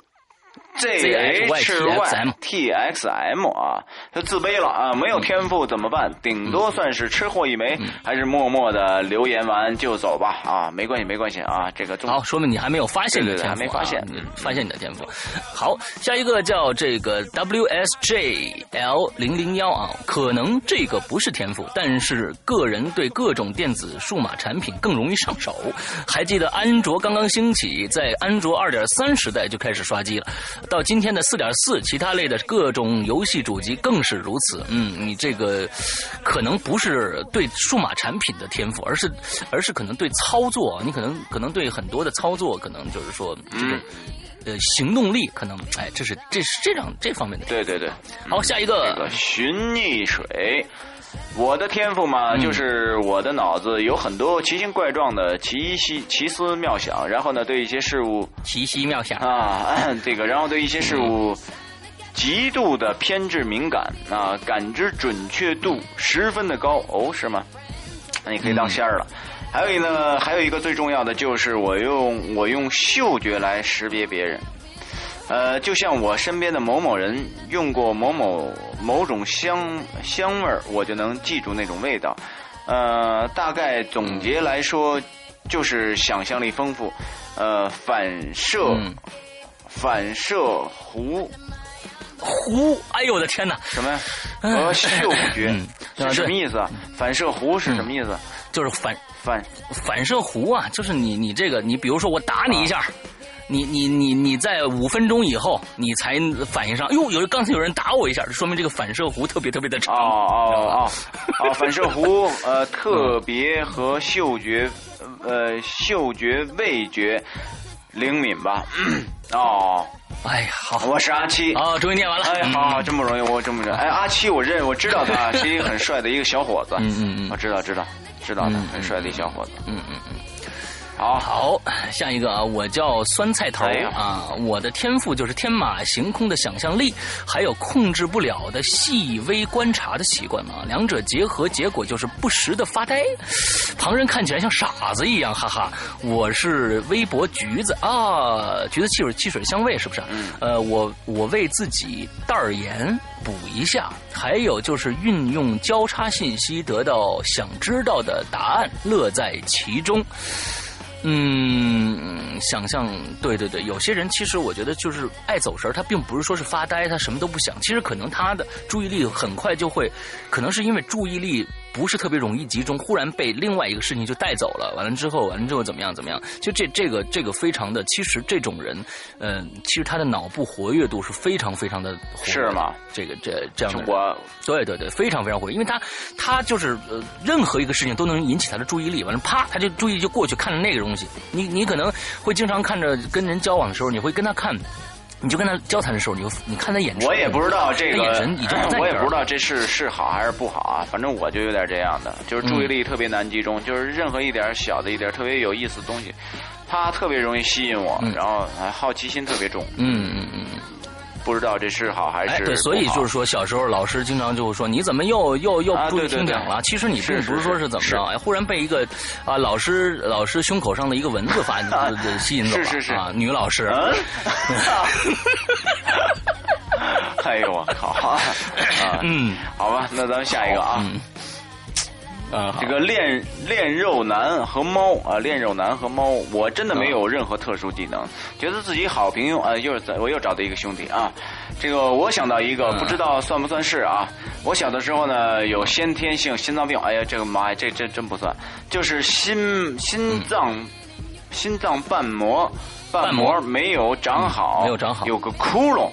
[0.78, 3.82] Z H Y T X M 啊，
[4.12, 6.12] 他自卑了啊，没有天赋怎么办？
[6.22, 15.04] 顶多算是吃货一枚，还是默默的留言完就走吧啊，没关系没关系啊，这个好，说明你还没有发现你的天赋，还没发现，发现你的天赋。
[15.54, 25.54] 好，下一个叫这个 W S J L 零零幺啊，可能这个不是天赋，但是个人对各种电子数码产品更容易上手。
[26.06, 30.26] 还记得安卓刚刚兴起，在安卓二点三时代就开始刷机了。
[30.68, 34.64] 到今天的四点四，其他类的各种游戏主机更是如此。
[34.68, 35.68] 嗯，你这个
[36.22, 39.10] 可能不是对数码产品的天赋，而是
[39.50, 43.80] 而是可能对操作，你可能可能对很多的操作，可能就是说这个。
[44.44, 47.46] 呃，行动力可能，哎，这是这是这样这方面的。
[47.46, 47.90] 对对对，
[48.28, 48.94] 好，下一个。
[48.94, 50.64] 这个寻溺水，
[51.36, 61.34] 我的天赋嘛，就是我的脑子有很多奇形怪状的奇思奇思妙想，然后呢，对一些事物奇思妙想啊， 这个，然后对一些事物
[62.14, 67.44] 极度的偏执敏感啊，感知准确度十分的高哦，是吗？
[68.24, 69.06] 那你可以当仙儿了。
[69.52, 74.40] 还有一呢，还有一个最重要的就是我用我用嗅觉来识别别人，
[75.28, 78.48] 呃，就像我身边的某某人用过某某
[78.80, 82.16] 某种香香味儿，我就能记住那种味道。
[82.66, 85.00] 呃，大概总结来说，
[85.48, 86.92] 就是想象力丰富，
[87.36, 88.76] 呃，反射
[89.68, 90.36] 反射
[90.92, 91.28] 弧
[92.20, 93.56] 弧，哎呦我的天哪！
[93.64, 94.00] 什么呀？
[94.40, 94.88] 和嗅
[95.34, 95.52] 觉
[95.98, 96.70] 是什么意思啊？
[96.96, 98.16] 反射弧是什么意思？
[98.52, 98.96] 就是反。
[99.22, 102.86] 反反射弧啊，就是你你这个你比如说我打你一下，
[103.48, 106.14] 你你你你在五分钟以后你才
[106.46, 109.94] 反应上，哟，有刚才有人打我一下，说明这个反射弧特别特别的长。
[109.94, 110.90] 哦哦哦
[111.48, 114.68] 哦，反射弧呃特别和嗅觉
[115.22, 117.22] 呃嗅觉味觉
[117.92, 118.64] 灵敏吧？
[119.32, 119.84] 哦，
[120.24, 121.54] 哎呀，好，我是阿七。
[121.54, 122.24] 哦，终于念完了。
[122.26, 123.76] 哎，好好，真不容易，我真不容易。
[123.76, 126.76] 哎，阿七，我认我知道他是一个很帅的一个小伙子。
[126.78, 127.84] 嗯嗯嗯，我知道知道。
[128.24, 129.52] 知道他，很帅的一小伙子。
[129.66, 130.15] 嗯嗯嗯，
[130.96, 131.60] 好，好，
[131.92, 136.92] 下一个啊，我叫酸菜头啊，我的天赋就是天马行空的想象力，
[137.26, 143.04] 还有控制不了的细微观察的习惯嘛，两者结合，结果就是不时的发呆，
[143.76, 145.70] 旁人看起来像傻子一样，哈哈。
[146.02, 150.02] 我是微博橘子啊，橘子汽水汽水香味是不是？
[150.08, 150.32] 嗯。
[150.40, 152.98] 呃，我我为自己袋儿盐。
[153.24, 160.04] 补一下，还有就是运用交叉信息得到想知道的答案，乐在其中。
[161.02, 162.88] 嗯，想象，
[163.22, 169.90] 对对对，有些人其实我觉得就是爱走神他并不是说是发呆，他什么都不想，其实可能他的注意力很快就会，
[170.30, 171.46] 可能是因为注意力。
[171.76, 174.74] 不是特别容易集中，忽然被另外一个事情就带走了。
[174.78, 175.94] 完了之后，完了之后怎么样？
[175.94, 176.18] 怎么样？
[176.40, 178.82] 就这这个这个非常的，其实这种人，
[179.18, 182.32] 嗯，其实他的脑部活跃度是非常非常的活跃。
[182.32, 182.72] 是吗？
[182.94, 183.84] 这个这这样的。
[183.86, 184.16] 我。
[184.46, 185.78] 对对对，非常非常活跃，因为他
[186.16, 189.04] 他就是呃，任何一个事情都能引起他的注意力。
[189.04, 191.06] 完了，啪，他就注意就过去看着那个东西。
[191.30, 191.92] 你你可能
[192.22, 194.56] 会经常看着跟人交往的时候，你会跟他看。
[195.20, 200.84] 你就跟他交谈的时候，你就你看他眼神，我也不知道这个眼神已经 我也不知道这是是好还是不好啊。
[200.90, 206.14] 反正我就有点这样的，就是注意力特别难集中，就是任何一点小的一点特别有意思的东西，
[206.68, 209.64] 他特别容易吸引我，然后好奇心特别重。
[209.76, 210.44] 嗯嗯嗯。
[211.26, 218.86] 不知道这是好还是对，所以就是说，小时候老师经常就会说：“你怎么又又又不注意听讲了？”其实你并不是说是怎么着，哎，忽然被一个
[219.24, 221.60] 啊老师老师胸口上的一个蚊子发
[222.20, 223.66] 吸引走了，是是是啊，女老师。
[227.24, 227.88] 哎呦我靠！
[227.98, 228.20] 啊，
[229.02, 230.80] 嗯，好吧，那咱们下一个啊。
[232.32, 238.04] 啊，这个练练肉男和猫啊，练肉男和猫，我真的没有任何特殊技能，
[238.36, 239.56] 觉得自己好平庸啊。
[239.56, 241.10] 又是我又找到一个兄弟啊，
[241.60, 244.08] 这个我想到一个，不知道算不算是啊？
[244.42, 248.34] 我小的时候呢，有先天性心脏病，哎呀，这个妈呀，这这真不算，
[248.68, 250.52] 就是心心脏
[251.30, 252.50] 心脏瓣膜
[252.90, 255.88] 瓣膜没有长好，没有长好，有个窟窿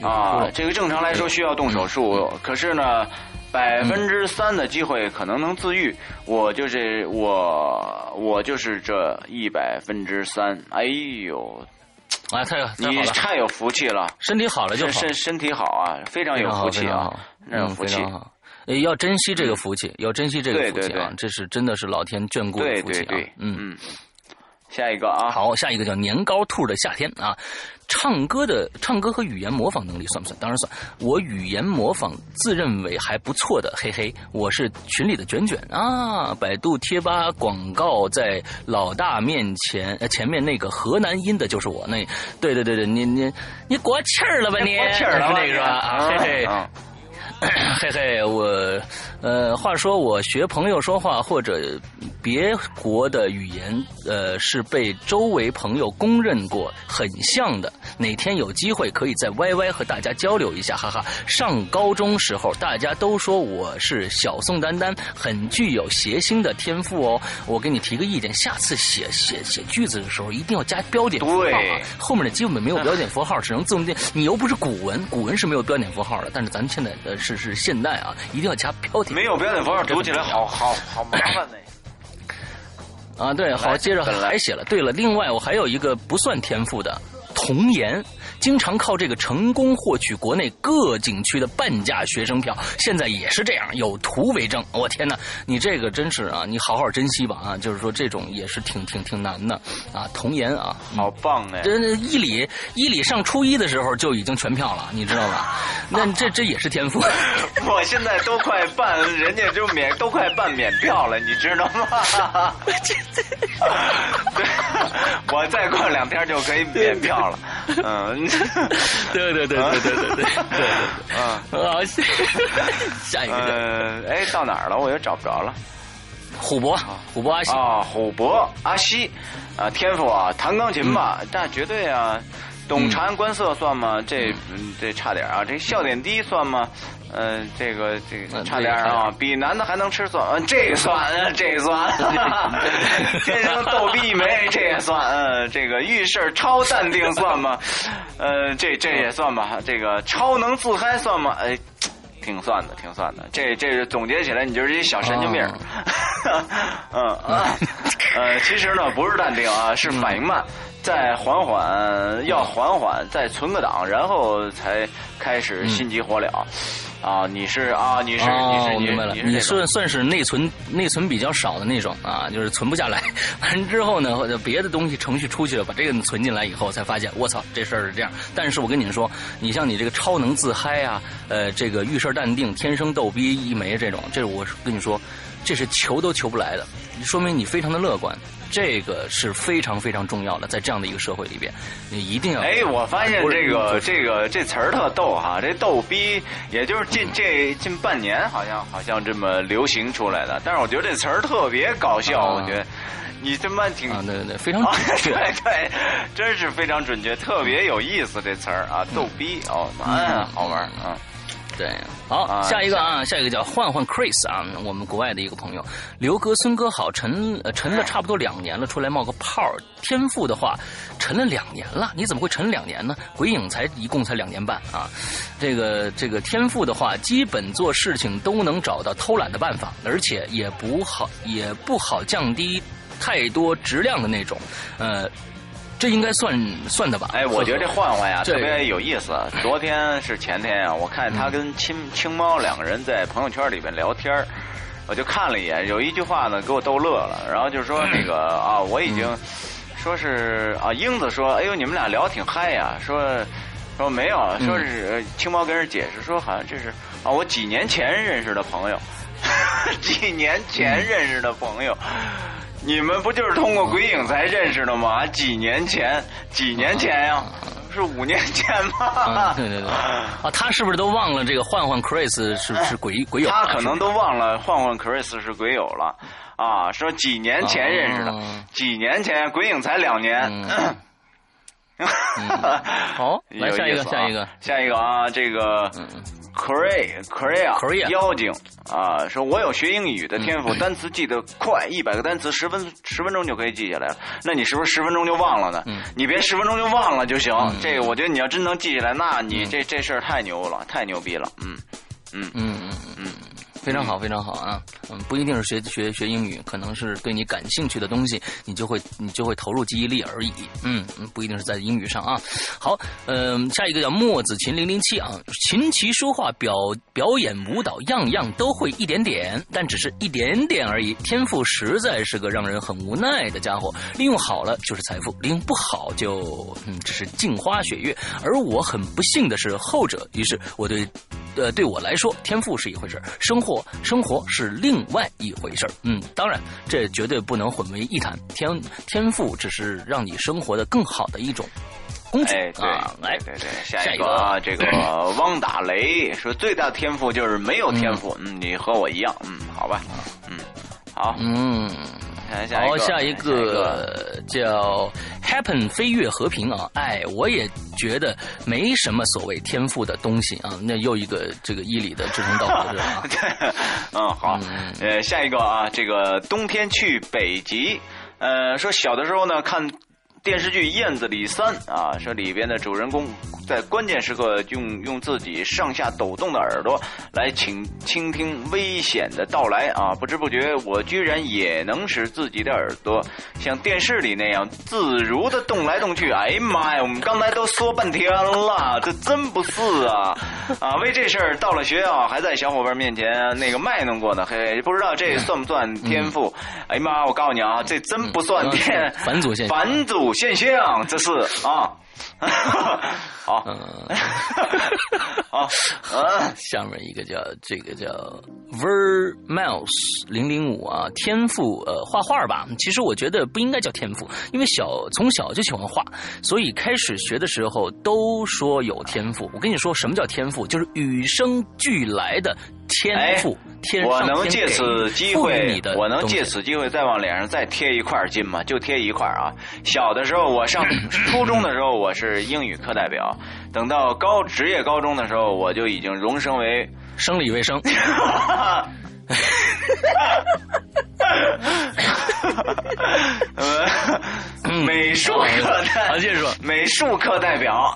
[0.00, 0.46] 啊。
[0.54, 3.04] 这个正常来说需要动手术，可是呢。
[3.52, 10.58] 百分之三的机会可能能自愈，我就是我，我就是这一百分之三。
[10.70, 11.64] 哎呦，
[12.30, 17.14] 啊，太你太有福气了，身体好了就身身体好啊，非常有福气啊，
[17.50, 18.02] 有福气，
[18.82, 23.56] 要珍惜这个福气，要珍惜这个福气啊，这是真的是老天眷顾的福气啊，嗯。
[23.58, 23.78] 嗯。
[24.70, 27.36] 下一个啊，好，下一个叫年糕兔的夏天啊，
[27.92, 30.38] 唱歌的唱歌和语言模仿能力算不算？
[30.40, 42.02] 当然算，我语言模仿自认为还不错的，嘿嘿，我是群里的卷卷啊，百度贴吧广告在老大面前呃前面那个河南音的就是我，那
[42.40, 43.30] 对对对对，你你
[43.68, 44.74] 你过气儿了吧你？
[44.74, 45.62] 过气儿了那个？
[45.62, 46.48] 啊，嘿嘿。
[47.80, 48.44] 嘿嘿，我，
[49.22, 51.80] 呃，话说我学朋友说话或者
[52.20, 57.72] 别国的语言，呃，是被周围朋友公认过很像的。
[57.96, 61.04] 哪天有机会可以在 YY 和大家交流一下，哈哈。
[61.24, 67.20] 上高中时候大家都说我是小宋丹丹，很具有谐星的天赋哦。
[67.46, 73.94] 我给你提个意见，下次写写写句子的时候一定要加标点符号啊，后面的基本没有标点符号，只能自动定。
[74.12, 79.11] 你又不是古文，古文是没有标点符号的，但是咱现在的是是现代啊，一定要加标点。
[79.12, 81.56] 没有标点符号读起来好好好麻烦呢。
[83.18, 84.64] 啊，对，好，接着还写了。
[84.64, 87.00] 对了，另外我还有一个不算天赋的
[87.34, 88.02] 童颜。
[88.42, 94.62] 经常靠这个成功获取国内各景区的半价学生票，现在也是这样，有图为证。
[94.72, 95.16] 我天哪，
[95.46, 97.56] 你这个真是啊，你好好珍惜吧啊！
[97.56, 99.54] 就是说这种也是挺挺挺难的
[99.92, 100.10] 啊。
[100.12, 101.60] 童颜啊，好棒哎！
[101.62, 105.56] 这一里一里上初一的时候就已经全票了，你知道吧？
[105.88, 107.00] 那这这也是天赋。
[107.64, 112.52] 我现在都快办，人家就免都快办免票了，你知道吗？
[114.34, 114.44] 对，
[115.32, 117.38] 我再过两天就可以免票了。
[117.84, 118.28] 嗯。
[119.12, 121.84] 对对对对对对对对对，啊， 好，
[123.04, 124.76] 下一个，呃，哎，到哪儿了？
[124.78, 125.52] 我又找不着了。
[126.38, 126.76] 虎博，
[127.12, 129.10] 虎博阿西啊，虎博阿西，
[129.56, 132.18] 啊，天赋啊，弹钢琴吧，但绝对啊。
[132.68, 134.00] 懂察言观色算吗？
[134.06, 134.32] 这
[134.80, 135.44] 这差点啊！
[135.46, 136.66] 这笑点低算吗？
[137.14, 139.10] 嗯，这个这个差点啊！
[139.18, 141.92] 比男的还能吃蒜，嗯，这算，这算。
[143.24, 144.98] 天生逗逼一枚，这也算。
[145.10, 147.58] 嗯，这个遇事超淡定算吗？
[148.18, 149.58] 呃，这这也算吧。
[149.64, 151.36] 这个超能自嗨算吗？
[151.38, 151.58] 哎，
[152.22, 153.24] 挺算的，挺算的。
[153.30, 155.42] 这这总结起来，你就是一小神经病。
[156.92, 157.44] 嗯啊，
[158.16, 160.42] 呃，其实呢，不是淡定啊，是反应慢。
[160.82, 166.28] 再缓缓，要缓缓，再存个档，然后才开始心急火燎。
[167.02, 173.02] 啊，你是啊，你是你是明白了，你算算是内存内存比较少的那种啊，就是存不下来。
[173.42, 178.10] 完之后呢，或者别的东西程序出去了，把这个存进来以后，才发现我操，这事儿是这样。
[178.34, 179.10] 但是我跟你们说，
[179.40, 185.00] 你像你这个超能自嗨啊，呃，这个遇事淡定、天生逗逼一枚这种，这我跟你说，
[185.44, 186.64] 这是求都求不来的，
[187.02, 188.16] 说明你非常的乐观。
[188.52, 191.50] 这个是非常非常重要的，在这样的一个社会里边，
[191.88, 192.40] 你一定要。
[192.42, 200.38] 哎，我发现这个这个这词儿特逗哈，这逗逼，也就是近这近半年，好像好像这么流行出来的。
[200.44, 202.66] 但是我觉得这词儿特别搞笑，我觉得
[203.22, 205.70] 你这么挺对对对，非常 准确，对对，
[206.14, 210.94] 真是非常准确，特别有意思这词儿啊，逗逼哦，嗯，好玩啊。
[211.58, 211.70] 对，
[212.08, 215.64] 好，下一个啊，下一个叫换换 Chris 啊，我们国外的一个朋友，
[215.98, 219.42] 刘哥、孙哥好，沉沉了 差不多两年了，出来冒个泡
[219.82, 220.58] 天赋的话，
[220.98, 222.96] 沉了两年了，你怎么会沉两年呢？
[223.16, 224.88] 鬼影才一共才两年半啊，
[225.38, 232.62] 这个这个天赋的话，基本做事情都能找到偷懒的办法，而且也不好也不好降低
[232.98, 234.38] 太多质量的那种，
[234.78, 235.08] 呃。
[235.82, 237.08] 这应该算算的吧？
[237.12, 239.12] 哎，我觉得这换换呀特别有意思。
[239.42, 244.24] 昨天是前天啊，我看他跟青青猫两个人在朋友圈里边聊天
[244.86, 247.26] 我就看了一眼，有一句话呢给我逗乐了。
[247.28, 249.08] 然后就说那个啊，我已经
[249.76, 252.76] 说是啊，英子说，哎呦，你们俩聊挺嗨呀。
[252.80, 253.02] 说
[253.76, 256.68] 说没有，说是青猫跟人解释说，好像这是
[257.02, 258.78] 啊，我几年前认识的朋友，
[259.82, 261.76] 几年前认识的朋友。
[262.64, 265.06] 你们不就是通过鬼影才认识的吗？
[265.06, 267.22] 几年前，几年前呀，
[267.72, 268.46] 是五年前
[268.78, 269.34] 吗？
[269.34, 269.68] 对对对，
[270.22, 273.30] 啊，他是不是都忘了这个换换 Chris 是是鬼鬼友？
[273.30, 275.96] 他可能都忘了换换 Chris 是鬼友了
[276.36, 276.70] 啊！
[276.72, 278.12] 说几年前认识的，
[278.52, 280.30] 几年前鬼影才两年。
[282.94, 285.68] 好，来下一个，下一个，下一个啊，这个。
[286.34, 288.32] Korea Korea 妖精
[288.70, 293.96] 啊，说我有学英语的天赋，单词记得快，一百个单词十分十分钟就可以记下来了。
[294.24, 295.62] 那你是不是十分钟就忘了呢？
[295.94, 297.34] 你别十分钟就忘了就行。
[297.60, 301.30] 这个我觉得你要真能记下来，那你这这事儿太牛了，太牛逼了。
[301.42, 301.56] 嗯
[302.12, 303.06] 嗯嗯嗯嗯。
[303.62, 304.60] 非常好，非常好啊！
[304.90, 310.32] 嗯，不一定是学学学英语，可能是对你感兴趣的东西，你就会你就会投入记忆力而已。
[310.64, 310.84] 嗯，
[311.14, 312.20] 不一定是在英语上啊。
[312.58, 312.76] 好，
[313.06, 315.12] 嗯，下一个叫墨子琴零零七啊，
[315.48, 316.52] 琴棋书画表
[316.92, 320.92] 表演舞蹈样样都会一点点，但只是一点点而已。
[320.94, 327.96] 天赋实在是个让人很无奈的家伙，利用好了就是财富，利用不好就嗯只是镜花雪月。
[328.24, 330.84] 而我很不幸的是后者，于是我对
[331.36, 333.64] 呃对我来说，天赋是一回事生活。
[333.82, 338.18] 生活是另外一回事儿，嗯，当然，这绝对不能混为一谈。
[338.28, 338.48] 天
[338.86, 341.46] 天赋只是让你生活的更好的一种
[342.10, 342.94] 工具啊！
[343.00, 344.66] 来，对对，下一个啊，这个
[345.18, 349.80] 汪打雷说最大的天赋就是没有天赋，嗯，你和我一样，嗯，好吧，
[350.28, 350.38] 嗯，
[350.94, 351.70] 好，嗯，
[352.54, 354.90] 好，下一个叫
[355.22, 356.70] Happen 飞跃和平啊！
[356.74, 360.58] 哎，我也觉得没什么所谓天赋的东西啊。
[360.62, 363.02] 那又一个这个伊里的志同道合是 吧？
[363.08, 363.52] 对，
[363.92, 364.38] 嗯，好，
[364.80, 367.80] 呃，下一个啊，这个冬天去北极，
[368.18, 369.70] 呃，说小的时候呢看。
[370.22, 373.04] 电视剧《燕子李三》啊，这里边的主人公
[373.44, 376.80] 在关键时刻用用自己上下抖动的耳朵
[377.12, 379.90] 来倾倾听危险的到来啊！
[379.98, 383.04] 不知不觉，我居然也能使自己的耳朵
[383.40, 386.12] 像电视里那样自如的动来动去。
[386.12, 390.16] 哎呀妈呀，我们刚才都说半天了，这真不是啊！
[390.60, 396.32] 啊，为这事儿到了学校还在小伙伴面前那个卖弄过呢，嘿，不知道这算不算天赋？
[396.68, 400.11] 哎呀妈，我告诉你啊，这真不算天反祖现反祖。
[400.14, 401.10] 现象，这是
[401.46, 401.72] 啊，
[402.18, 403.44] 好，
[405.30, 405.48] 好，
[405.92, 407.86] 嗯， 下面一个叫这个叫
[408.52, 409.68] Ver Mouse
[410.08, 415.84] 零零五啊，天赋呃画画吧，其实我觉得不应该叫天赋，因为小从小就喜欢画，
[416.22, 419.30] 所以开始学的时候都说有天赋。
[419.32, 422.36] 我跟你说什么叫天赋，就是与生俱来的。
[422.68, 428.42] 天赋，天我能借此机会，我能借此机会再往脸上再贴一块金吗？
[428.44, 429.30] 就贴一块啊！
[429.62, 433.18] 小的时候，我上初中的时候，我是英语课代表；
[433.52, 437.60] 等到高职业高中的时候，我就已经荣升为生理卫生。
[444.64, 445.24] 美术课
[445.74, 445.98] 代，
[446.42, 447.74] 美术课代表，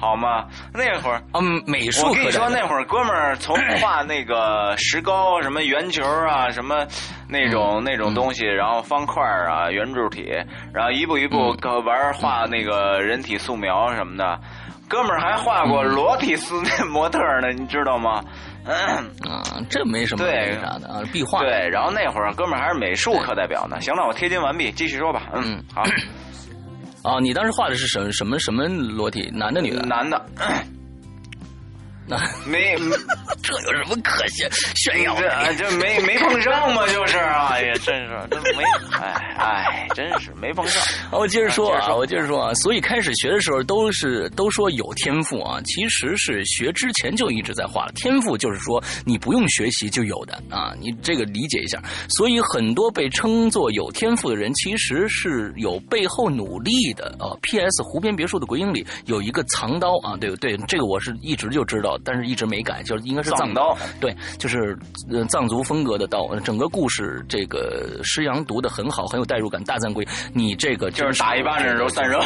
[0.00, 0.46] 好吗？
[0.72, 2.08] 那会儿，嗯，美术课。
[2.08, 6.86] 我跟你说，那会儿哥们儿从画那个石膏，什么圆球啊，什么
[7.28, 10.24] 那种那种东西，然后方块啊，圆柱体，
[10.72, 11.54] 然后一步一步
[11.84, 14.40] 玩画那个人体素描什么的。
[14.88, 18.22] 哥们儿还画过裸体斯那模特呢，你知道吗？
[18.68, 21.40] 嗯啊，这没什么那啥的啊，壁画。
[21.40, 23.80] 对，然后那会儿哥们儿还是美术课代表呢。
[23.80, 25.22] 行了，我贴金完毕，继续说吧。
[25.34, 25.82] 嗯，好。
[27.02, 29.30] 啊， 你当时画的是什么什么什么裸体？
[29.32, 29.80] 男的女的？
[29.86, 30.22] 男的。
[32.08, 32.16] 那
[32.46, 32.74] 没，
[33.42, 35.54] 这有什么可炫炫耀的？
[35.58, 38.62] 这没没碰上嘛，就是，哎呀，真是，这没，
[38.98, 40.82] 哎哎，真是没碰上。
[41.12, 47.92] 我接着说啊，我接着说啊，所以开始学的时候都是都说有天赋啊，其实是学之前就一直在画了。
[47.94, 51.82] 天赋就是说你不用学习就有的啊，你这个理解一下。
[52.08, 57.36] 所以很多被称作有天赋的人，其实是有背后努力的啊。
[57.42, 57.82] P.S.
[57.82, 61.97] 湖边别墅的鬼影里有一个藏刀啊，对对，这个我是一直就知道。
[62.04, 64.76] 但是一直没改，就是应该是藏刀，对，就是
[65.28, 66.28] 藏族风格的刀。
[66.44, 70.06] 整个故事这个师阳读的很好，很有代入感，大赞归。
[70.32, 72.20] 你这个就是打一巴掌揉三揉，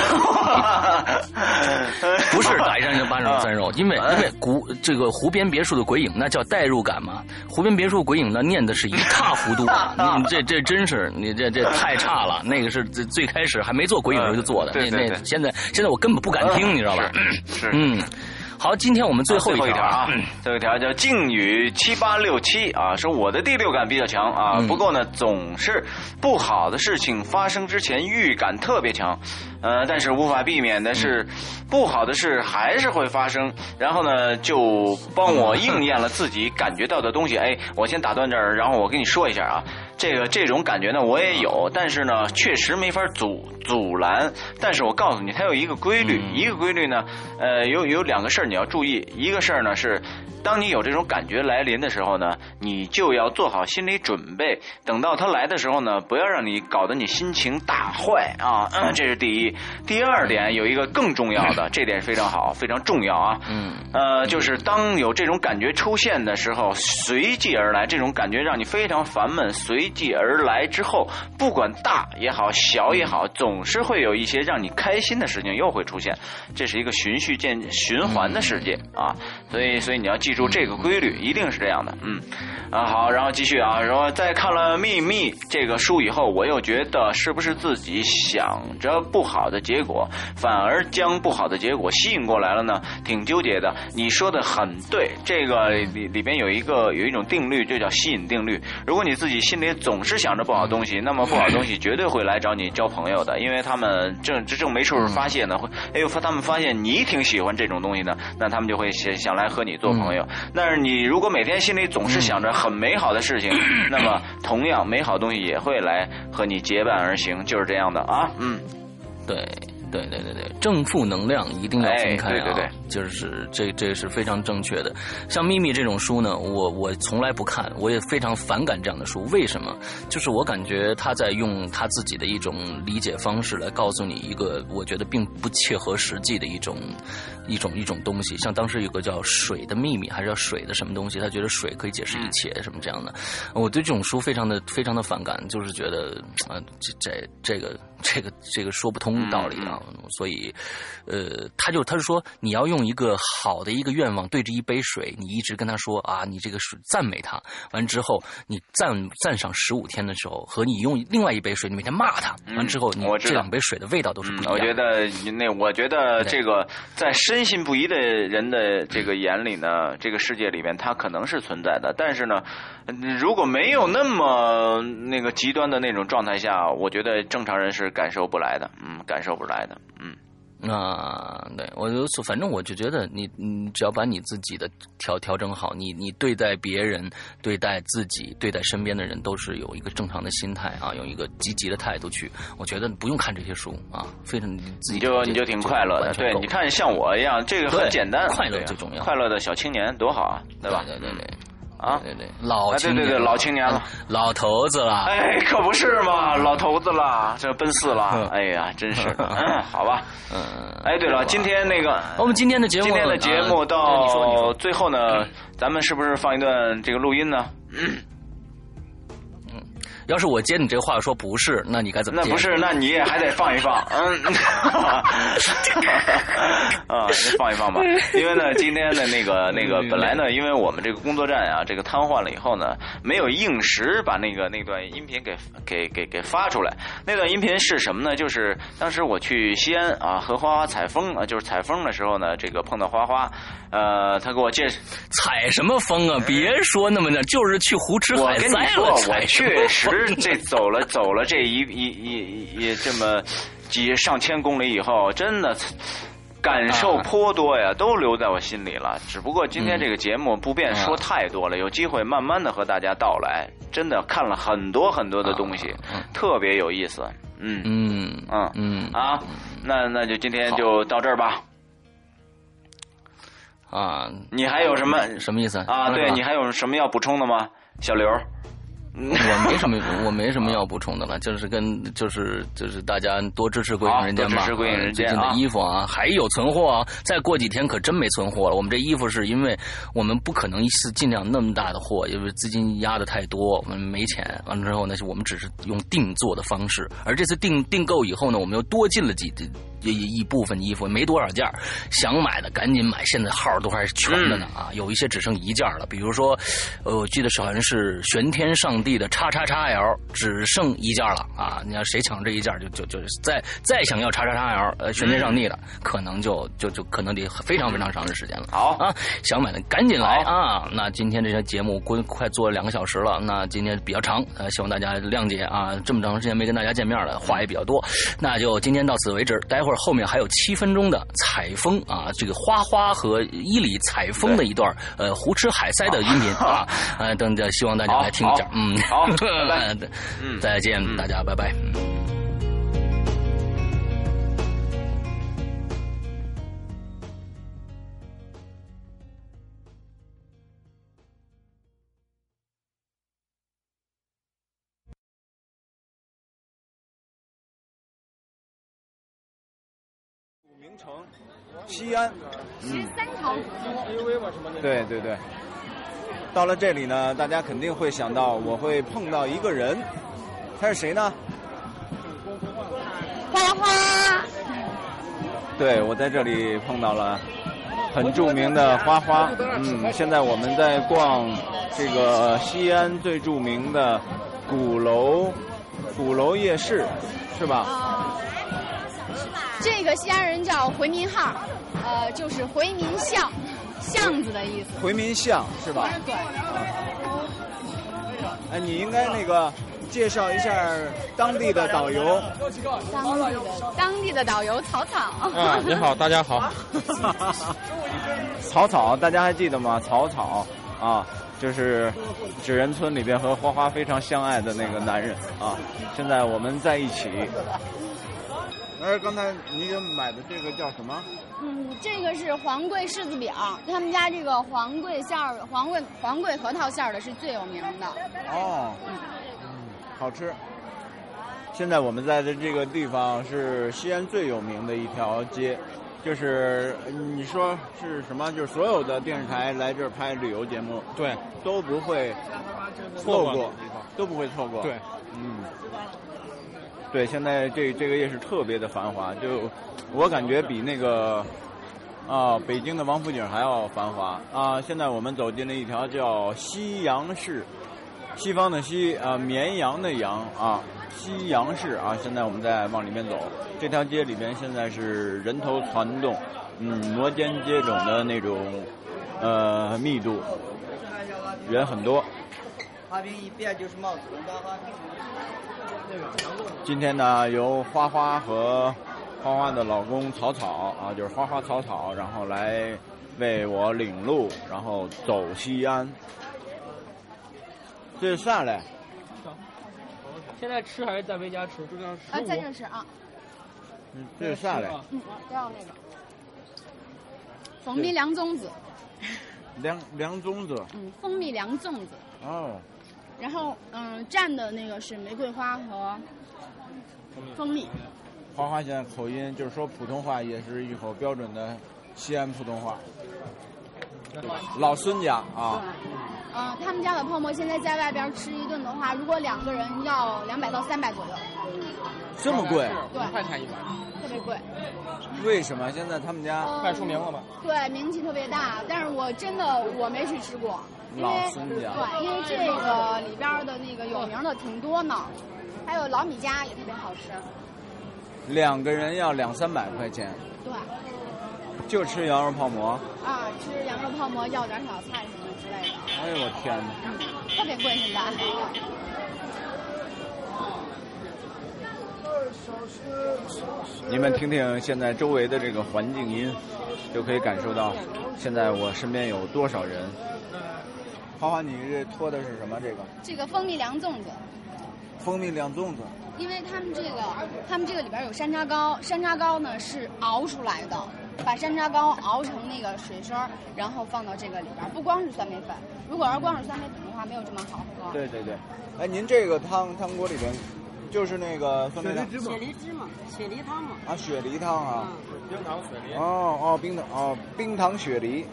[2.31, 7.23] 不是打一巴掌巴掌揉三揉，因为因为古这个湖边别墅的鬼影那叫代入感嘛。
[7.49, 9.65] 湖边别墅鬼影那念的是一塌糊涂，
[10.19, 12.43] 你这这真是你这这太差了。
[12.45, 17.11] 那个是最最开始还没做鬼影时候就做的，那那现在现在我根本不敢听，你知道吧？
[17.47, 18.03] 是嗯。
[18.63, 20.07] 好，今天我们最后一条啊，
[20.41, 25.85] 最后一条叫静语七八六七啊，说我的第六感比较强啊，不过呢，总是
[26.21, 29.19] 不好的事情发生之前预感特别强，
[29.63, 31.27] 呃，但是无法避免的是，
[31.69, 37.37] 不好的事还是会发生，然后呢，就帮我应验了自己感觉到的东西。
[37.37, 39.65] 哎，我先打断这儿，然后我跟你说一下啊。
[40.03, 44.33] 这个这种感觉呢，我也有，但是呢，确实没法阻阻拦。
[44.59, 47.05] 但是我告诉你，它有一个规律，一个规律呢，
[47.39, 49.07] 呃，有有两个事儿你要注意。
[49.17, 50.03] 一个事儿呢是，
[50.43, 58.69] 当你有这种感觉来临的时候呢，你就要做好心理准备，等到它来的时候呢，不要让你搞得你心情大坏啊。
[58.95, 59.57] 这是第一。
[59.87, 63.41] 第二点有一个更重要的，这点非常好，非常重要啊。
[63.51, 63.73] 嗯。
[63.93, 69.73] 呃，就是当有这种感觉出现的时候，随即而来，这种感觉让你非常烦闷，随。
[69.83, 71.09] 随即而来之后，
[71.39, 76.15] 不管大也好，小也好，总是会有一些让你开心的事情又会出现。
[76.55, 79.17] 这是一个循序渐循环的世界啊，
[79.51, 81.97] 所以，所以你要记住这个规律，一定是这样的。
[82.03, 82.21] 嗯，
[82.71, 92.81] 啊好，然后继续啊，然后在看了《秘密》这个书以后，我又觉得是不是自己想着不好的结果，反而将不好的结果吸引过来了呢？
[93.05, 93.75] 挺纠结的。
[93.95, 98.61] 你说的很对，这个里里边有一个有一种定律，就叫吸引定律。
[98.87, 105.59] 如果你自己心里总是想着不好东西，那么不好东西绝对会来找你交朋友的，因为他们正正没处发泄呢。
[105.59, 110.22] 会，哎呦，他们发现你挺喜欢这种东西呢，那他们就会想想来和你做朋友。
[110.55, 113.51] 但是你如果每天心里总是想着很美好的事情，
[113.91, 118.31] 那么同样美好东西也会来和你结伴而行，就是这样的啊。
[118.39, 118.61] 嗯，
[119.27, 119.37] 对。
[119.93, 122.33] 对对对对，正负能量一定要分开啊！
[122.33, 124.93] 哎对对对就是这这是非常正确的。
[125.29, 129.25] 像《秘密》这种书呢，我我从来不看，我也非常反感这样的书。
[129.31, 129.77] 为什么？
[130.09, 136.79] 就是我感觉他在用他自己的一种理解方式来告诉你一个我觉得并不切合实际的一种
[137.47, 138.37] 一种一种东西。
[138.39, 143.13] 像当时有个叫“水的秘密”还是叫“水的什么东西”，他觉得水可以解释一切，什么这样的。
[143.55, 149.81] 我对这种书非常的非常的反感，就是觉得啊、这这这个这个这个说不通道理啊。
[150.11, 150.55] 所以，
[151.07, 157.41] 呃，他就他就说，你要用一个好的一个愿望对着一杯水，你一直跟他说啊，你这个水赞美他，
[157.73, 164.53] 完之后你赞赞赏十五天的时候，和你用另外一杯水，你每天骂他，完之后你这两杯水的味道都是不一样的。
[164.53, 172.43] 我觉得那，我觉得这个在深信不疑的人的这个眼里呢，这个世界里面它可能是存在的，但是呢，
[172.87, 180.17] 嗯如果没有那么那个极端的那种状态下，我觉得正常人是感受不来的，嗯，感受不来的，嗯。
[180.71, 187.11] 啊，对我就反正我就觉得你，你只要把你自己的调调整好，你你对待别人、
[187.43, 192.31] 对待自己、对待身边的人，都是有一个正常的心态啊，有一个积极的态度去。
[192.57, 200.85] 我觉得不用看这些书啊，非常你自己就你就挺快乐的，对，你看像我一样，这个很简单，快乐最重要快乐的小青年多好啊，对吧？
[200.87, 201.39] 对对对对。
[201.83, 203.83] 啊，对对，老对对对老青年了。
[203.85, 205.07] 嗯，老头子了。
[205.09, 208.11] 哎，可不是嘛，老头子了，这奔四了。
[208.15, 209.09] 嗯，哎呀，真是。
[209.15, 210.03] 的， 嗯，好吧。
[210.33, 210.39] 嗯，
[210.85, 215.27] 哎，对了，今天那个我们今天的节目，今天的节目到最后呢，
[215.59, 217.45] 咱们是不是放一段这个录音呢？
[220.13, 222.29] 要是我接你这话说不是，那你该怎么接？
[222.29, 224.23] 那不是，那你也还得放一放， 嗯
[226.87, 227.09] 啊，
[227.39, 227.81] 放一放吧。
[228.13, 235.35] 因为呢，今天的那个那个本来呢，因为我们这个工作站啊，这个瘫痪了以后呢，没有硬实把那个那段音频给
[235.65, 236.77] 给给给发出来。
[237.07, 238.15] 那段音频是什么呢？
[238.15, 243.31] 就是当时我去西安啊，和花花采风啊，就是采风的时候呢，这个碰到花花，
[243.71, 244.79] 呃，他给我介绍。
[245.11, 246.19] 采什么风啊？
[246.27, 248.53] 别说那么的，就是去胡吃海塞了。
[248.53, 253.23] 跟你说，我确风实 这走了走了这一一一一这么
[253.69, 255.57] 几上千公里以后，真的
[256.41, 258.99] 感受啊颇多呀，都留在我心里了。
[259.09, 263.49] 只不过今天这个节目不便说太多了，有机会慢慢的和大家道来。
[263.71, 267.03] 真的看了很多很多的东西，嗯特别有意思。
[267.39, 269.19] 嗯嗯嗯嗯啊，
[269.65, 271.41] 那那就今天就到这儿吧。
[273.71, 275.91] 啊，你还有什么什么意思啊？
[275.91, 277.49] 对你还有什么要补充的吗，
[277.81, 278.07] 小刘？
[278.95, 288.57] 我没什么，我没什么要补充的了，就是跟就是就是大家多支持《鬼影人间》吧，多支持鬼影人间最近的啊衣服啊，还有存货啊，再过几天可真没存货了。
[288.57, 289.59] 我们这衣服是因为
[289.95, 294.23] 我们不可能一次进量那么大的货，因为资金压的太多，我们没钱。
[294.47, 299.33] 完了之后呢，我们只是用定做的方式，而这次订订购以后呢，我们又多进了几
[299.85, 301.59] 一一部分衣服，没多少件儿
[301.91, 305.87] 想买的赶紧买，现在号都还是全着呢啊，有一些只剩一件了。
[305.89, 306.39] 比如说，
[306.85, 311.63] 呃，我记得是好像是玄天上帝的叉叉叉 L，只剩一件了啊！
[311.67, 318.47] 你要谁抢这一件，就就就是再再想要叉叉叉 L，呃，全天上帝的，可能就就就可能得非常非常长的时间了。
[318.51, 318.95] 好啊，
[319.25, 320.69] 想买的赶紧来啊！
[320.73, 325.77] 那今天这些节目快快做了两个小时了，那今天比较长，呃，希望大家谅解啊。
[325.85, 327.83] 这么长时间没跟大家见面了，话也比较多，
[328.19, 329.39] 那就今天到此为止。
[329.49, 336.67] 待会儿后面还有七分钟的采风啊，这个花花和伊里采风的一段呃胡吃海塞的音频啊，
[336.99, 339.17] 呃，等着希望大家来听一下好，嗯，好拜
[339.49, 339.75] 拜
[340.23, 341.53] 嗯再见，大家拜拜。
[341.53, 341.73] 嗯
[360.59, 360.93] 名城，
[361.67, 362.13] 西安。
[362.61, 363.41] 十三朝古
[364.01, 365.17] 都，对对对。
[366.35, 369.77] 到了这里呢，大家肯定会想到，我会碰到一个人，
[370.61, 371.13] 他是谁呢？
[373.33, 374.25] 花花，
[375.59, 377.19] 对，我在这里碰到了
[377.95, 379.31] 很著名的花花。
[379.39, 381.29] 嗯，现在我们在逛
[381.77, 384.01] 这个西安最著名的
[384.49, 385.33] 鼓楼
[385.97, 386.87] 鼓楼夜市，
[387.39, 387.67] 是吧？
[389.61, 391.33] 这个西安人叫回民号，
[391.85, 393.31] 呃，就是回民巷，
[393.83, 394.69] 巷子的意思。
[394.81, 395.91] 回民巷是吧？
[396.07, 396.15] 对，
[398.53, 399.53] 哎，你应该那个
[399.91, 400.71] 介绍一下
[401.17, 402.23] 当地的导游。
[402.93, 403.41] 当地的
[403.77, 404.99] 当地的导游草草。
[405.29, 406.51] 啊，你好，大家好。
[408.49, 409.81] 草草，大家还记得吗？
[409.81, 410.47] 草草
[410.81, 411.07] 啊，
[411.41, 411.93] 就是
[412.45, 415.57] 纸人村里边和花花非常相爱的那个男人啊。
[415.97, 417.11] 现在我们在一起。
[418.83, 421.01] 哎，刚才你给买的这个叫什么？
[421.41, 423.33] 嗯，这个是黄桂柿子饼，
[423.67, 427.87] 他们家这个黄桂馅儿、黄桂黄桂核桃馅儿的是最有名的。
[428.33, 428.75] 哦，
[429.45, 429.49] 嗯，
[429.99, 430.33] 好吃。
[431.53, 435.59] 现在我们在的这个地方是西安最有名的一条街，
[436.05, 436.75] 就是
[437.17, 438.33] 你说是什么？
[438.33, 441.15] 就是所有的电视台来这儿拍旅游节目，对，
[441.45, 442.15] 都不会
[442.97, 443.53] 错过，
[443.97, 444.63] 都不会错过。
[444.63, 444.75] 对，
[445.15, 445.45] 嗯，
[446.93, 449.51] 对，现在这这个夜市特别的繁华，就
[449.95, 451.25] 我感觉比那个
[452.07, 454.61] 啊北京的王府井还要繁华啊。
[454.61, 457.43] 现在我们走进了一条叫西洋市，
[458.15, 460.61] 西方的西啊绵阳的阳啊
[460.95, 461.97] 西洋市啊。
[462.03, 463.19] 现在我们在往里面走，
[463.59, 466.15] 这条街里边现在是人头攒动，
[466.59, 468.39] 嗯，摩肩接踵的那种
[469.23, 470.21] 呃密度，
[471.49, 472.05] 人很多。
[472.91, 474.01] 哈冰一变就是帽子
[476.65, 478.75] 今天呢，由花花和
[479.23, 482.77] 花花的老公草草啊，就是花花草草，然后来
[483.19, 485.89] 为我领路，然后走西安。
[488.01, 488.61] 这是啥嘞？
[490.41, 491.67] 现在吃还是在维家吃？
[491.67, 492.85] 就这样啊，在这吃啊，
[493.95, 494.69] 嗯这是啥嘞？
[494.91, 495.73] 嗯，不要那个
[497.65, 498.51] 蜂蜜凉粽子，
[499.59, 500.61] 凉凉粽子。
[500.75, 501.89] 嗯，蜂蜜凉粽子。
[502.25, 502.57] 哦，
[503.23, 505.97] 然后嗯，蘸的那个是玫瑰花和
[507.37, 507.69] 蜂蜜。
[508.35, 511.57] 花花现在口音就是说普通话也是一口标准的
[511.95, 512.77] 西安普通话。
[514.59, 515.63] 老孙家啊，
[516.35, 521.15] 嗯，他们家的泡馍现在在外边吃一顿的话，如果两个人要两百到三百左右，
[522.21, 522.69] 这么贵？
[522.93, 523.55] 对五块钱一碗，
[524.03, 524.37] 特别贵。
[525.25, 525.71] 为什么？
[525.71, 527.23] 现在他们家快出名了吧？
[527.41, 530.61] 对，名气特别大，但是我真的我没去吃过，
[530.99, 534.95] 老孙家对，因为这个里边的那个有名的挺多呢，
[535.67, 537.13] 还有老米家也特别好吃，
[538.29, 540.13] 两个人要两三百块钱，
[540.45, 540.53] 对，
[541.67, 542.79] 就吃羊肉泡馍。
[543.05, 546.65] 啊，吃羊肉泡馍要点小菜什么之类的，哎呦我天哪！
[546.85, 546.99] 嗯，
[547.37, 548.01] 特别贵现在。
[553.89, 556.35] 你们听听现在周围的这个环境音，
[556.95, 557.73] 就可以感受到
[558.17, 559.83] 现在我身边有多少人。
[561.23, 562.59] 花花，你这拖的是什么？
[562.61, 564.11] 这个这个蜂蜜凉粽子，
[564.99, 565.83] 蜂蜜凉粽子。
[566.19, 567.01] 因为他们这个，
[567.49, 570.77] 他们这个里边有山楂糕，山楂糕呢是熬出来的，
[571.25, 574.69] 把山楂糕熬成那个水声儿，然后放到这个里边。
[574.75, 575.55] 不光是酸梅粉，
[575.89, 577.93] 如果要光是酸梅粉的话，没有这么好喝。
[577.93, 578.35] 对对对。
[578.81, 580.35] 哎，您这个汤汤锅里边，
[580.91, 583.77] 就是那个酸梅汤雪梨汁嘛，雪梨汤嘛。
[583.87, 584.89] 啊，雪梨汤啊。
[585.31, 585.95] 冰糖雪梨。
[585.95, 588.27] 哦哦，冰糖哦，冰糖雪梨。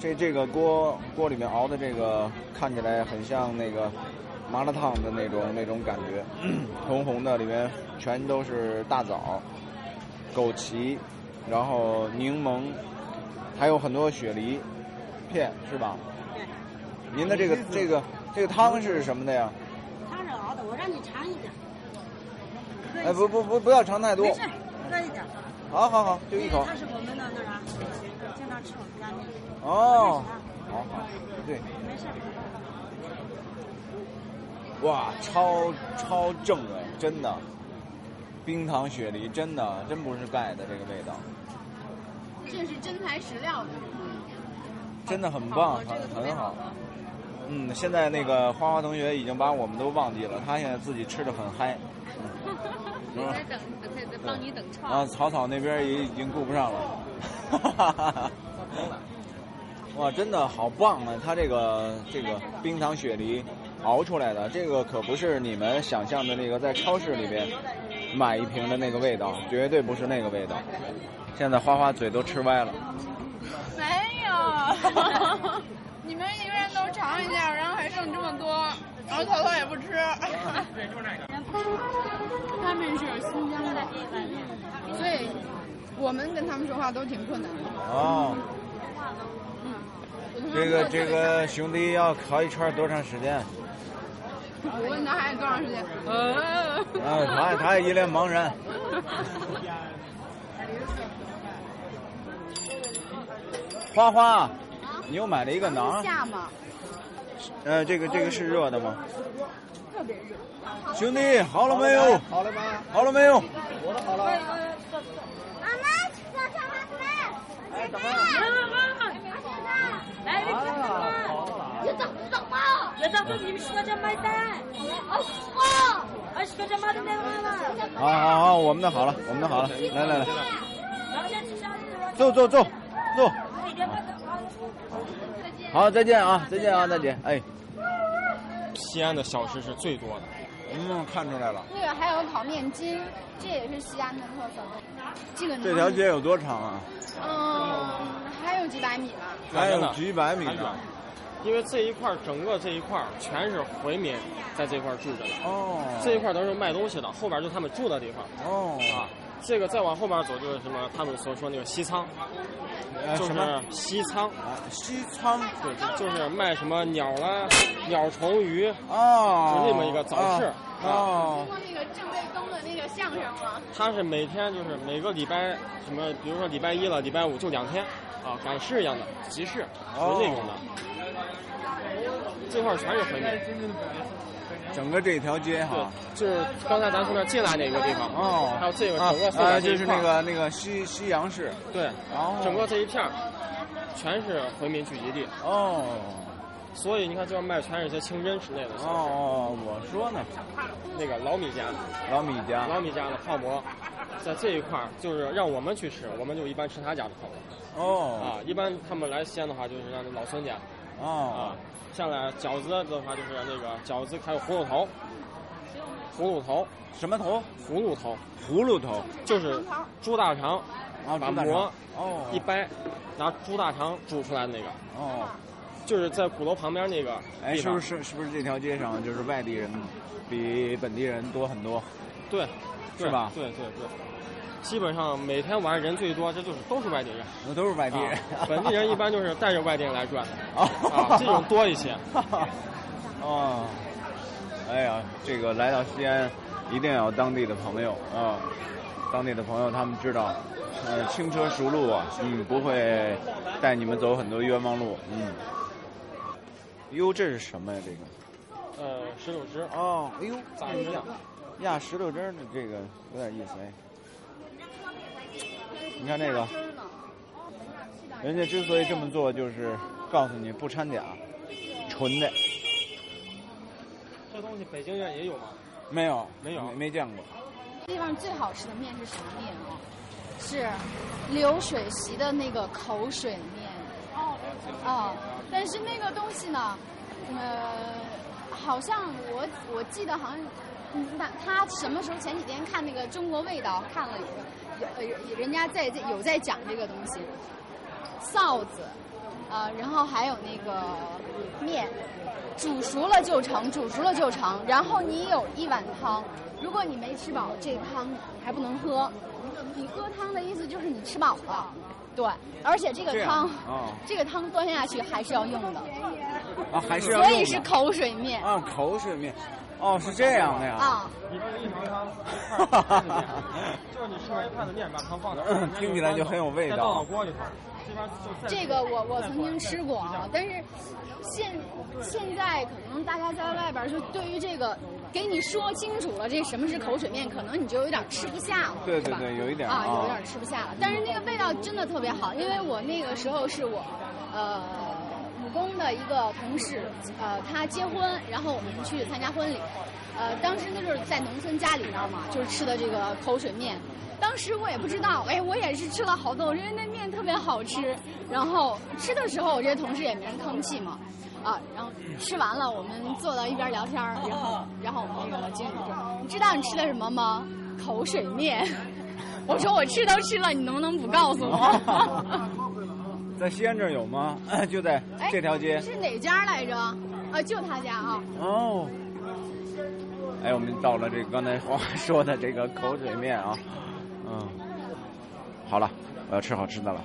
[0.00, 3.90] 这这个锅锅里面熬的这个看起来很像那个
[4.50, 6.24] 麻辣烫的那种那种感觉，
[6.86, 7.68] 红红的，里面
[7.98, 9.42] 全都是大枣、
[10.34, 10.96] 枸杞，
[11.50, 12.62] 然后柠檬，
[13.58, 14.60] 还有很多雪梨
[15.32, 15.96] 片，是吧？
[16.34, 16.44] 对。
[17.14, 18.02] 您的这个这个
[18.34, 19.50] 这个汤是什么的呀？
[20.08, 23.04] 汤是熬的，我让你尝一点。
[23.04, 24.34] 哎，不不不，不要尝太多没。
[24.34, 24.40] 事，
[24.90, 25.24] 喝一点。
[25.70, 26.66] 好好好，就一口因为。
[26.66, 27.60] 它是我们的那啥，
[28.36, 29.28] 经常吃我们家那个。
[29.66, 30.22] 哦，
[30.70, 31.06] 好好，
[31.46, 31.60] 对。
[31.86, 32.06] 没事。
[34.82, 37.36] 哇，超超正哎，真的，
[38.46, 41.14] 冰糖雪梨，真的真不是盖的这个味道，
[42.46, 43.70] 这是真材实料的。
[45.06, 46.54] 真的很棒，很很好。
[47.48, 51.76] 嗯，现在那个花花同学已经把我们都忘记了，他现在自己吃的很嗨。
[53.14, 53.58] 我在等，
[53.94, 54.92] 在在帮你等串。
[54.92, 56.78] 啊，草草那边也已经顾不上了。
[57.50, 58.30] 哈哈哈哈
[59.96, 61.14] 哇，真的好棒啊！
[61.24, 63.44] 它这个这个冰糖雪梨
[63.82, 67.48] 熬出来的，这个可不是你们想象的那个在超市里边
[68.14, 70.54] 买一瓶的那个味道，绝对不是那个味道。
[71.36, 72.72] 现在花花嘴都吃歪了。
[73.76, 73.84] 没
[74.22, 74.30] 有，
[76.06, 78.68] 你们一个人都尝一下，然后还剩这么多，
[79.08, 79.82] 然后头头也不吃。
[82.62, 83.80] 他们是新疆的，
[84.96, 85.28] 所以
[85.96, 87.62] 我们跟他们说话都挺困难的。
[87.90, 88.36] 哦，
[90.52, 93.42] 这个这个兄弟要烤一串多长时间？
[94.62, 95.84] 我问他还有多长时间？
[96.04, 96.34] 呃，
[97.00, 98.52] 啊，他他也一脸茫然。
[103.94, 104.50] 花花，
[105.08, 106.48] 你又买了一个馕，下吗？
[107.64, 108.96] 呃，这个这个是热的吗？
[110.94, 112.18] 兄弟，好了没有？
[112.30, 112.62] 好了吗？
[112.92, 113.42] 好了没有？
[113.84, 114.24] 我的好了。
[114.24, 115.84] 妈妈，
[116.34, 116.58] 上上
[116.98, 117.04] 来。
[117.76, 118.04] 哎，怎么？
[120.24, 120.54] 来，啊，
[121.28, 121.54] 好了。
[121.98, 122.54] 走走嘛。
[123.00, 124.26] 要找个你们十块钱买单，
[125.08, 125.18] 啊，
[125.56, 125.62] 哇！
[126.34, 127.48] 二十块钱买的买完了。
[127.96, 130.26] 好好好，我们的好了，我们的好了，来来来。
[132.16, 132.66] 坐坐坐
[133.16, 133.30] 坐，
[135.72, 137.40] 好，再见啊，再见啊，大姐，哎，
[138.74, 140.22] 西安的小吃是最多的。
[140.72, 143.00] 嗯，看出来了，那个还有烤面筋，
[143.38, 144.62] 这也是西安的特色。
[145.34, 146.80] 这个这条街有多长啊？
[147.26, 147.88] 嗯，
[148.44, 149.36] 还有几百米吧。
[149.52, 150.74] 还有几百米呢。
[151.44, 154.16] 因为这一块儿整个这一块儿全是回民
[154.56, 159.06] 在这块儿住着的，哦，这一块儿都是卖东西的，后边就是他们住的地方哦，啊。
[159.42, 162.06] 这个再往后面走就是什么他们所说那个西仓，
[163.16, 163.32] 就是
[163.70, 164.58] 西仓，啊？
[164.70, 165.40] 西仓？
[165.62, 167.48] 对，就是卖什么鸟啦、
[167.88, 170.54] 鸟虫鱼，哦，就那么一个早市啊
[170.84, 171.46] 哦。
[171.46, 173.60] 听过那个郑卫东的那个相声吗？
[173.76, 175.56] 他是每天就是每个礼拜
[175.86, 177.84] 什么，比如说礼拜一了，礼拜五就两天，
[178.24, 179.64] 啊，赶市一样的集市，
[179.96, 180.52] 哦就是那种的。
[182.50, 183.28] 这块全是回民，
[184.74, 186.38] 整个这条街哈，，就是
[186.68, 193.10] 刚才咱从那进来那个地方，哦，还有这个啊整个这一块儿就是那个那个西西洋市，对，哦，整个这一片儿
[193.96, 195.84] 全是回民聚集地，哦。
[196.74, 200.20] 所以你看这边卖全是一些清真之类的，哦哦，我说呢，
[200.96, 201.64] 那个老米家，
[202.12, 203.60] 老米家，老米家的泡馍，
[204.24, 207.82] 在这一块儿就是让我们去吃，我们就一般吃他家的泡馍。
[207.82, 208.20] 哦。
[208.22, 210.52] 啊，一般他们来西安的话就是让老孙家
[211.00, 211.56] 哦啊，
[211.94, 214.88] 像来饺子的话就是那个饺子还有葫芦头，
[216.16, 216.66] 葫芦头，
[216.98, 217.42] 什么头？
[217.68, 218.16] 葫芦头。
[218.48, 219.02] 葫芦头。
[219.24, 219.62] 就是
[220.00, 220.56] 猪大肠，
[221.06, 222.26] 啊，把馍哦。
[222.32, 222.68] 一掰，
[223.18, 225.28] 拿猪大肠煮出来的那个，哦，
[225.84, 229.70] 就是在鼓楼旁边那个哎，是不是是不是这条街上就是外地人
[230.30, 231.82] 比本地人多很多？
[232.30, 232.46] 对，
[232.96, 233.30] 对是吧？
[233.34, 233.86] 对对对，
[234.62, 237.24] 基本上每天晚上人最多，这就是都是外地人。
[237.46, 240.24] 那都是外地人啊，本地人一般就是带着外地人来转，
[240.54, 241.96] 哦啊，这种多一些。
[243.22, 243.64] 哦，
[244.70, 246.30] 哎呀，这个来到西安，
[246.70, 248.36] 一定要有当地的朋友啊，
[249.12, 250.34] 当地的朋友他们知道，
[250.86, 253.16] 呃，轻车熟路啊，嗯，不会
[253.60, 255.32] 带你们走很多冤枉路，嗯。
[256.90, 257.80] 哟，这是什么呀？
[257.84, 257.98] 这个？
[258.82, 261.02] 呃，石榴汁，哦，哎呦，榨汁酱，
[261.60, 262.78] 压石榴汁儿的这个
[263.14, 263.72] 有点意思哎。
[266.00, 266.46] 你看这个，
[268.22, 269.76] 人家之所以这么做，就是
[270.10, 271.02] 告诉你不掺假，
[271.88, 272.30] 纯的。
[274.32, 275.48] 这东西北京人也有吗？
[275.90, 277.24] 没有，没有没没见过。
[277.86, 279.74] 地方最好吃的面是什么面啊？
[280.40, 280.68] 是
[281.34, 283.68] 流水席的那个口水面。
[284.84, 285.14] 哦，
[285.50, 286.76] 但是那个东西呢，
[287.30, 287.94] 呃，
[288.50, 290.38] 好像我我记得好像，
[290.94, 294.57] 嗯那他什么时候前几天看那个《中国味道》看了一个，有
[294.96, 295.04] 呃
[295.38, 297.20] 人家在在有在讲这个东西，
[298.22, 298.82] 臊子，
[299.50, 300.82] 啊，然后还有那个
[301.60, 301.88] 面，
[302.56, 304.60] 煮熟了就成，煮熟了就成。
[304.66, 306.22] 然后你有一碗汤，
[306.60, 308.08] 如果你没吃饱，这个汤
[308.44, 309.10] 还不能喝。
[309.74, 311.66] 你喝汤的意思就是你吃饱了，
[312.14, 312.26] 对。
[312.62, 315.80] 而且这个汤，哦这个汤端下去还是要用的，
[316.72, 319.32] 啊，还是要所以是口水面啊，口水面。
[319.80, 320.74] 哦，是这样的呀。
[320.74, 321.10] 啊。
[321.30, 322.06] 一份一勺汤，
[322.58, 323.24] 一块儿面，
[323.94, 327.38] 就是你吃完一筷子面，把汤放那儿，听起来就很有味道到锅里头，
[327.86, 330.52] 这边就再这个我我曾经吃过啊，但是
[331.22, 331.52] 现
[332.00, 334.74] 现在可能大家在外边就对于这个
[335.12, 340.68] 给你说清楚了这什么是口水面，可能你就有点吃不下了，对吧对对有一点啊，啊有点吃不下了。
[340.80, 343.84] 但是那个味道真的特别好，因为我那个时候是我
[344.32, 344.62] 呃
[345.48, 346.82] 工的一个同事，
[347.20, 349.56] 呃他结婚，然后我们去参加婚礼，
[350.18, 353.78] 呃当时那就是在农村家里边嘛，就是吃的这个口水面。
[354.20, 357.94] 当时我也不知道，哎，我也是吃了好多，我觉得那面特别好吃。
[358.28, 360.98] 然后吃的时候，我这些同事也没人吭气嘛，
[361.44, 367.46] 啊，然后吃完了，我们坐到一边聊天，然后然后我们那个经理说：“你知道你吃的什么吗？
[367.86, 368.68] 口水面。
[369.46, 371.80] ”我说：“我吃都吃了，你能不能不告诉我？”
[373.38, 374.36] 在西安这儿有吗？
[374.68, 375.80] 就在哎，这条街。
[375.80, 376.76] 是哪家来着？
[376.76, 378.22] 啊，就他家啊。
[378.40, 378.88] 哦。
[380.44, 383.56] 哎，我们到了这个刚才话 说的这个口水面啊，
[384.26, 384.48] 嗯，
[385.68, 385.90] 好了，
[386.30, 387.00] 我要吃好吃的了。